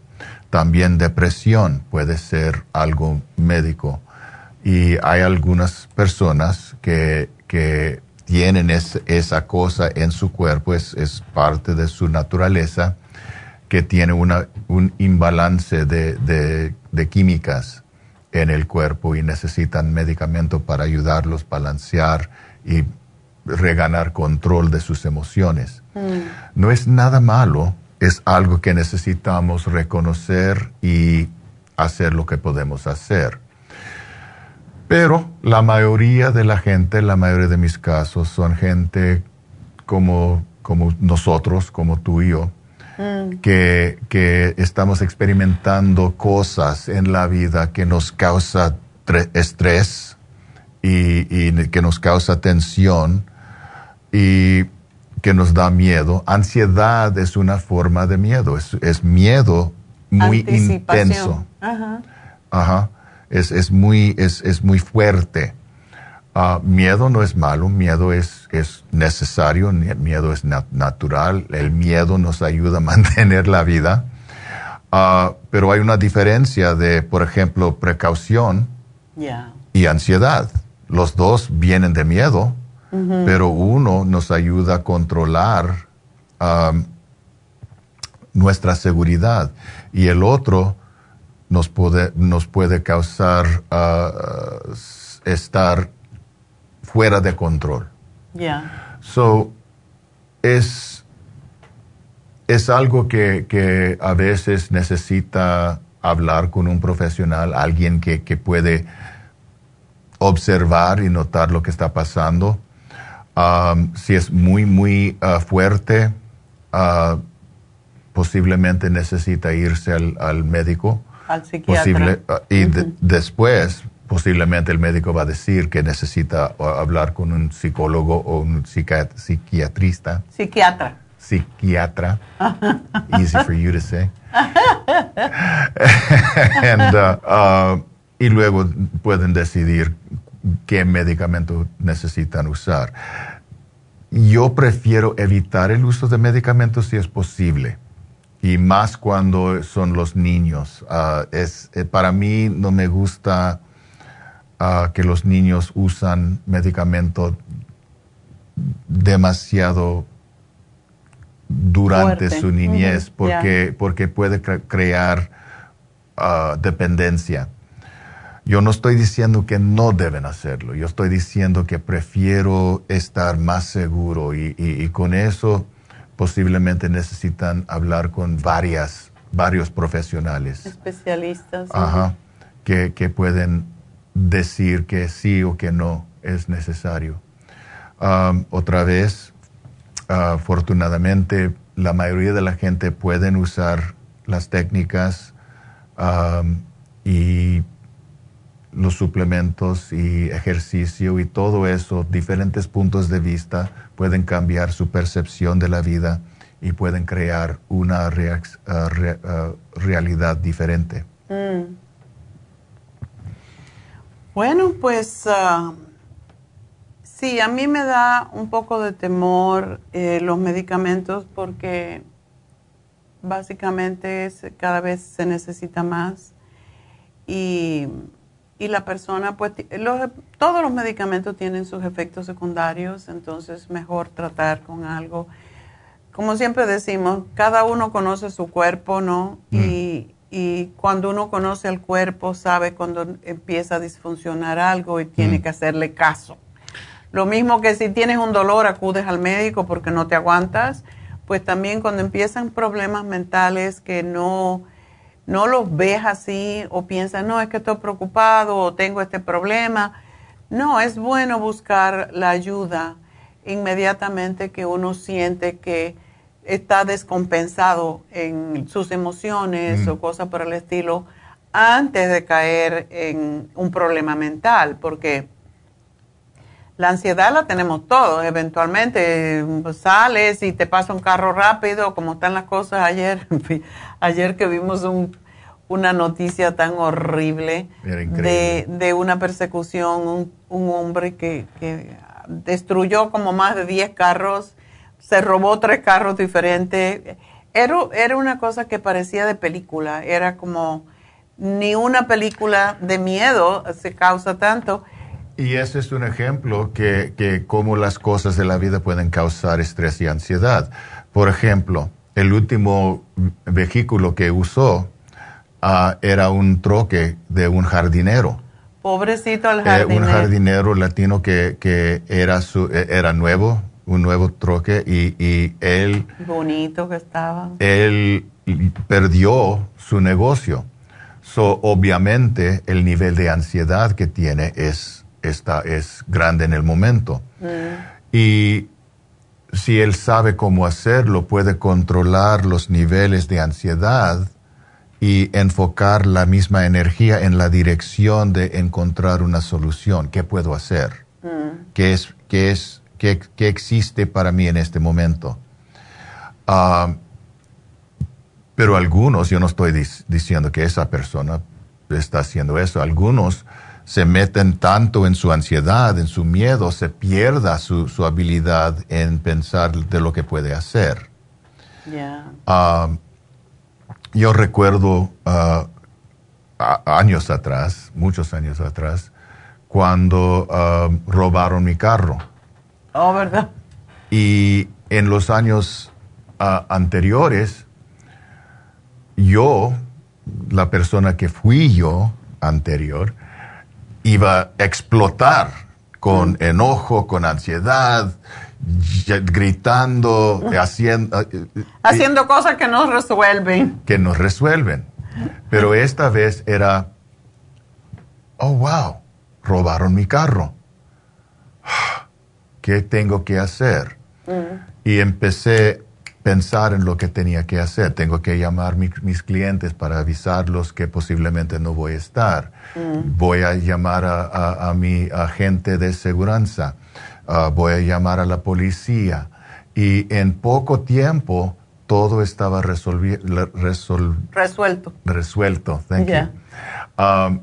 También 0.51 0.99
depresión 0.99 1.83
puede 1.89 2.17
ser 2.17 2.63
algo 2.73 3.21
médico 3.37 4.01
y 4.63 4.97
hay 5.03 5.21
algunas 5.21 5.87
personas 5.95 6.75
que, 6.81 7.29
que 7.47 8.01
tienen 8.25 8.69
esa 8.69 9.47
cosa 9.47 9.89
en 9.93 10.11
su 10.11 10.31
cuerpo, 10.31 10.73
es, 10.73 10.93
es, 10.93 11.23
parte 11.33 11.75
de 11.75 11.87
su 11.87 12.09
naturaleza, 12.09 12.95
que 13.67 13.81
tiene 13.81 14.13
una, 14.13 14.47
un 14.67 14.93
imbalance 14.97 15.85
de, 15.85 16.15
de, 16.15 16.75
de, 16.91 17.09
químicas 17.09 17.83
en 18.31 18.49
el 18.49 18.67
cuerpo 18.67 19.15
y 19.15 19.23
necesitan 19.23 19.93
medicamento 19.93 20.59
para 20.59 20.83
ayudarlos 20.83 21.43
a 21.43 21.49
balancear 21.49 22.29
y 22.65 22.83
reganar 23.45 24.13
control 24.13 24.69
de 24.69 24.79
sus 24.79 25.05
emociones. 25.05 25.81
Mm. 25.95 26.19
No 26.55 26.71
es 26.71 26.87
nada 26.87 27.19
malo, 27.19 27.73
es 27.99 28.21
algo 28.25 28.61
que 28.61 28.73
necesitamos 28.73 29.65
reconocer 29.65 30.71
y 30.81 31.29
hacer 31.77 32.13
lo 32.13 32.25
que 32.25 32.37
podemos 32.37 32.87
hacer. 32.87 33.39
Pero 34.89 35.29
la 35.43 35.61
mayoría 35.61 36.31
de 36.31 36.43
la 36.43 36.57
gente, 36.57 37.03
la 37.03 37.15
mayoría 37.15 37.47
de 37.47 37.57
mis 37.57 37.77
casos, 37.77 38.27
son 38.27 38.55
gente 38.55 39.21
como, 39.85 40.43
como 40.63 40.91
nosotros, 40.99 41.69
como 41.69 41.99
tú 41.99 42.23
y 42.23 42.29
yo, 42.29 42.49
mm. 42.97 43.37
que, 43.39 43.99
que, 44.09 44.55
estamos 44.57 45.03
experimentando 45.03 46.15
cosas 46.17 46.89
en 46.89 47.11
la 47.11 47.27
vida 47.27 47.71
que 47.71 47.85
nos 47.85 48.11
causa 48.11 48.77
estrés 49.33 50.17
y, 50.81 51.27
y, 51.29 51.67
que 51.67 51.83
nos 51.83 51.99
causa 51.99 52.41
tensión 52.41 53.29
y 54.11 54.63
que 55.21 55.35
nos 55.35 55.53
da 55.53 55.69
miedo. 55.69 56.23
Ansiedad 56.25 57.15
es 57.19 57.37
una 57.37 57.59
forma 57.59 58.07
de 58.07 58.17
miedo, 58.17 58.57
es, 58.57 58.73
es 58.81 59.03
miedo 59.03 59.71
muy 60.09 60.43
intenso. 60.47 61.45
Ajá. 61.61 62.01
Ajá 62.49 62.89
es, 63.29 63.51
es 63.51 63.71
muy, 63.71 64.15
es, 64.17 64.41
es, 64.41 64.63
muy 64.63 64.79
fuerte. 64.79 65.53
Uh, 66.35 66.63
miedo 66.63 67.09
no 67.09 67.23
es 67.23 67.35
malo, 67.35 67.69
miedo 67.69 68.13
es, 68.13 68.47
es 68.51 68.83
necesario, 68.91 69.71
miedo 69.71 70.31
es 70.31 70.43
natural, 70.45 71.45
el 71.51 71.71
miedo 71.71 72.17
nos 72.17 72.41
ayuda 72.41 72.77
a 72.77 72.81
mantener 72.81 73.47
la 73.47 73.63
vida. 73.63 74.05
Uh, 74.91 75.35
pero 75.51 75.71
hay 75.71 75.79
una 75.79 75.97
diferencia 75.97 76.73
de, 76.75 77.03
por 77.03 77.21
ejemplo, 77.21 77.75
precaución 77.75 78.67
y 79.73 79.85
ansiedad. 79.85 80.49
Los 80.87 81.15
dos 81.15 81.49
vienen 81.51 81.93
de 81.93 82.03
miedo, 82.03 82.55
pero 82.91 83.49
uno 83.49 84.03
nos 84.03 84.31
ayuda 84.31 84.75
a 84.75 84.83
controlar 84.83 85.87
um, 86.39 86.85
nuestra 88.33 88.75
seguridad 88.75 89.51
y 89.93 90.07
el 90.07 90.23
otro 90.23 90.75
nos 91.49 91.67
puede, 91.67 92.11
nos 92.15 92.45
puede 92.45 92.83
causar 92.83 93.63
uh, 93.71 94.73
estar 95.25 95.89
fuera 96.83 97.19
de 97.21 97.35
control. 97.35 97.89
Yeah. 98.33 98.97
So, 99.01 99.51
es, 100.43 101.03
es 102.47 102.69
algo 102.69 103.07
que, 103.07 103.47
que, 103.49 103.97
a 103.99 104.13
veces 104.13 104.71
necesita 104.71 105.81
hablar 106.01 106.51
con 106.51 106.67
un 106.67 106.79
profesional, 106.79 107.53
alguien 107.53 107.99
que, 107.99 108.21
que 108.21 108.37
puede 108.37 108.85
observar 110.19 111.01
y 111.01 111.09
notar 111.09 111.51
lo 111.51 111.63
que 111.63 111.71
está 111.71 111.93
pasando. 111.93 112.59
Um, 113.35 113.95
si 113.95 114.15
es 114.15 114.31
muy, 114.31 114.65
muy 114.65 115.17
uh, 115.21 115.39
fuerte, 115.39 116.13
uh, 116.73 117.19
posiblemente 118.13 118.89
necesita 118.89 119.53
irse 119.53 119.93
al, 119.93 120.17
al 120.19 120.43
médico 120.43 121.01
al 121.29 121.45
psiquiatra. 121.45 122.19
Ah, 122.27 122.41
y 122.49 122.65
después, 122.99 123.83
posiblemente 124.07 124.71
el 124.71 124.79
médico 124.79 125.13
va 125.13 125.21
a 125.21 125.25
decir 125.25 125.69
que 125.69 125.83
necesita 125.83 126.55
hablar 126.57 127.13
con 127.13 127.31
un 127.31 127.51
psicólogo 127.51 128.17
o 128.17 128.39
un 128.39 128.65
psiquiatrista. 128.65 130.23
Psiquiatra. 130.29 130.97
Psiquiatra. 131.17 132.19
Easy 133.19 133.37
for 133.45 133.53
you 133.53 133.71
to 133.71 133.79
say. 133.79 134.09
And, 136.63 136.95
uh, 136.95 137.19
uh, 137.25 137.83
y 138.17 138.29
luego 138.29 138.67
pueden 139.03 139.33
decidir 139.33 139.95
qué 140.65 140.85
medicamento 140.85 141.67
necesitan 141.77 142.47
usar. 142.47 142.93
Yo 144.09 144.55
prefiero 144.55 145.13
evitar 145.17 145.69
el 145.69 145.85
uso 145.85 146.07
de 146.07 146.17
medicamentos 146.17 146.87
si 146.87 146.97
es 146.97 147.07
posible 147.07 147.77
y 148.41 148.57
más 148.57 148.97
cuando 148.97 149.63
son 149.63 149.93
los 149.93 150.15
niños. 150.15 150.85
Ah, 150.89 151.25
es, 151.31 151.69
eh, 151.73 151.85
para 151.85 152.11
mí 152.11 152.49
no 152.49 152.71
me 152.71 152.87
gusta 152.87 153.61
ah, 154.59 154.91
que 154.93 155.03
los 155.03 155.25
niños 155.25 155.71
usan 155.75 156.39
medicamentos 156.45 157.33
demasiado 158.87 160.05
durante 161.47 162.29
su 162.29 162.51
niñez 162.51 163.09
porque, 163.09 163.75
porque 163.77 164.07
puede 164.07 164.41
crear 164.41 165.31
ah, 166.15 166.55
dependencia. 166.61 167.49
Yo 168.45 168.61
no 168.61 168.71
estoy 168.71 168.95
diciendo 168.95 169.45
que 169.45 169.59
no 169.59 169.91
deben 169.91 170.25
hacerlo, 170.25 170.73
yo 170.73 170.87
estoy 170.87 171.09
diciendo 171.09 171.67
que 171.67 171.77
prefiero 171.77 172.83
estar 172.87 173.37
más 173.37 173.65
seguro 173.65 174.33
y 174.33 174.89
con 174.89 175.13
eso 175.13 175.67
posiblemente 176.19 176.89
necesitan 176.89 177.63
hablar 177.69 178.11
con 178.11 178.41
varias, 178.41 179.09
varios 179.31 179.69
profesionales. 179.69 180.65
Especialistas. 180.65 181.69
Ajá, 181.71 182.15
que, 182.65 182.91
que, 182.93 183.07
pueden 183.07 183.63
decir 184.13 184.85
que 184.85 185.07
sí 185.07 185.43
o 185.43 185.55
que 185.55 185.71
no 185.71 186.05
es 186.21 186.49
necesario. 186.49 187.21
Um, 188.01 188.43
otra 188.49 188.83
vez, 188.83 189.31
afortunadamente, 190.09 191.55
la 191.77 191.93
mayoría 191.93 192.33
de 192.33 192.41
la 192.41 192.51
gente 192.51 192.91
pueden 192.91 193.37
usar 193.37 193.95
las 194.25 194.49
técnicas 194.49 195.33
um, 195.97 196.63
y 197.05 197.63
los 198.71 198.95
suplementos 198.95 199.91
y 199.91 200.29
ejercicio 200.29 201.19
y 201.19 201.25
todo 201.25 201.67
eso, 201.67 202.05
diferentes 202.09 202.67
puntos 202.67 203.09
de 203.09 203.19
vista 203.19 203.71
pueden 203.95 204.23
cambiar 204.23 204.71
su 204.71 204.89
percepción 204.89 205.59
de 205.59 205.69
la 205.69 205.81
vida 205.81 206.21
y 206.61 206.73
pueden 206.73 207.05
crear 207.05 207.59
una 207.69 208.07
uh, 208.07 208.11
uh, 208.11 209.79
realidad 209.79 210.37
diferente. 210.37 211.05
Mm. 211.29 211.75
Bueno, 214.35 214.73
pues 214.79 215.25
uh, 215.25 215.73
sí, 217.01 217.39
a 217.39 217.47
mí 217.47 217.67
me 217.67 217.83
da 217.83 218.29
un 218.33 218.49
poco 218.49 218.81
de 218.81 218.93
temor 218.93 219.81
eh, 219.93 220.19
los 220.21 220.37
medicamentos 220.37 221.25
porque 221.33 222.03
básicamente 223.21 224.31
cada 224.57 224.79
vez 224.79 225.01
se 225.01 225.25
necesita 225.25 225.83
más 225.83 226.33
y, 227.27 227.87
la 228.67 228.85
persona, 228.85 229.37
pues 229.37 229.53
todos 230.37 230.61
los 230.61 230.71
medicamentos 230.71 231.35
tienen 231.37 231.65
sus 231.65 231.83
efectos 231.83 232.25
secundarios, 232.25 233.07
entonces 233.07 233.69
mejor 233.69 234.09
tratar 234.09 234.61
con 234.61 234.83
algo. 234.83 235.27
Como 236.11 236.35
siempre 236.35 236.65
decimos, 236.65 237.23
cada 237.33 237.63
uno 237.63 237.91
conoce 237.91 238.29
su 238.29 238.47
cuerpo, 238.47 238.99
¿no? 238.99 239.39
Mm. 239.51 239.57
Y, 239.63 240.15
y, 240.29 240.65
cuando 240.75 241.09
uno 241.09 241.29
conoce 241.29 241.69
el 241.69 241.79
cuerpo, 241.79 242.33
sabe 242.33 242.73
cuando 242.73 243.15
empieza 243.23 243.75
a 243.75 243.79
disfuncionar 243.79 244.59
algo 244.59 244.99
y 244.99 245.05
tiene 245.05 245.39
mm. 245.39 245.41
que 245.41 245.49
hacerle 245.49 245.93
caso. 245.93 246.37
Lo 247.11 247.25
mismo 247.25 247.61
que 247.61 247.73
si 247.75 247.89
tienes 247.89 248.17
un 248.17 248.33
dolor, 248.33 248.67
acudes 248.67 249.07
al 249.07 249.19
médico 249.19 249.65
porque 249.65 249.89
no 249.89 250.07
te 250.07 250.15
aguantas 250.15 250.83
pues 251.29 251.45
también 251.45 251.79
cuando 251.79 252.01
empiezan 252.01 252.49
problemas 252.49 253.05
mentales 253.05 253.81
que 253.81 254.01
no, 254.01 254.63
no 255.29 255.45
los 255.45 255.77
ves 255.77 256.03
así 256.05 256.65
o 256.71 256.87
piensas, 256.87 257.23
no, 257.23 257.39
es 257.39 257.49
que 257.49 257.57
estoy 257.57 257.77
preocupado 257.77 258.57
o 258.57 258.73
tengo 258.73 258.99
este 258.99 259.19
problema. 259.19 260.01
No, 260.49 260.81
es 260.81 260.97
bueno 260.97 261.39
buscar 261.39 262.09
la 262.11 262.31
ayuda 262.31 262.95
inmediatamente 263.45 264.49
que 264.49 264.65
uno 264.65 264.95
siente 264.95 265.59
que 265.59 265.95
está 266.45 266.83
descompensado 266.83 268.01
en 268.09 268.67
sus 268.67 268.89
emociones 268.89 269.87
o 269.87 269.99
cosas 269.99 270.29
por 270.29 270.41
el 270.41 270.51
estilo 270.51 271.05
antes 271.53 272.09
de 272.09 272.25
caer 272.25 272.87
en 272.89 273.51
un 273.53 273.69
problema 273.69 274.15
mental, 274.15 274.77
porque 274.81 275.27
la 276.79 276.87
ansiedad 276.87 277.33
la 277.33 277.45
tenemos 277.45 277.89
todos, 277.89 278.23
eventualmente 278.23 279.43
pues, 279.63 279.75
sales 279.75 280.41
y 280.41 280.53
te 280.53 280.65
pasa 280.65 280.93
un 280.93 281.01
carro 281.01 281.33
rápido, 281.33 281.93
como 281.93 282.13
están 282.13 282.33
las 282.33 282.45
cosas. 282.45 282.83
Ayer, 282.83 283.27
ayer 283.99 284.37
que 284.37 284.47
vimos 284.47 284.87
una 285.67 285.91
noticia 285.91 286.55
tan 286.55 286.75
horrible 286.77 287.67
de, 287.83 288.93
una 288.95 289.19
persecución, 289.19 290.31
un, 290.47 290.69
hombre 290.69 291.15
que, 291.15 291.47
destruyó 292.29 293.11
como 293.11 293.33
más 293.33 293.57
de 293.57 293.65
10 293.65 293.89
carros, 293.89 294.55
se 294.99 295.19
robó 295.19 295.59
tres 295.59 295.79
carros 295.79 296.15
diferentes. 296.15 297.17
Era, 297.53 297.75
era 297.91 298.15
una 298.15 298.39
cosa 298.39 298.69
que 298.69 298.79
parecía 298.79 299.25
de 299.25 299.35
película, 299.35 300.01
era 300.05 300.37
como 300.37 300.85
ni 301.35 301.75
una 301.75 302.07
película 302.07 302.77
de 302.79 302.99
miedo 302.99 303.65
se 303.73 303.95
causa 303.95 304.37
tanto 304.37 304.85
y 305.39 305.55
ese 305.55 305.79
es 305.79 305.93
un 305.93 306.03
ejemplo 306.03 306.73
que, 306.73 307.13
que 307.15 307.45
cómo 307.47 307.77
las 307.77 307.97
cosas 307.97 308.35
de 308.35 308.43
la 308.43 308.57
vida 308.57 308.81
pueden 308.81 309.09
causar 309.09 309.61
estrés 309.61 310.01
y 310.01 310.07
ansiedad. 310.07 310.69
Por 311.13 311.29
ejemplo, 311.29 311.89
el 312.15 312.33
último 312.33 313.05
vehículo 313.45 314.15
que 314.15 314.31
usó 314.31 314.89
ah, 315.61 315.97
era 316.01 316.29
un 316.29 316.61
troque 316.61 317.15
de 317.29 317.47
un 317.47 317.63
jardinero. 317.63 318.41
Pobrecito 318.81 319.49
el 319.49 319.61
jardinero. 319.63 320.05
un 320.05 320.11
jardinero 320.11 320.75
latino 320.75 321.21
que, 321.21 321.55
que 321.57 322.01
era, 322.09 322.41
su, 322.41 322.69
e, 322.73 322.87
era 322.89 323.13
nuevo, 323.13 323.61
un 323.85 324.01
nuevo 324.01 324.33
troque, 324.33 324.83
y, 324.85 325.15
y 325.23 325.55
él... 325.61 326.05
Bonito 326.27 326.89
que 326.89 326.97
estaba. 326.97 327.51
Él 327.59 328.25
perdió 328.87 329.69
su 329.77 330.01
negocio. 330.01 330.65
So, 331.21 331.59
obviamente, 331.61 332.61
el 332.65 332.83
nivel 332.83 333.15
de 333.15 333.29
ansiedad 333.29 333.93
que 333.93 334.07
tiene 334.07 334.51
es 334.55 334.98
esta 335.21 335.61
es 335.61 336.03
grande 336.07 336.45
en 336.45 336.53
el 336.53 336.63
momento. 336.63 337.21
Mm. 337.39 338.15
Y 338.15 338.67
si 339.53 339.79
él 339.79 339.95
sabe 339.95 340.35
cómo 340.35 340.65
hacerlo, 340.65 341.27
puede 341.27 341.57
controlar 341.57 342.45
los 342.45 342.69
niveles 342.69 343.27
de 343.27 343.39
ansiedad 343.39 344.27
y 344.99 345.29
enfocar 345.37 346.05
la 346.05 346.25
misma 346.25 346.65
energía 346.65 347.21
en 347.21 347.37
la 347.37 347.49
dirección 347.49 348.33
de 348.33 348.59
encontrar 348.59 349.21
una 349.21 349.41
solución. 349.41 350.09
¿Qué 350.09 350.23
puedo 350.23 350.53
hacer? 350.53 351.05
Mm. 351.23 351.71
¿Qué, 351.73 351.93
es, 351.93 352.13
qué, 352.27 352.51
es, 352.51 352.81
qué, 352.97 353.19
qué, 353.35 353.47
existe 353.47 354.05
para 354.05 354.31
mí 354.31 354.47
en 354.47 354.57
este 354.57 354.79
momento? 354.79 355.39
Ah, 356.45 356.95
pero 358.55 358.75
algunos, 358.75 359.29
yo 359.29 359.39
no 359.39 359.45
estoy 359.45 359.71
diciendo 360.07 360.51
que 360.51 360.63
esa 360.63 360.89
persona 360.89 361.41
está 361.89 362.19
haciendo 362.19 362.59
eso, 362.59 362.81
algunos 362.81 363.45
se 363.89 364.05
meten 364.05 364.59
tanto 364.59 365.07
en 365.07 365.15
su 365.15 365.31
ansiedad, 365.31 365.97
en 365.97 366.05
su 366.05 366.23
miedo, 366.23 366.71
se 366.71 366.89
pierda 366.89 367.57
su, 367.57 367.87
habilidad 368.05 368.77
en 368.87 369.17
pensar 369.17 369.71
de 369.71 369.99
lo 369.99 370.13
que 370.13 370.23
puede 370.23 370.53
hacer. 370.53 371.09
Ah, 372.45 372.89
yo 374.13 374.31
recuerdo 374.31 375.09
ah, 375.25 375.65
años 376.85 377.31
atrás, 377.31 377.91
muchos 377.95 378.35
años 378.35 378.59
atrás, 378.59 379.11
cuando 379.67 380.47
ah, 380.51 380.89
robaron 381.07 381.63
mi 381.63 381.75
carro. 381.75 382.19
Oh, 382.93 383.11
¿verdad? 383.15 383.49
Y 384.11 384.69
en 384.91 385.09
los 385.09 385.31
años 385.31 385.91
anteriores, 386.37 387.65
yo, 389.17 389.73
la 390.51 390.69
persona 390.69 391.17
que 391.17 391.27
fui 391.27 391.73
yo 391.73 392.13
anterior, 392.39 393.15
iba 394.03 394.39
a 394.39 394.51
explotar 394.59 395.51
con 395.99 396.37
enojo, 396.39 397.07
con 397.07 397.25
ansiedad, 397.25 398.15
gritando, 399.23 400.41
haciendo... 400.59 401.21
Eh, 401.21 401.27
eh, 401.55 401.63
haciendo 401.83 402.27
cosas 402.27 402.55
que 402.55 402.67
no 402.67 402.89
resuelven. 402.91 403.81
Que 403.85 403.97
no 403.97 404.13
resuelven. 404.13 404.85
Pero 405.49 405.73
esta 405.73 406.09
vez 406.09 406.43
era, 406.45 406.89
oh, 408.37 408.53
wow, 408.53 408.97
robaron 409.43 409.93
mi 409.93 410.05
carro. 410.05 410.53
¿Qué 412.61 412.81
tengo 412.81 413.25
que 413.25 413.39
hacer? 413.39 413.97
Mm. 414.27 414.69
Y 414.83 414.99
empecé 414.99 415.83
pensar 416.29 416.73
en 416.73 416.85
lo 416.85 416.95
que 416.95 417.07
tenía 417.07 417.47
que 417.47 417.59
hacer. 417.59 417.93
Tengo 417.93 418.21
que 418.21 418.37
llamar 418.37 418.73
a 418.73 419.01
mis 419.01 419.23
clientes 419.23 419.73
para 419.73 419.97
avisarlos 419.97 420.73
que 420.73 420.87
posiblemente 420.87 421.59
no 421.59 421.73
voy 421.73 421.93
a 421.93 421.95
estar. 421.95 422.51
Mm. 422.75 423.17
Voy 423.17 423.41
a 423.41 423.55
llamar 423.55 424.05
a, 424.05 424.71
mi 424.75 425.09
agente 425.11 425.79
de 425.79 425.91
seguridad. 425.91 426.75
Ah, 427.27 427.51
voy 427.53 427.73
a 427.73 427.79
llamar 427.79 428.19
a 428.19 428.27
la 428.27 428.43
policía. 428.43 429.29
Y 429.73 430.05
en 430.13 430.33
poco 430.33 430.81
tiempo 430.81 431.57
todo 431.87 432.21
estaba 432.21 432.61
resuelto. 432.61 433.55
Resuelto. 435.05 435.81
Thank 435.87 436.09
you. 436.09 436.29
Um, 437.03 437.39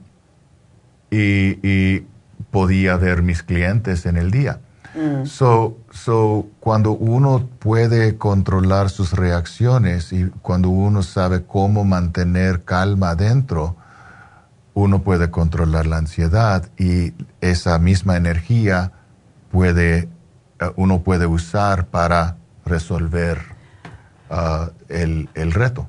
y, 1.10 1.58
y 1.68 2.06
podía 2.52 2.96
ver 2.96 3.22
mis 3.22 3.42
clientes 3.42 4.06
en 4.06 4.16
el 4.16 4.30
día. 4.30 4.60
Mm. 4.94 5.26
So, 5.26 5.78
so, 5.96 6.46
cuando 6.60 6.92
uno 6.92 7.48
puede 7.58 8.16
controlar 8.18 8.90
sus 8.90 9.12
reacciones 9.12 10.12
y 10.12 10.30
cuando 10.42 10.68
uno 10.68 11.02
sabe 11.02 11.44
cómo 11.44 11.84
mantener 11.84 12.64
calma 12.64 13.10
adentro, 13.10 13.76
uno 14.74 15.02
puede 15.02 15.30
controlar 15.30 15.86
la 15.86 15.96
ansiedad 15.96 16.68
y 16.78 17.14
esa 17.40 17.78
misma 17.78 18.16
energía 18.16 18.92
puede, 19.50 20.08
eh, 20.60 20.72
uno 20.76 21.00
puede 21.00 21.26
usar 21.26 21.86
para 21.86 22.36
resolver 22.64 23.40
uh, 24.30 24.70
el, 24.88 25.30
el 25.34 25.52
reto. 25.52 25.86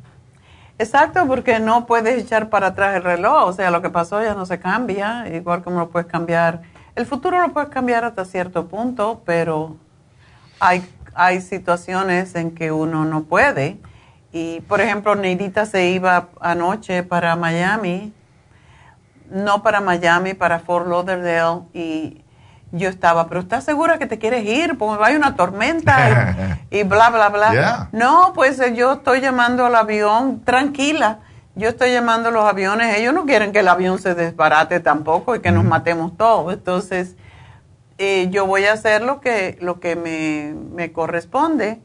Exacto, 0.79 1.25
porque 1.27 1.59
no 1.59 1.85
puedes 1.85 2.23
echar 2.23 2.49
para 2.49 2.67
atrás 2.67 2.95
el 2.95 3.03
reloj, 3.03 3.47
o 3.47 3.53
sea, 3.53 3.71
lo 3.71 3.81
que 3.81 3.89
pasó 3.89 4.21
ya 4.23 4.35
no 4.35 4.45
se 4.45 4.59
cambia, 4.59 5.27
igual 5.35 5.63
como 5.63 5.79
lo 5.79 5.89
puedes 5.89 6.07
cambiar 6.07 6.61
el 6.97 7.05
futuro 7.05 7.39
lo 7.39 7.53
puedes 7.53 7.69
cambiar 7.69 8.05
hasta 8.05 8.25
cierto 8.25 8.67
punto, 8.67 9.21
pero 9.23 9.75
hay, 10.59 10.88
hay 11.13 11.41
situaciones 11.41 12.35
en 12.35 12.51
que 12.51 12.71
uno 12.71 13.05
no 13.05 13.23
puede. 13.23 13.77
Y, 14.31 14.61
por 14.61 14.81
ejemplo, 14.81 15.15
Neidita 15.15 15.65
se 15.65 15.89
iba 15.89 16.29
anoche 16.41 17.03
para 17.03 17.35
Miami, 17.35 18.13
no 19.31 19.63
para 19.63 19.81
Miami, 19.81 20.34
para 20.34 20.59
Fort 20.59 20.88
Lauderdale, 20.88 21.61
y 21.73 22.23
yo 22.71 22.89
estaba, 22.89 23.27
pero 23.29 23.39
¿estás 23.39 23.63
segura 23.63 23.97
que 23.97 24.05
te 24.05 24.19
quieres 24.19 24.45
ir? 24.45 24.77
Porque 24.77 25.03
hay 25.03 25.15
una 25.15 25.35
tormenta 25.35 26.57
y, 26.69 26.84
bla, 26.84 27.09
bla, 27.09 27.29
bla. 27.29 27.89
No, 27.93 28.34
pues 28.35 28.59
eh, 28.59 28.73
yo 28.75 28.93
estoy 28.93 29.21
llamando 29.21 29.65
al 29.65 29.75
avión 29.75 30.43
tranquila 30.43 31.19
yo 31.57 31.69
estoy 31.69 31.91
llamando 31.91 32.29
a 32.29 32.31
los 32.31 32.45
aviones, 32.45 32.95
ellos 32.97 33.15
no 33.15 33.25
quieren 33.25 33.51
que 33.51 33.59
el 33.59 33.67
avión 33.67 33.97
se 33.97 34.13
desbarate 34.13 34.79
tampoco 34.79 35.35
y 35.35 35.39
que 35.39 35.51
nos 35.51 35.63
matemos 35.63 36.15
todos. 36.15 36.53
Entonces, 36.53 37.15
eh, 37.98 38.28
yo 38.30 38.45
voy 38.45 38.65
a 38.65 38.74
hacer 38.74 39.02
lo 39.02 39.22
que, 39.22 39.57
lo 39.61 39.80
que 39.80 39.95
me, 39.95 40.91
corresponde. 40.91 41.80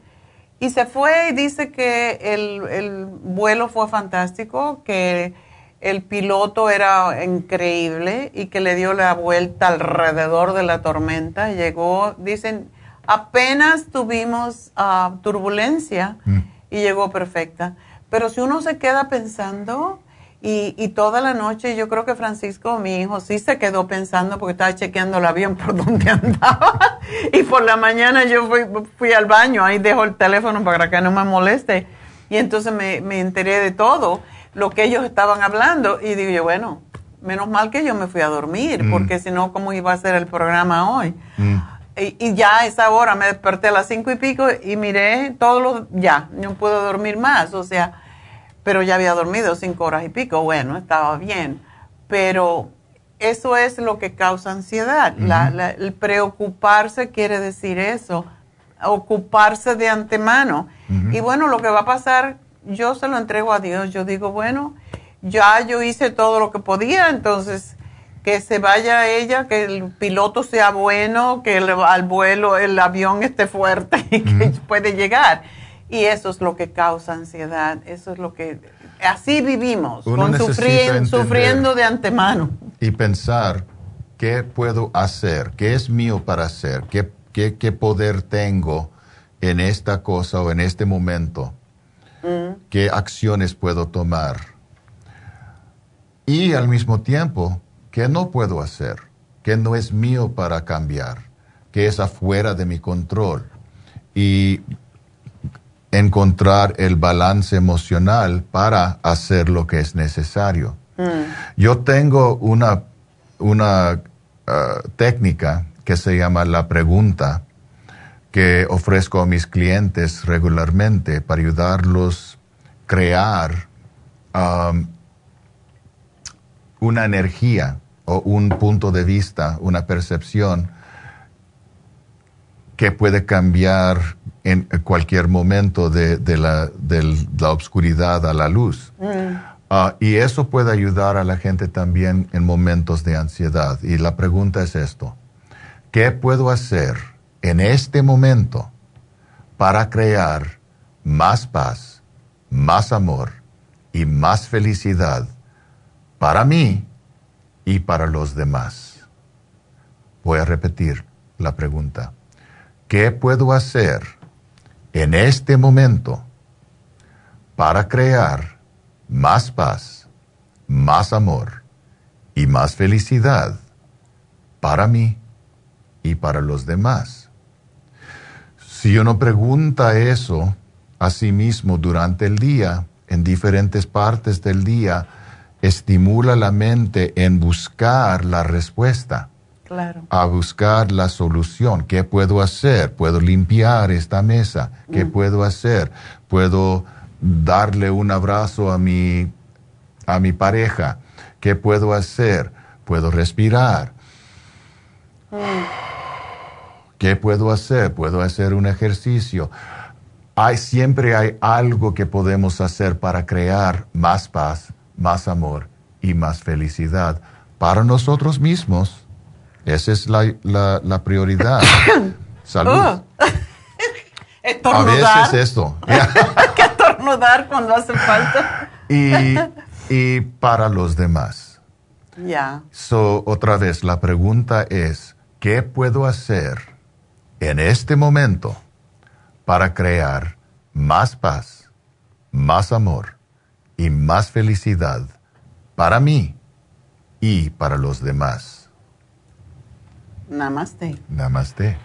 Y 0.59 0.69
se 0.69 0.85
fue 0.85 1.29
y 1.29 1.33
dice 1.33 1.71
que 1.71 2.19
el, 2.21 2.67
el 2.69 3.05
vuelo 3.05 3.67
fue 3.67 3.87
fantástico, 3.87 4.83
que 4.83 5.33
el 5.81 6.01
piloto 6.01 6.69
era 6.69 7.25
increíble 7.25 8.31
y 8.33 8.45
que 8.45 8.61
le 8.61 8.75
dio 8.75 8.93
la 8.93 9.13
vuelta 9.13 9.67
alrededor 9.67 10.53
de 10.53 10.63
la 10.63 10.81
tormenta. 10.81 11.51
Llegó, 11.51 12.15
dicen, 12.17 12.69
apenas 13.05 13.87
tuvimos 13.91 14.71
ah, 14.75 15.17
turbulencia 15.21 16.17
mm. 16.23 16.39
y 16.71 16.77
llegó 16.77 17.11
perfecta. 17.11 17.75
Pero 18.09 18.29
si 18.29 18.39
uno 18.39 18.61
se 18.61 18.77
queda 18.77 19.09
pensando, 19.09 19.99
y, 20.43 20.75
y, 20.77 20.89
toda 20.89 21.21
la 21.21 21.33
noche 21.33 21.75
yo 21.75 21.87
creo 21.89 22.05
que 22.05 22.15
Francisco, 22.15 22.77
mi 22.77 22.97
hijo, 22.97 23.19
sí 23.21 23.39
se 23.39 23.57
quedó 23.57 23.87
pensando 23.87 24.37
porque 24.37 24.51
estaba 24.51 24.75
chequeando 24.75 25.17
el 25.17 25.25
avión 25.25 25.55
por 25.57 25.75
donde 25.75 26.09
andaba. 26.11 26.99
y 27.31 27.43
por 27.43 27.63
la 27.63 27.77
mañana 27.77 28.25
yo 28.25 28.47
fui, 28.47 28.61
fui, 28.97 29.13
al 29.13 29.25
baño, 29.25 29.63
ahí 29.63 29.79
dejo 29.79 30.03
el 30.03 30.15
teléfono 30.15 30.63
para 30.63 30.89
que 30.89 31.01
no 31.01 31.11
me 31.11 31.23
moleste. 31.23 31.87
Y 32.29 32.37
entonces 32.37 32.73
me, 32.73 33.01
me 33.01 33.19
enteré 33.19 33.59
de 33.59 33.71
todo 33.71 34.21
lo 34.53 34.69
que 34.69 34.83
ellos 34.83 35.03
estaban 35.03 35.41
hablando 35.41 35.99
y 36.01 36.15
digo 36.15 36.31
yo, 36.31 36.43
bueno, 36.43 36.81
menos 37.21 37.47
mal 37.47 37.71
que 37.71 37.83
yo 37.83 37.95
me 37.95 38.07
fui 38.07 38.21
a 38.21 38.27
dormir, 38.27 38.83
mm. 38.83 38.91
porque 38.91 39.19
si 39.19 39.31
no, 39.31 39.53
¿cómo 39.53 39.73
iba 39.73 39.91
a 39.91 39.97
ser 39.97 40.15
el 40.15 40.27
programa 40.27 40.97
hoy? 40.97 41.13
Mm. 41.37 41.55
Y, 41.95 42.33
ya 42.33 42.59
a 42.59 42.65
esa 42.65 42.89
hora 42.89 43.15
me 43.15 43.27
desperté 43.27 43.67
a 43.67 43.71
las 43.71 43.87
cinco 43.87 44.11
y 44.11 44.15
pico 44.15 44.47
y 44.63 44.75
miré 44.75 45.35
todos 45.39 45.61
los, 45.61 45.83
ya, 45.91 46.27
no 46.31 46.55
puedo 46.55 46.83
dormir 46.83 47.17
más, 47.17 47.53
o 47.53 47.63
sea, 47.63 48.02
pero 48.63 48.81
ya 48.81 48.95
había 48.95 49.13
dormido 49.13 49.55
cinco 49.55 49.85
horas 49.85 50.03
y 50.05 50.09
pico, 50.09 50.41
bueno, 50.41 50.77
estaba 50.77 51.17
bien, 51.17 51.61
pero 52.07 52.69
eso 53.19 53.57
es 53.57 53.77
lo 53.77 53.99
que 53.99 54.15
causa 54.15 54.51
ansiedad, 54.51 55.15
el 55.77 55.93
preocuparse 55.93 57.09
quiere 57.09 57.39
decir 57.39 57.79
eso, 57.79 58.25
ocuparse 58.83 59.75
de 59.75 59.89
antemano. 59.89 60.67
Y 61.11 61.21
bueno, 61.21 61.47
lo 61.47 61.59
que 61.59 61.69
va 61.69 61.81
a 61.81 61.85
pasar 61.85 62.37
yo 62.65 62.95
se 62.95 63.07
lo 63.07 63.17
entrego 63.17 63.53
a 63.53 63.59
Dios. 63.59 63.91
Yo 63.91 64.05
digo, 64.05 64.31
bueno, 64.31 64.73
ya 65.21 65.65
yo 65.65 65.81
hice 65.81 66.09
todo 66.09 66.39
lo 66.39 66.51
que 66.51 66.59
podía, 66.59 67.09
entonces 67.09 67.75
que 68.23 68.39
se 68.39 68.59
vaya 68.59 69.09
ella, 69.09 69.49
que 69.49 69.65
el 69.65 69.91
piloto 69.91 70.43
sea 70.43 70.71
bueno, 70.71 71.43
que 71.43 71.57
el, 71.57 71.69
al 71.69 72.03
vuelo 72.03 72.57
el 72.57 72.79
avión 72.79 73.21
esté 73.21 73.47
fuerte 73.47 74.05
y 74.11 74.21
que 74.21 74.53
puede 74.65 74.93
llegar. 74.93 75.43
Y 75.93 76.05
eso 76.05 76.29
es 76.29 76.41
lo 76.41 76.55
que 76.55 76.71
causa 76.71 77.13
ansiedad, 77.13 77.77
eso 77.85 78.13
es 78.13 78.17
lo 78.17 78.33
que... 78.33 78.59
Así 78.99 79.41
vivimos, 79.41 80.05
con 80.05 80.37
sufriendo, 80.37 81.05
sufriendo 81.05 81.75
de 81.75 81.83
antemano. 81.83 82.49
Y 82.79 82.91
pensar, 82.91 83.65
¿qué 84.17 84.43
puedo 84.43 84.89
hacer? 84.93 85.51
¿Qué 85.51 85.73
es 85.73 85.89
mío 85.89 86.23
para 86.25 86.45
hacer? 86.45 86.85
¿Qué, 86.89 87.11
qué, 87.31 87.57
qué 87.57 87.71
poder 87.71 88.23
tengo 88.23 88.89
en 89.41 89.59
esta 89.59 90.01
cosa 90.01 90.41
o 90.41 90.51
en 90.51 90.59
este 90.59 90.85
momento? 90.85 91.53
qué 92.69 92.89
acciones 92.89 93.53
puedo 93.53 93.89
tomar 93.89 94.37
y 96.25 96.53
al 96.53 96.69
mismo 96.69 97.01
tiempo 97.01 97.61
qué 97.91 98.07
no 98.07 98.31
puedo 98.31 98.61
hacer, 98.61 98.95
qué 99.43 99.57
no 99.57 99.75
es 99.75 99.91
mío 99.91 100.31
para 100.31 100.63
cambiar, 100.63 101.29
qué 101.71 101.85
es 101.85 101.99
afuera 101.99 102.53
de 102.53 102.65
mi 102.65 102.79
control 102.79 103.49
y 104.15 104.61
encontrar 105.93 106.73
el 106.77 106.95
balance 106.95 107.55
emocional 107.55 108.43
para 108.43 108.99
hacer 109.03 109.49
lo 109.49 109.67
que 109.67 109.79
es 109.79 109.95
necesario. 109.95 110.75
Mm. 110.97 111.31
Yo 111.55 111.79
tengo 111.79 112.35
una, 112.35 112.83
una 113.39 114.01
uh, 114.47 114.89
técnica 114.95 115.65
que 115.83 115.95
se 115.95 116.17
llama 116.17 116.45
la 116.45 116.67
pregunta 116.67 117.43
que 118.31 118.65
ofrezco 118.69 119.21
a 119.21 119.27
mis 119.27 119.45
clientes 119.45 120.25
regularmente 120.25 121.21
para 121.21 121.41
ayudarlos 121.41 122.39
a 122.39 122.87
crear 122.87 123.67
um, 124.33 124.87
una 126.79 127.05
energía 127.05 127.77
o 128.05 128.19
un 128.19 128.49
punto 128.49 128.91
de 128.91 129.03
vista, 129.03 129.57
una 129.61 129.85
percepción 129.85 130.69
que 132.75 132.91
puede 132.91 133.25
cambiar 133.25 134.17
en 134.43 134.63
cualquier 134.83 135.27
momento 135.27 135.89
de, 135.89 136.37
la, 136.37 136.69
la, 137.39 137.49
obscuridad 137.51 138.25
a 138.25 138.33
la 138.33 138.49
luz. 138.49 138.91
Mm. 138.99 139.37
Ah, 139.69 139.95
y 139.99 140.15
eso 140.15 140.49
puede 140.49 140.71
ayudar 140.71 141.17
a 141.17 141.23
la 141.23 141.37
gente 141.37 141.67
también 141.67 142.27
en 142.33 142.45
momentos 142.45 143.03
de 143.03 143.15
ansiedad. 143.15 143.79
Y 143.81 143.97
la 143.97 144.15
pregunta 144.15 144.61
es 144.61 144.75
esto, 144.75 145.15
¿qué 145.91 146.11
puedo 146.11 146.49
hacer? 146.49 147.13
en 147.43 147.59
este 147.59 148.01
momento 148.01 148.71
para 149.57 149.89
crear 149.89 150.59
más 151.03 151.45
paz, 151.45 152.01
más 152.49 152.91
amor 152.91 153.33
y 153.91 154.05
más 154.05 154.47
felicidad 154.47 155.27
para 156.17 156.45
mí 156.45 156.87
y 157.65 157.79
para 157.79 158.07
los 158.07 158.33
demás. 158.33 159.05
Voy 160.23 160.39
a 160.39 160.45
repetir 160.45 161.05
la 161.37 161.55
pregunta. 161.55 162.13
¿Qué 162.93 163.09
puedo 163.09 163.53
hacer 163.53 164.03
en 164.93 165.15
este 165.15 165.57
momento 165.57 166.23
para 167.55 167.87
crear 167.87 168.59
más 169.09 169.49
paz, 169.49 170.07
más 170.67 171.11
amor 171.11 171.63
y 172.35 172.45
más 172.45 172.75
felicidad 172.75 173.59
para 174.59 174.87
mí 174.87 175.17
y 176.03 176.13
para 176.13 176.39
los 176.39 176.67
demás? 176.67 177.31
Si 178.63 178.95
uno 178.99 179.17
pregunta 179.17 179.97
eso 179.97 180.55
a 180.99 181.09
sí 181.09 181.31
mismo 181.31 181.79
durante 181.79 182.27
el 182.27 182.37
día, 182.37 182.85
en 183.07 183.23
diferentes 183.23 183.87
partes 183.87 184.43
del 184.43 184.63
día, 184.63 185.07
estimula 185.63 186.35
la 186.35 186.51
mente 186.51 187.11
en 187.15 187.39
buscar 187.39 188.23
la 188.23 188.43
respuesta. 188.43 189.29
Claro. 189.73 190.03
A 190.11 190.25
buscar 190.25 190.91
la 190.91 191.09
solución. 191.09 191.85
¿Qué 191.85 192.03
puedo 192.03 192.41
hacer? 192.41 192.93
¿Puedo 192.93 193.19
limpiar 193.19 193.89
esta 193.89 194.21
mesa? 194.21 194.69
¿Qué 194.91 195.03
mm. 195.03 195.11
puedo 195.11 195.43
hacer? 195.43 195.91
¿Puedo 196.27 196.85
darle 197.19 197.89
un 197.89 198.11
abrazo 198.11 198.71
a 198.71 198.77
mi, 198.77 199.31
a 200.05 200.19
mi 200.19 200.31
pareja? 200.31 200.99
¿Qué 201.39 201.55
puedo 201.55 201.93
hacer? 201.93 202.51
¿Puedo 202.85 203.09
respirar? 203.09 203.93
Mm. 205.31 205.37
¿Qué 206.99 207.15
puedo 207.15 207.49
hacer? 207.49 207.95
Puedo 207.95 208.21
hacer 208.21 208.53
un 208.53 208.67
ejercicio. 208.67 209.49
Hay, 210.35 210.57
siempre 210.57 211.15
hay 211.15 211.35
algo 211.41 211.95
que 211.95 212.05
podemos 212.05 212.61
hacer 212.61 212.99
para 212.99 213.25
crear 213.25 213.87
más 213.91 214.29
paz, 214.29 214.71
más 214.95 215.27
amor 215.27 215.67
y 215.99 216.13
más 216.13 216.43
felicidad 216.43 217.21
para 217.57 217.83
nosotros 217.83 218.39
mismos. 218.39 219.02
Esa 219.65 219.91
es 219.91 220.09
la, 220.09 220.33
la, 220.43 221.03
prioridad. 221.03 221.61
Salud. 222.43 222.71
Oh. 222.71 223.03
A 224.65 224.83
veces 224.83 225.33
esto. 225.49 225.77
Hay 225.87 225.99
que 226.55 226.61
estornudar 226.63 227.47
cuando 227.47 227.75
hace 227.75 227.93
falta. 227.93 228.69
y, 228.89 229.35
y 229.89 230.21
para 230.21 230.67
los 230.67 230.97
demás. 230.97 231.61
Ya. 232.17 232.61
So, 232.71 233.23
otra 233.25 233.57
vez, 233.57 233.83
la 233.83 233.99
pregunta 234.01 234.63
es, 234.69 235.15
¿qué 235.39 235.63
puedo 235.63 236.05
hacer 236.05 236.73
en 237.39 237.59
este 237.59 237.95
momento 237.95 238.55
para 239.45 239.73
crear 239.73 240.37
más 240.73 241.15
paz, 241.15 241.69
más 242.31 242.71
amor 242.71 243.17
y 243.77 243.89
más 243.89 244.31
felicidad 244.31 245.07
para 245.75 245.99
mí 245.99 246.35
y 247.19 247.49
para 247.51 247.77
los 247.77 248.01
demás. 248.01 248.62
Namaste. 250.29 250.95
Namaste. 251.09 251.77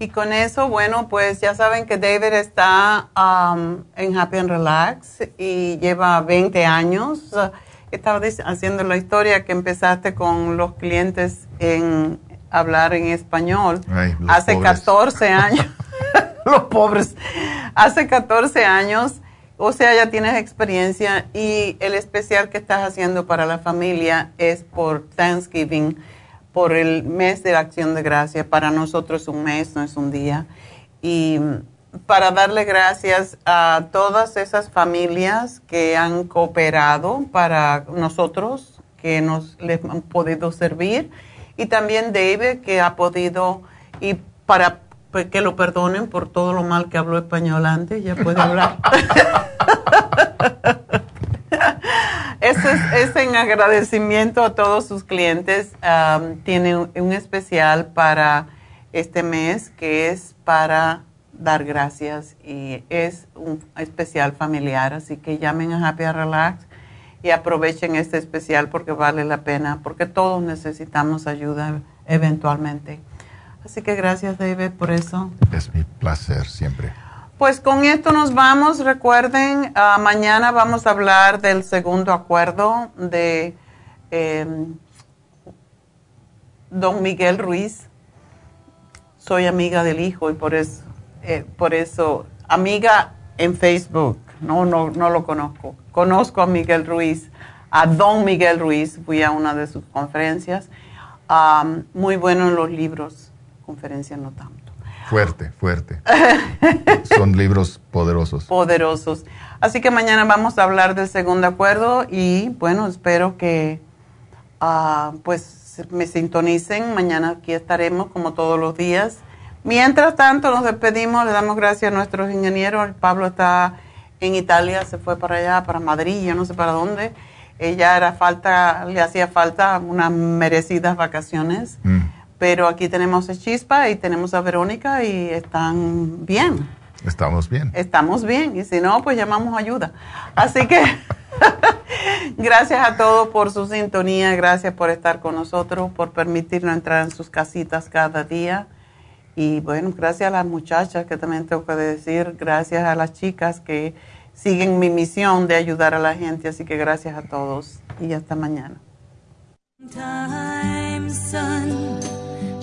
Y 0.00 0.08
con 0.08 0.32
eso, 0.32 0.68
bueno, 0.68 1.08
pues 1.08 1.40
ya 1.40 1.54
saben 1.54 1.84
que 1.86 1.98
David 1.98 2.32
está 2.34 3.08
um, 3.16 3.84
en 3.96 4.16
Happy 4.16 4.38
and 4.38 4.48
Relax 4.48 5.18
y 5.36 5.76
lleva 5.78 6.20
20 6.20 6.64
años. 6.64 7.34
estaba 7.90 8.20
haciendo 8.44 8.84
la 8.84 8.96
historia 8.96 9.44
que 9.44 9.52
empezaste 9.52 10.14
con 10.14 10.56
los 10.56 10.74
clientes 10.74 11.48
en 11.58 12.20
hablar 12.50 12.94
en 12.94 13.06
español. 13.06 13.80
Hace 14.28 14.60
14 14.60 15.28
años, 15.30 15.66
los 16.44 16.64
pobres, 16.64 17.16
hace 17.74 18.06
14 18.06 18.64
años, 18.64 19.14
o 19.56 19.72
sea, 19.72 19.94
ya 19.94 20.10
tienes 20.10 20.36
experiencia 20.36 21.26
y 21.34 21.76
el 21.80 21.94
especial 21.94 22.48
que 22.48 22.58
estás 22.58 22.86
haciendo 22.86 23.26
para 23.26 23.46
la 23.46 23.58
familia 23.58 24.30
es 24.38 24.62
por 24.62 25.08
Thanksgiving, 25.16 25.98
por 26.58 26.72
el 26.72 27.04
mes 27.04 27.44
de 27.44 27.52
la 27.52 27.60
acción 27.60 27.94
de 27.94 28.02
gracia. 28.02 28.50
Para 28.50 28.72
nosotros 28.72 29.28
un 29.28 29.44
mes, 29.44 29.76
no 29.76 29.82
es 29.84 29.96
un 29.96 30.10
día. 30.10 30.46
Y 31.00 31.38
para 32.06 32.32
darle 32.32 32.64
gracias 32.64 33.38
a 33.46 33.84
todas 33.92 34.36
esas 34.36 34.68
familias 34.68 35.62
que 35.68 35.96
han 35.96 36.24
cooperado 36.24 37.26
para 37.30 37.84
nosotros, 37.94 38.80
que 39.00 39.20
nos 39.20 39.56
les 39.60 39.84
han 39.84 40.02
podido 40.02 40.50
servir 40.50 41.12
y 41.56 41.66
también 41.66 42.12
David 42.12 42.62
que 42.62 42.80
ha 42.80 42.96
podido 42.96 43.62
y 44.00 44.14
para 44.44 44.80
que 45.30 45.40
lo 45.40 45.54
perdonen 45.54 46.08
por 46.08 46.28
todo 46.28 46.52
lo 46.52 46.64
mal 46.64 46.88
que 46.88 46.98
habló 46.98 47.18
español 47.18 47.66
antes, 47.66 48.02
ya 48.02 48.16
puede 48.16 48.42
hablar. 48.42 48.78
Eso 52.48 52.70
es, 52.70 53.14
en 53.14 53.36
agradecimiento 53.36 54.42
a 54.42 54.54
todos 54.54 54.86
sus 54.86 55.04
clientes. 55.04 55.72
tiene 56.44 56.76
un, 56.76 57.12
especial 57.12 57.88
para 57.88 58.46
este 58.94 59.22
mes 59.22 59.68
que 59.68 60.08
es 60.08 60.34
para 60.44 61.02
dar 61.34 61.64
gracias 61.64 62.36
y 62.42 62.84
es 62.88 63.26
un 63.34 63.62
especial 63.76 64.32
familiar, 64.32 64.94
así 64.94 65.18
que 65.18 65.36
llamen 65.36 65.74
a 65.74 65.88
Happy 65.88 66.06
Relax 66.06 66.64
y 67.22 67.30
aprovechen 67.30 67.96
este 67.96 68.16
especial 68.16 68.70
porque 68.70 68.92
vale 68.92 69.26
la 69.26 69.42
pena, 69.42 69.80
porque 69.82 70.06
todos 70.06 70.42
necesitamos 70.42 71.26
ayuda 71.26 71.82
eventualmente. 72.06 72.98
Así 73.62 73.82
que 73.82 73.94
gracias 73.94 74.38
David 74.38 74.70
por 74.70 74.90
eso. 74.90 75.30
Es 75.52 75.74
mi 75.74 75.84
placer 75.84 76.46
siempre. 76.46 76.92
Pues 77.38 77.60
con 77.60 77.84
esto 77.84 78.10
nos 78.10 78.34
vamos. 78.34 78.80
Recuerden, 78.80 79.70
ah, 79.76 79.96
mañana 80.00 80.50
vamos 80.50 80.88
a 80.88 80.90
hablar 80.90 81.40
del 81.40 81.62
segundo 81.62 82.12
acuerdo 82.12 82.90
de 82.96 83.56
em, 84.10 84.74
don 86.68 87.00
Miguel 87.00 87.38
Ruiz. 87.38 87.86
Soy 89.18 89.46
amiga 89.46 89.84
del 89.84 90.00
hijo 90.00 90.30
y 90.30 90.34
por 90.34 90.52
eso, 90.52 90.82
eh, 91.22 91.46
por 91.56 91.74
eso, 91.74 92.26
amiga 92.48 93.14
en 93.36 93.54
Facebook. 93.54 94.18
No, 94.40 94.64
no, 94.64 94.90
no 94.90 95.08
lo 95.08 95.24
conozco. 95.24 95.76
Conozco 95.92 96.42
a 96.42 96.46
Miguel 96.46 96.86
Ruiz, 96.86 97.30
a 97.70 97.86
don 97.86 98.24
Miguel 98.24 98.58
Ruiz. 98.58 98.98
Fui 99.06 99.22
a 99.22 99.30
una 99.30 99.54
de 99.54 99.68
sus 99.68 99.84
conferencias. 99.92 100.70
muy 101.94 102.16
bueno 102.16 102.48
en 102.48 102.56
los 102.56 102.68
libros, 102.68 103.30
conferencias 103.64 104.18
no 104.18 104.32
tanto. 104.32 104.57
Fuerte, 105.08 105.50
fuerte. 105.52 106.02
Son 107.16 107.36
libros 107.36 107.80
poderosos. 107.90 108.44
Poderosos. 108.44 109.24
Así 109.58 109.80
que 109.80 109.90
mañana 109.90 110.24
vamos 110.24 110.58
a 110.58 110.64
hablar 110.64 110.94
del 110.94 111.08
segundo 111.08 111.46
acuerdo 111.46 112.04
y 112.10 112.50
bueno, 112.58 112.86
espero 112.86 113.38
que 113.38 113.80
ah, 114.60 115.12
pues 115.22 115.82
me 115.90 116.06
sintonicen. 116.06 116.94
Mañana 116.94 117.30
aquí 117.30 117.52
estaremos 117.52 118.08
como 118.08 118.34
todos 118.34 118.60
los 118.60 118.76
días. 118.76 119.18
Mientras 119.64 120.14
tanto, 120.14 120.50
nos 120.50 120.62
despedimos, 120.62 121.24
le 121.24 121.32
damos 121.32 121.56
gracias 121.56 121.90
a 121.90 121.94
nuestros 121.94 122.30
ingenieros. 122.30 122.90
Pablo 123.00 123.26
está 123.26 123.76
en 124.20 124.34
Italia, 124.34 124.84
se 124.84 124.98
fue 124.98 125.16
para 125.16 125.36
allá, 125.36 125.64
para 125.64 125.80
Madrid, 125.80 126.22
yo 126.26 126.34
no 126.34 126.44
sé 126.44 126.52
para 126.52 126.72
dónde. 126.72 127.12
Ella 127.58 127.96
era 127.96 128.12
falta, 128.12 128.84
le 128.84 129.00
hacía 129.00 129.26
falta 129.26 129.78
unas 129.78 130.10
merecidas 130.10 130.96
vacaciones. 130.96 131.78
Mm 131.82 132.07
pero 132.38 132.68
aquí 132.68 132.88
tenemos 132.88 133.28
a 133.28 133.36
Chispa 133.36 133.88
y 133.90 133.96
tenemos 133.96 134.34
a 134.34 134.40
Verónica 134.40 135.04
y 135.04 135.28
están 135.30 136.24
bien. 136.24 136.68
Estamos 137.04 137.48
bien. 137.48 137.70
Estamos 137.74 138.24
bien 138.24 138.56
y 138.56 138.64
si 138.64 138.80
no, 138.80 139.02
pues 139.02 139.16
llamamos 139.16 139.56
ayuda. 139.56 139.92
Así 140.34 140.66
que 140.66 140.82
gracias 142.36 142.86
a 142.86 142.96
todos 142.96 143.28
por 143.28 143.50
su 143.50 143.66
sintonía, 143.66 144.34
gracias 144.34 144.74
por 144.74 144.90
estar 144.90 145.20
con 145.20 145.34
nosotros, 145.34 145.90
por 145.92 146.12
permitirnos 146.12 146.74
entrar 146.74 147.04
en 147.04 147.10
sus 147.10 147.30
casitas 147.30 147.88
cada 147.88 148.24
día. 148.24 148.66
Y 149.36 149.60
bueno, 149.60 149.92
gracias 149.96 150.28
a 150.28 150.30
las 150.30 150.46
muchachas 150.46 151.06
que 151.06 151.16
también 151.16 151.46
tengo 151.46 151.64
que 151.64 151.74
decir, 151.74 152.36
gracias 152.38 152.84
a 152.84 152.96
las 152.96 153.12
chicas 153.12 153.60
que 153.60 153.94
siguen 154.34 154.80
mi 154.80 154.90
misión 154.90 155.46
de 155.46 155.54
ayudar 155.54 155.94
a 155.94 156.00
la 156.00 156.14
gente. 156.14 156.48
Así 156.48 156.64
que 156.64 156.76
gracias 156.76 157.16
a 157.16 157.22
todos 157.22 157.78
y 158.00 158.12
hasta 158.12 158.34
mañana. 158.34 158.80